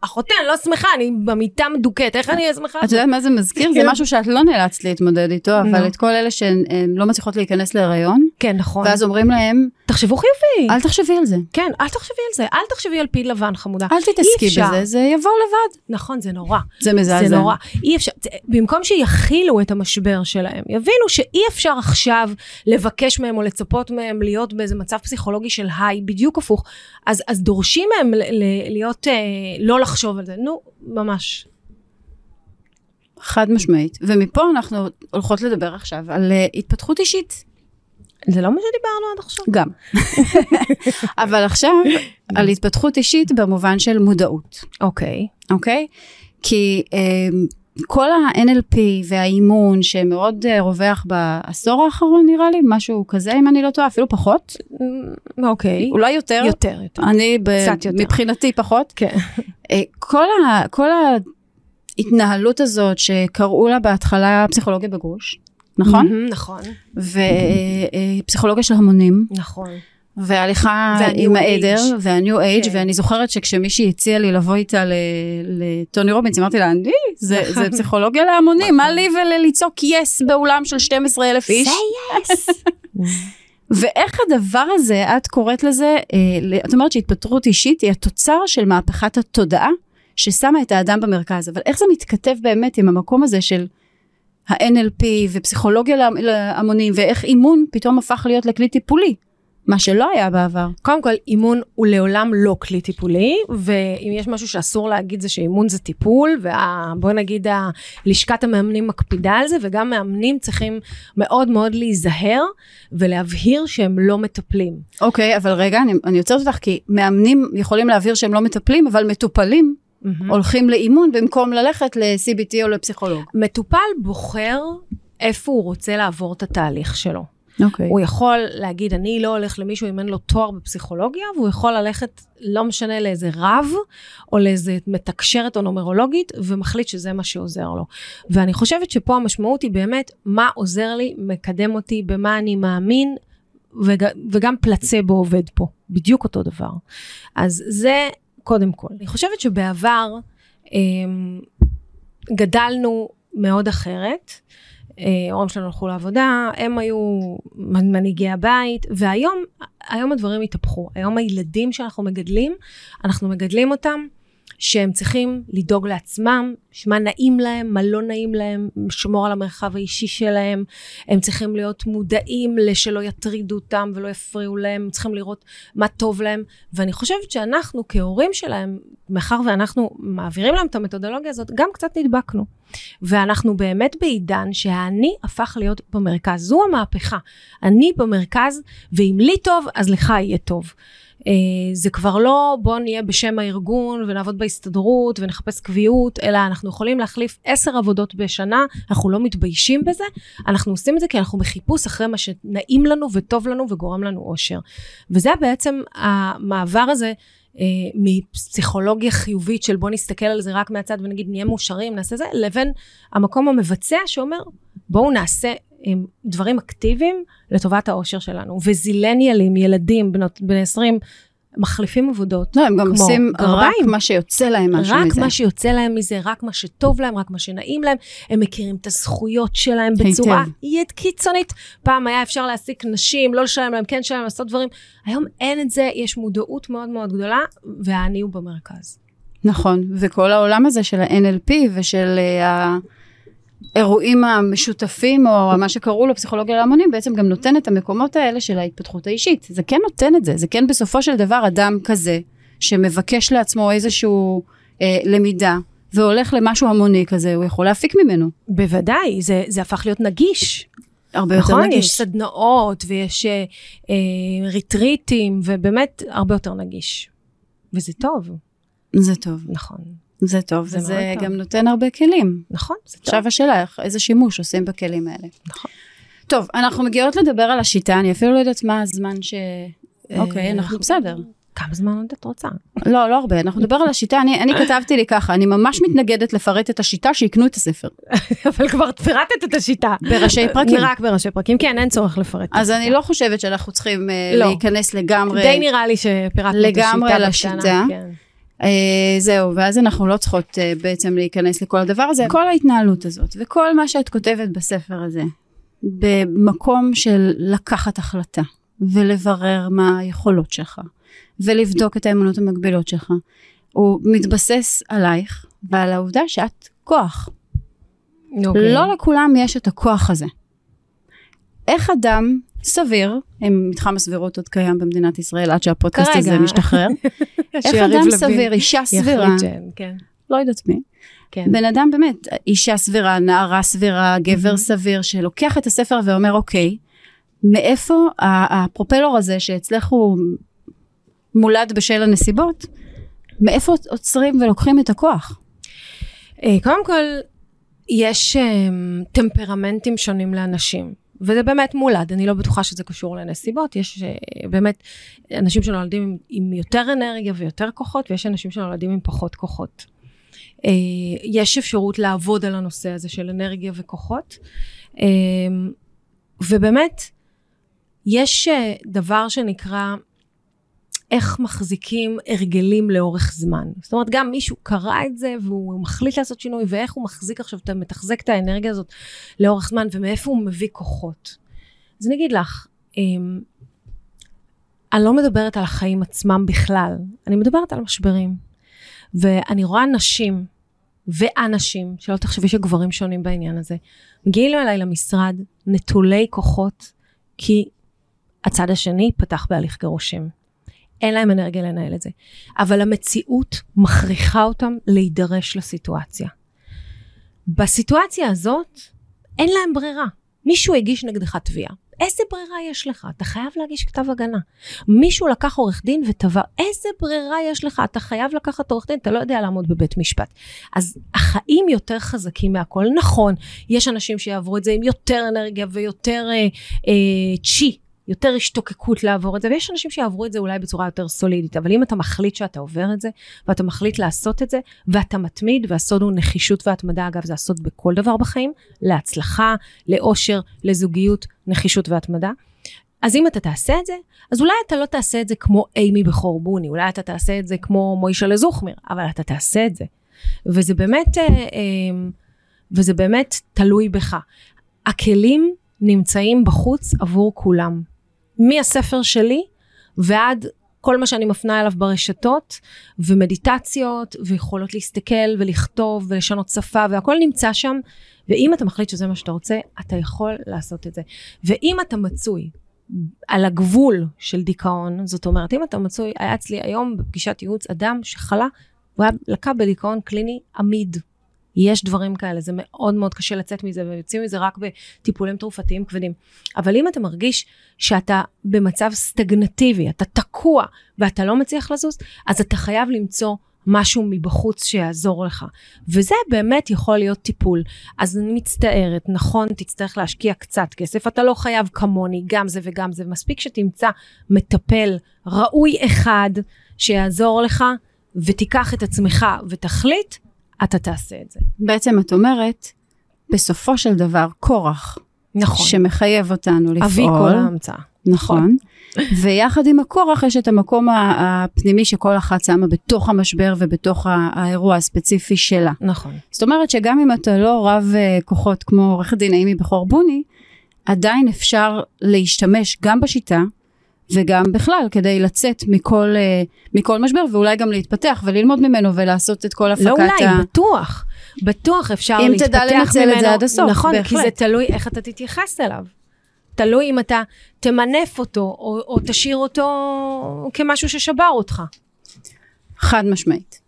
[0.00, 2.78] אחותי, אני לא שמחה, אני במיטה מדוכאת, איך אני אהיה שמחה?
[2.84, 3.72] את יודעת מה זה מזכיר?
[3.72, 3.88] זה כן.
[3.88, 6.64] משהו שאת לא נאלצת להתמודד איתו, אבל את כל אלה שהן
[6.96, 8.86] לא מצליחות להיכנס להיריון, כן, נכון.
[8.86, 10.74] ואז אומרים להם, תחשבו חיובי.
[10.74, 11.36] אל תחשבי על זה.
[11.52, 13.86] כן, אל תחשבי על זה, אל תחשבי על פיל לבן חמודה.
[13.92, 15.80] אל תתעסקי בזה, זה יבוא לבד.
[15.88, 16.58] נכון, זה נורא.
[16.80, 17.28] זה מזעזע.
[17.28, 17.54] זה נורא.
[17.84, 18.12] אי אפשר,
[18.44, 22.30] במקום שיכילו את המשבר שלהם, יבינו שאי אפשר עכשיו
[22.66, 26.64] לבקש מהם או לצפות מהם להיות באיזה מצב פסיכולוגי של היי, בדיוק הפוך.
[27.06, 28.10] אז, אז דורשים מהם
[28.68, 29.12] להיות, אה,
[29.60, 30.36] לא לחשוב על זה.
[30.36, 31.48] נו, ממש.
[33.20, 33.98] חד משמעית.
[34.00, 37.44] ומפה אנחנו הולכות לדבר עכשיו על uh, התפתחות אישית.
[38.28, 39.44] זה לא מה שדיברנו עד עכשיו.
[39.50, 39.68] גם.
[41.24, 41.72] אבל עכשיו
[42.34, 44.60] על התפתחות אישית במובן של מודעות.
[44.80, 45.26] אוקיי.
[45.30, 45.54] Okay.
[45.54, 45.86] אוקיי?
[45.90, 45.94] Okay?
[46.42, 47.54] כי um,
[47.86, 48.76] כל ה-NLP
[49.08, 54.08] והאימון שמאוד uh, רווח בעשור האחרון נראה לי, משהו כזה אם אני לא טועה, אפילו
[54.08, 54.56] פחות.
[55.44, 55.88] אוקיי.
[55.88, 55.92] Okay.
[55.92, 56.42] אולי יותר.
[56.46, 57.02] יותר, יותר.
[57.02, 57.96] אני ב- קצת יותר.
[58.04, 58.92] מבחינתי פחות.
[58.96, 59.16] כן.
[59.72, 60.88] Uh, כל, ה- כל
[61.98, 65.38] ההתנהלות הזאת שקראו לה בהתחלה פסיכולוגיה בגרוש,
[65.78, 66.06] נכון?
[66.08, 66.60] Mm-hmm, נכון.
[68.26, 69.26] ופסיכולוגיה של המונים.
[69.30, 69.68] נכון.
[70.18, 72.70] והליכה עם העדר, והניו אייג', כן.
[72.72, 74.84] ואני זוכרת שכשמישהי הציעה לי לבוא איתה
[75.44, 80.78] לטוני רובינס, אמרתי לה, אני, זה, זה פסיכולוגיה להמונים, מה לי ולצעוק יס באולם של
[80.78, 81.68] 12 אלף איש?
[81.68, 81.74] זה
[82.32, 82.46] יס.
[83.80, 89.18] ואיך הדבר הזה, את קוראת לזה, אה, את אומרת שהתפטרות אישית היא התוצר של מהפכת
[89.18, 89.70] התודעה,
[90.16, 93.66] ששמה את האדם במרכז, אבל איך זה מתכתב באמת עם המקום הזה של
[94.48, 99.14] ה-NLP ופסיכולוגיה להמונים, ואיך אימון פתאום הפך להיות לכלי טיפולי.
[99.68, 100.68] מה שלא היה בעבר.
[100.82, 105.68] קודם כל, אימון הוא לעולם לא כלי טיפולי, ואם יש משהו שאסור להגיד זה שאימון
[105.68, 107.46] זה טיפול, ובוא נגיד,
[108.06, 110.80] לשכת המאמנים מקפידה על זה, וגם מאמנים צריכים
[111.16, 112.42] מאוד מאוד להיזהר
[112.92, 114.74] ולהבהיר שהם לא מטפלים.
[115.00, 118.86] אוקיי, okay, אבל רגע, אני, אני עוצרת אותך, כי מאמנים יכולים להבהיר שהם לא מטפלים,
[118.86, 120.08] אבל מטופלים mm-hmm.
[120.28, 123.24] הולכים לאימון במקום ללכת ל-CBT או לפסיכולוג.
[123.34, 124.60] מטופל בוחר
[125.20, 127.37] איפה הוא רוצה לעבור את התהליך שלו.
[127.60, 127.64] Okay.
[127.64, 127.88] אוקיי.
[127.88, 132.20] הוא יכול להגיד, אני לא הולך למישהו אם אין לו תואר בפסיכולוגיה, והוא יכול ללכת,
[132.40, 133.66] לא משנה לאיזה רב,
[134.32, 137.86] או לאיזה מתקשרת או נומרולוגית, ומחליט שזה מה שעוזר לו.
[138.30, 143.16] ואני חושבת שפה המשמעות היא באמת, מה עוזר לי, מקדם אותי, במה אני מאמין,
[143.82, 146.70] וג, וגם פלצבו עובד פה, בדיוק אותו דבר.
[147.36, 148.08] אז זה
[148.44, 148.88] קודם כל.
[148.98, 150.14] אני חושבת שבעבר
[150.72, 151.40] אמ,
[152.34, 154.32] גדלנו מאוד אחרת.
[154.98, 157.20] ההורים שלנו הלכו לעבודה, הם היו
[157.54, 159.44] מנהיגי הבית, והיום,
[159.88, 160.88] היום הדברים התהפכו.
[160.94, 162.54] היום הילדים שאנחנו מגדלים,
[163.04, 164.00] אנחנו מגדלים אותם
[164.58, 166.54] שהם צריכים לדאוג לעצמם,
[166.86, 170.64] מה נעים להם, מה לא נעים להם, לשמור על המרחב האישי שלהם,
[171.08, 175.44] הם צריכים להיות מודעים לשלא יטרידו אותם ולא יפריעו להם, הם צריכים לראות
[175.74, 176.42] מה טוב להם,
[176.72, 178.78] ואני חושבת שאנחנו כהורים שלהם,
[179.10, 182.58] מאחר ואנחנו מעבירים להם את המתודולוגיה הזאת, גם קצת נדבקנו.
[183.02, 187.18] ואנחנו באמת בעידן שהאני הפך להיות במרכז, זו המהפכה.
[187.62, 190.72] אני במרכז, ואם לי טוב, אז לך יהיה טוב.
[191.26, 191.32] אה,
[191.72, 197.38] זה כבר לא בוא נהיה בשם הארגון ונעבוד בהסתדרות ונחפש קביעות, אלא אנחנו יכולים להחליף
[197.44, 200.04] עשר עבודות בשנה, אנחנו לא מתביישים בזה,
[200.46, 204.20] אנחנו עושים את זה כי אנחנו בחיפוש אחרי מה שנעים לנו וטוב לנו וגורם לנו
[204.20, 204.58] אושר.
[205.10, 207.12] וזה בעצם המעבר הזה.
[207.58, 207.64] אה,
[207.94, 212.72] מפסיכולוגיה חיובית של בוא נסתכל על זה רק מהצד ונגיד נהיה מאושרים, נעשה זה, לבין
[213.12, 214.38] המקום המבצע שאומר
[214.88, 215.52] בואו נעשה
[215.82, 218.58] עם דברים אקטיביים לטובת האושר שלנו.
[218.64, 220.98] וזילניאלים, ילדים בנות, בני 20,
[221.56, 222.56] מחליפים עבודות.
[222.56, 223.72] לא, הם גם עושים רק גרביים.
[223.86, 225.20] מה שיוצא להם משהו רק מזה.
[225.20, 227.96] מה שיוצא להם מזה, רק מה שטוב להם, רק מה שנעים להם.
[228.30, 231.52] הם מכירים את הזכויות שלהם בצורה יד קיצונית.
[231.82, 234.68] פעם היה אפשר להעסיק נשים, לא לשלם להם, כן לשלם, לעשות דברים.
[235.06, 237.40] היום אין את זה, יש מודעות מאוד מאוד גדולה,
[237.80, 238.98] והעני הוא במרכז.
[239.44, 242.78] נכון, וכל העולם הזה של ה-NLP ושל אה,
[243.74, 248.58] האירועים המשותפים, או מה שקראו לו פסיכולוגיה להמונים, בעצם גם נותן את המקומות האלה של
[248.58, 249.46] ההתפתחות האישית.
[249.50, 252.20] זה כן נותן את זה, זה כן בסופו של דבר אדם כזה,
[252.60, 254.42] שמבקש לעצמו איזשהו
[254.82, 255.58] אה, למידה,
[255.92, 258.30] והולך למשהו המוני כזה, הוא יכול להפיק ממנו.
[258.48, 260.68] בוודאי, זה, זה הפך להיות נגיש.
[261.14, 261.90] הרבה יותר נכון, יש נגיש.
[261.90, 263.44] סדנאות ויש אה,
[263.90, 267.10] אה, ריטריטים, ובאמת הרבה יותר נגיש.
[267.74, 268.30] וזה טוב,
[268.96, 269.78] זה טוב, נכון.
[270.20, 271.24] זה טוב, זה וזה טוב.
[271.24, 272.42] גם נותן הרבה כלים.
[272.50, 273.04] נכון, זה טוב.
[273.04, 275.28] עכשיו השאלה, איזה שימוש עושים בכלים האלה.
[275.48, 275.70] נכון.
[276.26, 279.34] טוב, אנחנו מגיעות לדבר על השיטה, אני אפילו לא יודעת מה הזמן ש...
[280.16, 281.16] אוקיי, אה, אנחנו בסדר.
[281.54, 282.48] כמה זמן עוד את רוצה?
[282.86, 286.32] לא, לא הרבה, אנחנו נדבר על השיטה, אני, אני כתבתי לי ככה, אני ממש מתנגדת
[286.32, 287.88] לפרט את השיטה, שיקנו את הספר.
[288.48, 289.94] אבל כבר פירטת את השיטה.
[290.00, 290.78] בראשי פרקים.
[290.80, 292.48] רק בראשי פרקים, כן, אין צורך לפרט.
[292.52, 292.70] אז.
[292.70, 294.46] אני לא חושבת שאנחנו צריכים אה, לא.
[294.46, 295.42] להיכנס לגמרי.
[295.42, 296.92] די נראה לי שפירטנו את השיטה.
[296.92, 297.84] לגמרי לשיטה.
[297.88, 298.08] כן.
[298.62, 302.24] אה, זהו, ואז אנחנו לא צריכות אה, בעצם להיכנס לכל הדבר הזה.
[302.28, 305.22] כל ההתנהלות הזאת, וכל מה שאת כותבת בספר הזה,
[305.82, 308.42] במקום של לקחת החלטה,
[308.80, 310.80] ולברר מה היכולות שלך,
[311.40, 313.12] ולבדוק את האמונות המקבילות שלך,
[313.72, 317.28] הוא מתבסס עלייך ועל העובדה שאת כוח.
[318.46, 318.74] אוקיי.
[318.74, 320.26] לא לכולם יש את הכוח הזה.
[321.68, 326.18] איך אדם סביר, אם מתחם הסבירות עוד קיים במדינת ישראל עד שהפודקאסט כרגע.
[326.18, 326.86] הזה משתחרר,
[327.54, 329.36] איך אדם לוין סביר, אישה סבירה,
[329.76, 329.96] כן.
[330.30, 330.80] לא יודעת מי,
[331.30, 331.52] כן.
[331.52, 334.56] בן אדם באמת, אישה סבירה, נערה סבירה, גבר מהמם.
[334.56, 336.76] סביר, שלוקח את הספר ואומר, אוקיי,
[337.44, 340.18] מאיפה הפרופלור הזה שאצלך הוא
[341.34, 342.66] מולד בשל הנסיבות,
[343.40, 345.40] מאיפה עוצרים ולוקחים את הכוח?
[346.44, 347.02] אה, קודם כל,
[347.88, 348.68] יש אה,
[349.12, 350.94] טמפרמנטים שונים לאנשים.
[351.20, 354.82] וזה באמת מולד, אני לא בטוחה שזה קשור לנסיבות, יש אה, באמת
[355.32, 359.86] אנשים שנולדים עם, עם יותר אנרגיה ויותר כוחות, ויש אנשים שנולדים עם פחות כוחות.
[360.64, 360.70] אה,
[361.22, 364.38] יש אפשרות לעבוד על הנושא הזה של אנרגיה וכוחות,
[365.00, 365.06] אה,
[366.40, 367.02] ובאמת,
[368.06, 368.48] יש
[368.86, 369.94] דבר שנקרא
[371.10, 373.68] איך מחזיקים הרגלים לאורך זמן.
[373.82, 377.58] זאת אומרת, גם מישהו קרא את זה והוא מחליט לעשות שינוי, ואיך הוא מחזיק עכשיו,
[377.64, 378.92] אתה מתחזק את האנרגיה הזאת
[379.40, 381.36] לאורך זמן, ומאיפה הוא מביא כוחות.
[382.00, 382.66] אז אני אגיד לך,
[382.96, 383.40] אמ,
[384.92, 386.92] אני לא מדברת על החיים עצמם בכלל,
[387.26, 388.36] אני מדברת על משברים.
[389.14, 390.44] ואני רואה נשים
[391.08, 393.76] ואנשים, שלא תחשבי שגברים שונים בעניין הזה,
[394.26, 395.36] מגיעים אליי למשרד
[395.66, 396.92] נטולי כוחות,
[397.38, 397.68] כי
[398.44, 400.37] הצד השני פתח בהליך גירושים.
[401.02, 402.10] אין להם אנרגיה לנהל את זה.
[402.58, 406.28] אבל המציאות מכריחה אותם להידרש לסיטואציה.
[407.48, 408.80] בסיטואציה הזאת,
[409.38, 410.06] אין להם ברירה.
[410.44, 411.74] מישהו הגיש נגדך תביעה.
[412.00, 413.06] איזה ברירה יש לך?
[413.16, 414.38] אתה חייב להגיש כתב הגנה.
[414.88, 417.82] מישהו לקח עורך דין ותבע, איזה ברירה יש לך?
[417.84, 420.28] אתה חייב לקחת עורך דין, אתה לא יודע לעמוד בבית משפט.
[420.76, 422.84] אז החיים יותר חזקים מהכל.
[422.94, 423.34] נכון,
[423.68, 426.46] יש אנשים שיעברו את זה עם יותר אנרגיה ויותר אה,
[426.88, 427.78] אה, צ'י,
[428.08, 431.72] יותר השתוקקות לעבור את זה, ויש אנשים שיעברו את זה אולי בצורה יותר סולידית, אבל
[431.72, 433.08] אם אתה מחליט שאתה עובר את זה,
[433.48, 437.94] ואתה מחליט לעשות את זה, ואתה מתמיד, והסוד הוא נחישות והתמדה, אגב, זה הסוד בכל
[437.94, 438.52] דבר בחיים,
[438.82, 439.54] להצלחה,
[439.88, 442.30] לאושר, לזוגיות, נחישות והתמדה.
[443.02, 443.92] אז אם אתה תעשה את זה,
[444.32, 447.46] אז אולי אתה לא תעשה את זה כמו אימי בכור בוני, אולי אתה תעשה את
[447.48, 449.84] זה כמו מוישלה זוכמיר, אבל אתה תעשה את זה.
[450.46, 452.08] וזה באמת, אה, אה,
[452.72, 454.16] וזה באמת תלוי בך.
[454.86, 457.82] הכלים נמצאים בחוץ עבור כולם.
[458.38, 459.42] מהספר שלי
[459.98, 460.46] ועד
[460.80, 462.60] כל מה שאני מפנה אליו ברשתות,
[462.98, 467.76] ומדיטציות, ויכולות להסתכל ולכתוב ולשנות שפה, והכל נמצא שם,
[468.28, 471.02] ואם אתה מחליט שזה מה שאתה רוצה, אתה יכול לעשות את זה.
[471.44, 472.50] ואם אתה מצוי
[473.28, 478.00] על הגבול של דיכאון, זאת אומרת, אם אתה מצוי, היה אצלי היום בפגישת ייעוץ אדם
[478.02, 478.46] שחלה,
[478.94, 480.96] הוא היה לקה בדיכאון קליני עמיד.
[481.58, 486.12] יש דברים כאלה, זה מאוד מאוד קשה לצאת מזה, ויוצאים מזה רק בטיפולים תרופתיים כבדים.
[486.56, 487.46] אבל אם אתה מרגיש
[487.78, 490.64] שאתה במצב סטגנטיבי, אתה תקוע
[490.98, 493.36] ואתה לא מצליח לזוז, אז אתה חייב למצוא
[493.66, 495.44] משהו מבחוץ שיעזור לך.
[495.88, 497.62] וזה באמת יכול להיות טיפול.
[497.98, 502.92] אז אני מצטערת, נכון, תצטרך להשקיע קצת כסף, אתה לא חייב כמוני, גם זה וגם
[502.92, 503.90] זה, מספיק שתמצא
[504.30, 506.30] מטפל ראוי אחד
[506.78, 507.64] שיעזור לך,
[508.16, 510.14] ותיקח את עצמך ותחליט,
[510.64, 511.40] אתה תעשה את זה.
[511.58, 512.66] בעצם את אומרת,
[513.32, 514.98] בסופו של דבר, כורח,
[515.34, 515.66] נכון.
[515.66, 516.84] שמחייב אותנו לפעול.
[516.84, 517.78] אבי כל ההמצאה.
[518.06, 518.56] נכון.
[519.22, 525.36] ויחד עם הכורח יש את המקום הפנימי שכל אחת שמה בתוך המשבר ובתוך האירוע הספציפי
[525.36, 525.72] שלה.
[525.80, 526.12] נכון.
[526.30, 530.22] זאת אומרת שגם אם אתה לא רב אה, כוחות כמו עורכת דין נעימי בכור בוני,
[530.86, 533.42] עדיין אפשר להשתמש גם בשיטה
[534.14, 536.42] וגם בכלל כדי לצאת מכל, אה,
[536.74, 540.38] מכל משבר ואולי גם להתפתח וללמוד ממנו ולעשות את כל הפקת לא אולי, ה...
[540.40, 541.04] בטוח.
[541.42, 542.78] בטוח אפשר אם להתפתח תדע ממנו.
[542.78, 544.24] לנצל את זה עד הסוף, נכון, כי בהחלט.
[544.24, 545.84] זה תלוי איך אתה תתייחס אליו.
[546.54, 547.22] תלוי אם אתה
[547.60, 551.62] תמנף אותו, או, או תשאיר אותו כמשהו ששבר אותך.
[552.78, 553.60] חד משמעית.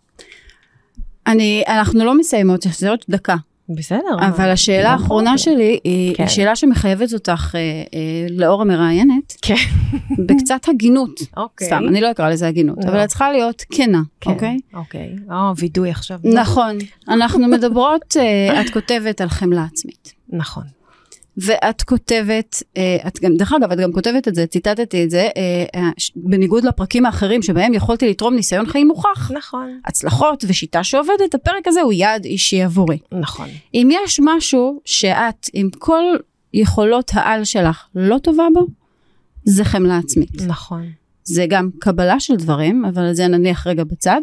[1.26, 3.36] אני, אנחנו לא מסיימות, זה עוד דקה.
[3.74, 4.16] בסדר.
[4.28, 6.28] אבל השאלה האחרונה שלי היא כן.
[6.28, 9.54] שאלה שמחייבת אותך אה, אה, לאור המראיינת, כן.
[10.26, 11.20] בקצת הגינות.
[11.36, 11.66] אוקיי.
[11.66, 12.90] סתם, אני לא אקרא לזה הגינות, לא.
[12.90, 14.30] אבל את צריכה להיות כנה, כן.
[14.30, 14.56] אוקיי?
[14.74, 15.16] אוקיי.
[15.30, 16.18] או, וידוי עכשיו.
[16.24, 16.78] נכון.
[17.08, 20.12] אנחנו מדברות, אה, את כותבת על חמלה עצמית.
[20.28, 20.64] נכון.
[21.36, 25.28] ואת כותבת, אה, את גם, דרך אגב, את גם כותבת את זה, ציטטתי את זה,
[25.36, 29.80] אה, אה, בניגוד לפרקים האחרים שבהם יכולתי לתרום ניסיון חיים מוכח, נכון.
[29.84, 32.98] הצלחות ושיטה שעובדת, הפרק הזה הוא יעד אישי עבורי.
[33.12, 33.48] נכון.
[33.74, 36.04] אם יש משהו שאת עם כל
[36.54, 38.66] יכולות העל שלך לא טובה בו,
[39.44, 40.42] זה חמלה עצמית.
[40.46, 40.86] נכון.
[41.24, 44.20] זה גם קבלה של דברים, אבל את זה נניח רגע בצד.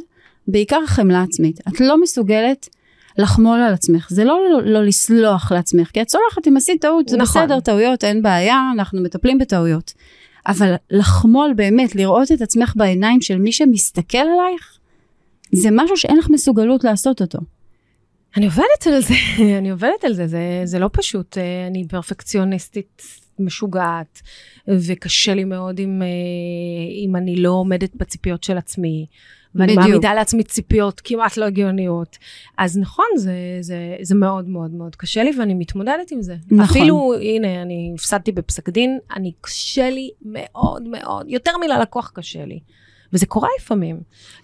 [0.47, 1.59] בעיקר חמלה עצמית.
[1.67, 2.69] את לא מסוגלת
[3.17, 7.09] לחמול על עצמך, זה לא לא, לא לסלוח לעצמך, כי את סולחת אם עשית טעות,
[7.09, 7.43] זה נכון.
[7.43, 9.93] בסדר, טעויות, אין בעיה, אנחנו מטפלים בטעויות.
[10.47, 14.77] אבל לחמול באמת, לראות את עצמך בעיניים של מי שמסתכל עלייך,
[15.51, 17.39] זה משהו שאין לך מסוגלות לעשות אותו.
[18.37, 19.13] אני עובדת על זה,
[19.59, 21.37] אני עובדת על זה, זה, זה לא פשוט.
[21.37, 23.03] אה, אני פרפקציוניסטית
[23.39, 24.21] משוגעת,
[24.67, 26.07] וקשה לי מאוד אם, אה,
[27.05, 29.05] אם אני לא עומדת בציפיות של עצמי.
[29.57, 29.87] ואני בדיוק.
[29.89, 32.17] מעמידה לעצמי ציפיות כמעט לא הגיוניות.
[32.57, 36.35] אז נכון, זה, זה, זה מאוד מאוד מאוד קשה לי, ואני מתמודדת עם זה.
[36.51, 36.63] נכון.
[36.63, 42.59] אפילו, הנה, אני הפסדתי בפסק דין, אני קשה לי מאוד מאוד, יותר מללקוח קשה לי.
[43.13, 43.99] וזה קורה לפעמים,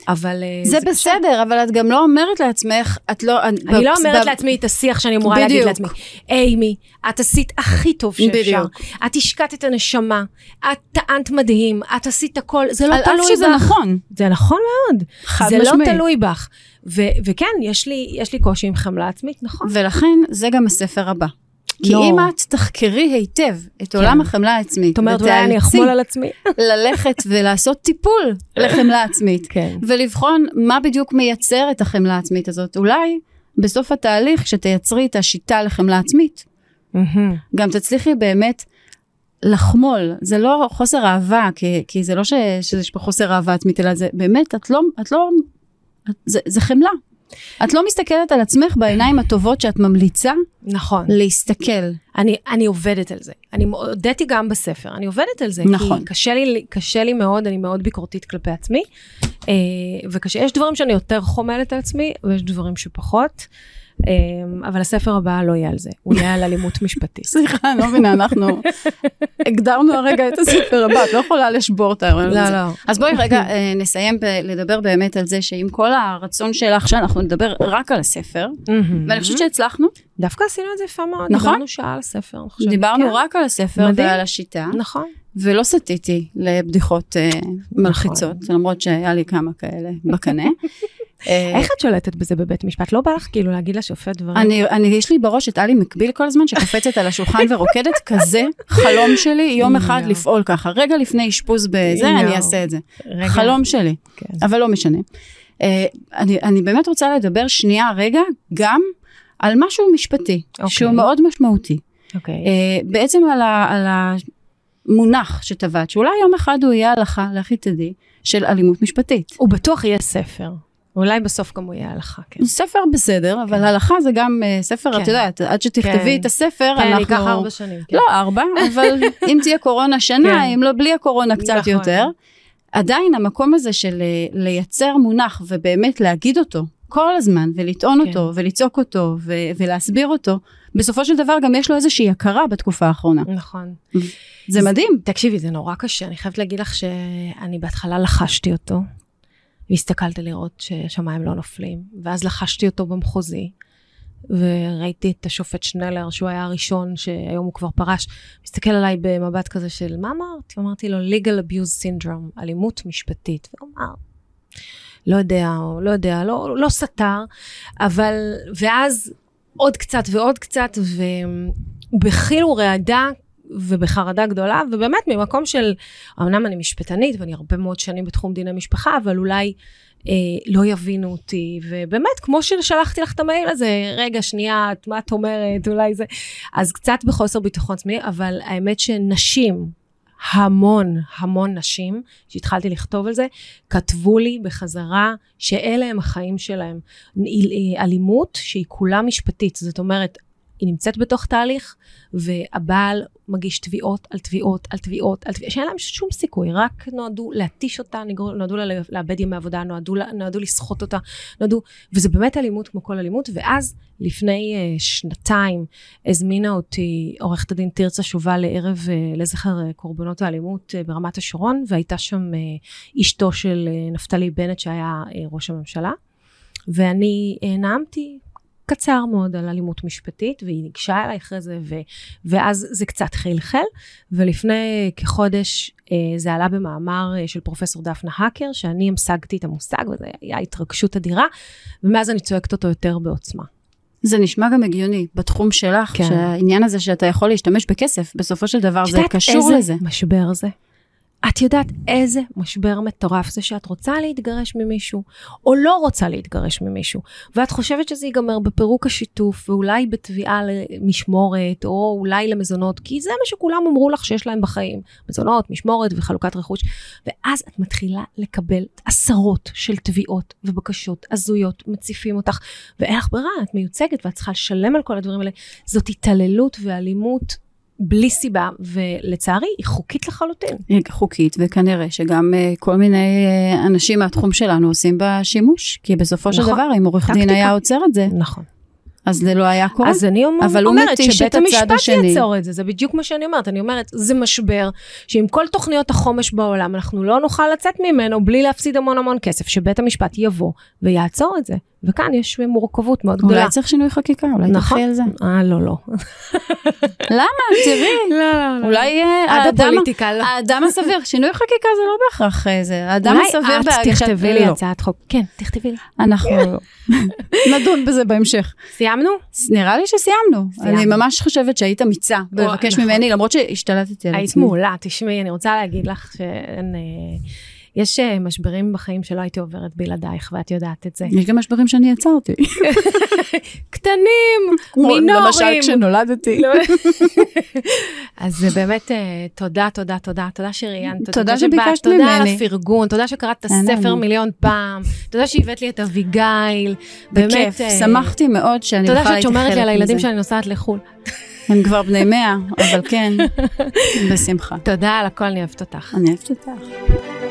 [0.08, 0.44] אבל...
[0.44, 0.90] אה, זה קשה.
[0.90, 3.44] בסדר, אבל את גם לא אומרת לעצמך, את לא...
[3.44, 5.68] אני לא אומרת לעצמי את השיח שאני אמורה להגיד בדיוק.
[5.68, 5.88] לעצמי,
[6.30, 6.76] אימי,
[7.10, 8.40] את עשית הכי טוב שאפשר.
[8.40, 8.82] בדיוק.
[9.06, 10.24] את השקעת הנשמה,
[10.72, 13.56] את טענת מדהים, את עשית הכל, זה לא על אף תלוי שזה בך.
[13.56, 14.00] נכון.
[14.18, 14.60] זה נכון
[14.92, 15.04] מאוד.
[15.26, 15.88] חד זה משמעית.
[15.88, 16.50] לא תלוי בך.
[16.88, 19.68] ו- וכן, יש לי, יש לי קושי עם חמלה עצמית, נכון.
[19.72, 21.28] ולכן זה גם הספר הבא.
[21.84, 22.04] כי לא.
[22.04, 26.30] אם את תחקרי היטב את עולם החמלה העצמית, זאת אומרת, אולי אני אחמול על עצמי.
[26.72, 29.78] ללכת ולעשות טיפול לחמלה עצמית, כן.
[29.88, 32.78] ולבחון מה בדיוק מייצר את החמלה העצמית הזאת.
[32.78, 33.20] אולי
[33.58, 36.46] בסוף התהליך, כשתייצרי את השיטה לחמלה עצמית.
[37.56, 38.64] גם תצליחי באמת
[39.44, 40.14] לחמול.
[40.22, 43.96] זה לא חוסר אהבה, כי, כי זה לא ש, שיש פה חוסר אהבה עצמית, אלא
[43.96, 45.30] זה באמת, את לא, את לא,
[46.10, 46.90] את, זה, זה חמלה.
[47.64, 50.32] את לא מסתכלת על עצמך בעיניים הטובות שאת ממליצה
[50.64, 51.06] נכון.
[51.10, 51.72] להסתכל.
[52.18, 53.32] אני, אני עובדת על זה.
[53.54, 55.64] אני הודיתי גם בספר, אני עובדת על זה.
[55.66, 56.00] נכון.
[56.00, 58.84] כי קשה לי, קשה לי מאוד, אני מאוד ביקורתית כלפי עצמי.
[59.50, 59.54] אה,
[60.12, 63.48] וקשה, יש דברים שאני יותר חומלת על עצמי, ויש דברים שפחות.
[64.08, 64.14] אה,
[64.70, 67.26] אבל הספר הבא לא יהיה על זה, הוא יהיה על אלימות משפטית.
[67.26, 68.62] סליחה, אני לא מבינה, אנחנו
[69.48, 72.52] הגדרנו הרגע את הספר הבא, את לא יכולה לשבור את הרעיון לא, הזה.
[72.52, 72.74] לא.
[72.88, 77.54] אז בואי רגע אה, נסיים לדבר באמת על זה שעם כל הרצון שלך שאנחנו נדבר
[77.60, 78.48] רק על הספר,
[79.08, 79.88] ואני חושבת שהצלחנו,
[80.20, 81.50] דווקא עשינו את זה יפה מאוד, נכון?
[81.52, 82.46] דיברנו שעה על הספר.
[82.70, 83.12] דיברנו כן.
[83.14, 83.90] רק על הספר.
[83.96, 85.06] ועל השיטה, נכון.
[85.36, 87.30] ולא סטיתי לבדיחות אה,
[87.72, 90.44] מלחיצות, למרות שהיה לי כמה כאלה בקנה.
[91.28, 92.92] אה, איך את שולטת בזה בבית משפט?
[92.92, 94.38] לא בא לך כאילו להגיד לשופט דברים?
[94.38, 98.44] אני, אני, יש לי בראש את עלי מקביל כל הזמן, שקופצת על השולחן ורוקדת, כזה
[98.68, 100.02] חלום שלי, יום אחד.
[100.08, 100.70] לפעול ככה.
[100.70, 102.36] רגע לפני אשפוז בזה, אני.
[102.36, 102.78] אעשה את זה.
[103.28, 104.34] חלום שלי, כן.
[104.42, 104.98] אבל לא משנה.
[105.62, 108.22] אה, אני, אני באמת רוצה לדבר שנייה רגע
[108.54, 108.82] גם
[109.40, 110.70] על משהו משפטי, אוקיי.
[110.70, 111.78] שהוא מאוד משמעותי.
[112.16, 112.34] אוקיי.
[112.36, 113.86] אה, בעצם על, ה, על
[114.90, 117.94] המונח שטבעת, שאולי יום אחד הוא יהיה הלכה, לכי תדעי,
[118.24, 119.32] של אלימות משפטית.
[119.38, 120.50] הוא בטוח יהיה ספר.
[120.96, 122.46] אולי בסוף גם הוא יהיה הלכה, כן.
[122.46, 125.02] ספר בסדר, אבל הלכה זה גם אה, ספר, כן.
[125.02, 126.20] את יודעת, עד שתכתבי כן.
[126.20, 127.00] את הספר, כן, אנחנו...
[127.00, 127.80] ייקח ארבע שנים.
[127.88, 127.98] כן.
[127.98, 128.44] לא ארבע,
[128.74, 130.54] אבל אם תהיה קורונה שנה, כן.
[130.54, 131.74] אם לא בלי הקורונה קצת נכון.
[131.74, 132.06] יותר,
[132.72, 138.08] עדיין המקום הזה של אה, לייצר מונח ובאמת להגיד אותו כל הזמן, ולטעון כן.
[138.08, 140.40] אותו, ולצעוק אותו, ו- ולהסביר אותו,
[140.76, 143.24] בסופו של דבר גם יש לו איזושהי הכרה בתקופה האחרונה.
[143.28, 143.74] נכון.
[144.48, 145.00] זה מדהים.
[145.04, 146.08] תקשיבי, זה נורא קשה.
[146.08, 148.80] אני חייבת להגיד לך שאני בהתחלה לחשתי אותו,
[149.70, 153.52] והסתכלתי לראות שהשמיים לא נופלים, ואז לחשתי אותו במחוזי,
[154.30, 158.08] וראיתי את השופט שנלר, שהוא היה הראשון, שהיום הוא כבר פרש,
[158.44, 160.54] מסתכל עליי במבט כזה של, מה אמרת?
[160.60, 163.50] אמרתי לו, legal abuse syndrome, אלימות משפטית.
[163.54, 163.94] והוא אמר,
[165.08, 165.50] לא יודע,
[165.82, 167.24] לא יודע, לא, לא סתר,
[167.80, 168.14] אבל,
[168.60, 169.14] ואז
[169.58, 170.78] עוד קצת ועוד קצת,
[171.94, 173.10] ובחיל ורעדה
[173.50, 175.74] ובחרדה גדולה, ובאמת ממקום של,
[176.22, 179.54] אמנם אני משפטנית ואני הרבה מאוד שנים בתחום דיני משפחה, אבל אולי
[180.08, 180.14] אה,
[180.48, 185.68] לא יבינו אותי, ובאמת, כמו ששלחתי לך את המייל הזה, רגע, שנייה, מה את אומרת,
[185.68, 186.06] אולי זה...
[186.54, 189.84] אז קצת בחוסר ביטחון עצמי, אבל האמת שנשים,
[190.32, 193.28] המון, המון נשים, שהתחלתי לכתוב על זה,
[193.70, 196.80] כתבו לי בחזרה שאלה הם החיים שלהם.
[197.78, 200.18] אלימות שהיא כולה משפטית, זאת אומרת,
[200.60, 201.76] היא נמצאת בתוך תהליך,
[202.14, 207.32] והבעל מגיש תביעות על תביעות על תביעות על תביעות, שאין להם שום סיכוי, רק נועדו
[207.32, 208.04] להתיש אותה,
[208.38, 210.98] נועדו לה לאבד ימי עבודה, נועדו, נועדו לסחוט אותה,
[211.40, 211.62] נועדו,
[211.94, 215.66] וזה באמת אלימות כמו כל אלימות, ואז לפני uh, שנתיים
[216.06, 221.64] הזמינה אותי עורכת הדין תרצה שובה לערב uh, לזכר uh, קורבנות האלימות uh, ברמת השרון,
[221.68, 225.92] והייתה שם uh, אשתו של uh, נפתלי בנט שהיה uh, ראש הממשלה.
[226.68, 228.20] ואני uh, נאמתי
[228.66, 231.76] קצר מאוד על אלימות משפטית, והיא ניגשה אליי אחרי זה, ו,
[232.26, 233.64] ואז זה קצת חלחל,
[234.12, 239.84] ולפני כחודש אה, זה עלה במאמר אה, של פרופסור דפנה האקר, שאני המשגתי את המושג,
[239.88, 241.26] וזו הייתה התרגשות אדירה,
[241.84, 243.44] ומאז אני צועקת אותו יותר בעוצמה.
[244.02, 246.04] זה נשמע גם הגיוני בתחום שלך, כן.
[246.04, 249.40] שהעניין הזה שאתה יכול להשתמש בכסף, בסופו של דבר זה קשור לזה.
[249.40, 250.48] את יודעת איזה משבר זה?
[251.30, 255.04] את יודעת איזה משבר מטורף זה שאת רוצה להתגרש ממישהו,
[255.46, 257.02] או לא רוצה להתגרש ממישהו,
[257.36, 263.26] ואת חושבת שזה ייגמר בפירוק השיתוף, ואולי בתביעה למשמורת, או אולי למזונות, כי זה מה
[263.26, 266.60] שכולם אמרו לך שיש להם בחיים, מזונות, משמורת וחלוקת רכוש,
[267.08, 272.40] ואז את מתחילה לקבל עשרות של תביעות ובקשות הזויות, מציפים אותך,
[272.80, 275.32] ואין לך ברירה, את מיוצגת ואת צריכה לשלם על כל הדברים האלה.
[275.66, 277.43] זאת התעללות ואלימות
[277.80, 280.58] בלי סיבה, ולצערי היא חוקית לחלוטין.
[280.70, 285.96] היא חוקית, וכנראה שגם uh, כל מיני uh, אנשים מהתחום שלנו עושים בה שימוש, כי
[285.96, 288.44] בסופו נכון, של דבר, אם עורך דין היה עוצר את זה, נכון.
[289.06, 289.90] אז זה לא היה קורה.
[289.90, 293.48] אז אני אומר, אבל אומרת שבית המשפט יעצור את זה, זה בדיוק מה שאני אומרת.
[293.48, 294.70] אני אומרת, זה משבר
[295.08, 299.48] שעם כל תוכניות החומש בעולם, אנחנו לא נוכל לצאת ממנו בלי להפסיד המון המון כסף,
[299.48, 300.52] שבית המשפט יבוא
[300.82, 301.56] ויעצור את זה.
[301.84, 303.40] וכאן יש מורכבות מאוד גדולה.
[303.40, 304.78] אולי צריך שינוי חקיקה, אולי נכון.
[304.78, 305.04] תחי על זה.
[305.24, 305.78] אה, לא, לא.
[307.12, 307.44] למה?
[307.66, 307.88] תראי.
[308.10, 308.66] לא, לא, לא.
[308.66, 310.24] אולי אה, האדם, לא.
[310.24, 312.90] האדם הסביר, שינוי חקיקה זה לא בהכרח אה, זה.
[312.90, 313.68] האדם הסביר בהגשת...
[313.68, 314.52] אולי את תכתבי לי לא.
[314.52, 314.96] הצעת חוק.
[315.10, 315.78] כן, תכתבי לי.
[316.00, 316.30] אנחנו
[317.54, 318.54] נדון בזה בהמשך.
[318.78, 319.10] סיימנו?
[319.50, 320.50] נראה לי שסיימנו.
[320.62, 322.86] אני ממש חושבת שהיית אמיצה בבקש נכון.
[322.86, 324.24] ממני, למרות שהשתלטתי על עצמי.
[324.24, 326.76] היית מעולה, תשמעי, אני רוצה להגיד לך שאין...
[327.76, 331.06] יש אה, משברים בחיים שלא הייתי עוברת בלעדייך, ואת יודעת את זה.
[331.12, 332.34] יש גם משברים שאני יצרתי.
[333.70, 334.42] קטנים,
[334.78, 335.08] מינורים.
[335.08, 336.42] למשל כשנולדתי.
[336.42, 336.50] לא.
[338.18, 338.98] אז באמת אה,
[339.36, 341.10] תודה, תודה, תודה, תודה שראיינת.
[341.10, 341.98] תודה שביקשת ממני.
[341.98, 346.76] תודה על הפרגון, תודה שקראת את הספר מיליון פעם, תודה שהבאת לי את אביגיל.
[347.12, 350.48] בכיף, אה, שמחתי מאוד שאני יכולה להתחיל תודה שאת שומרת לי על הילדים שאני נוסעת
[350.48, 350.80] לחו"ל.
[351.50, 353.14] הם כבר בני מאה, אבל כן,
[354.12, 354.58] בשמחה.
[354.64, 355.96] תודה על הכל, אני אוהבת אותך.
[355.98, 357.23] אני אוהבת אותך.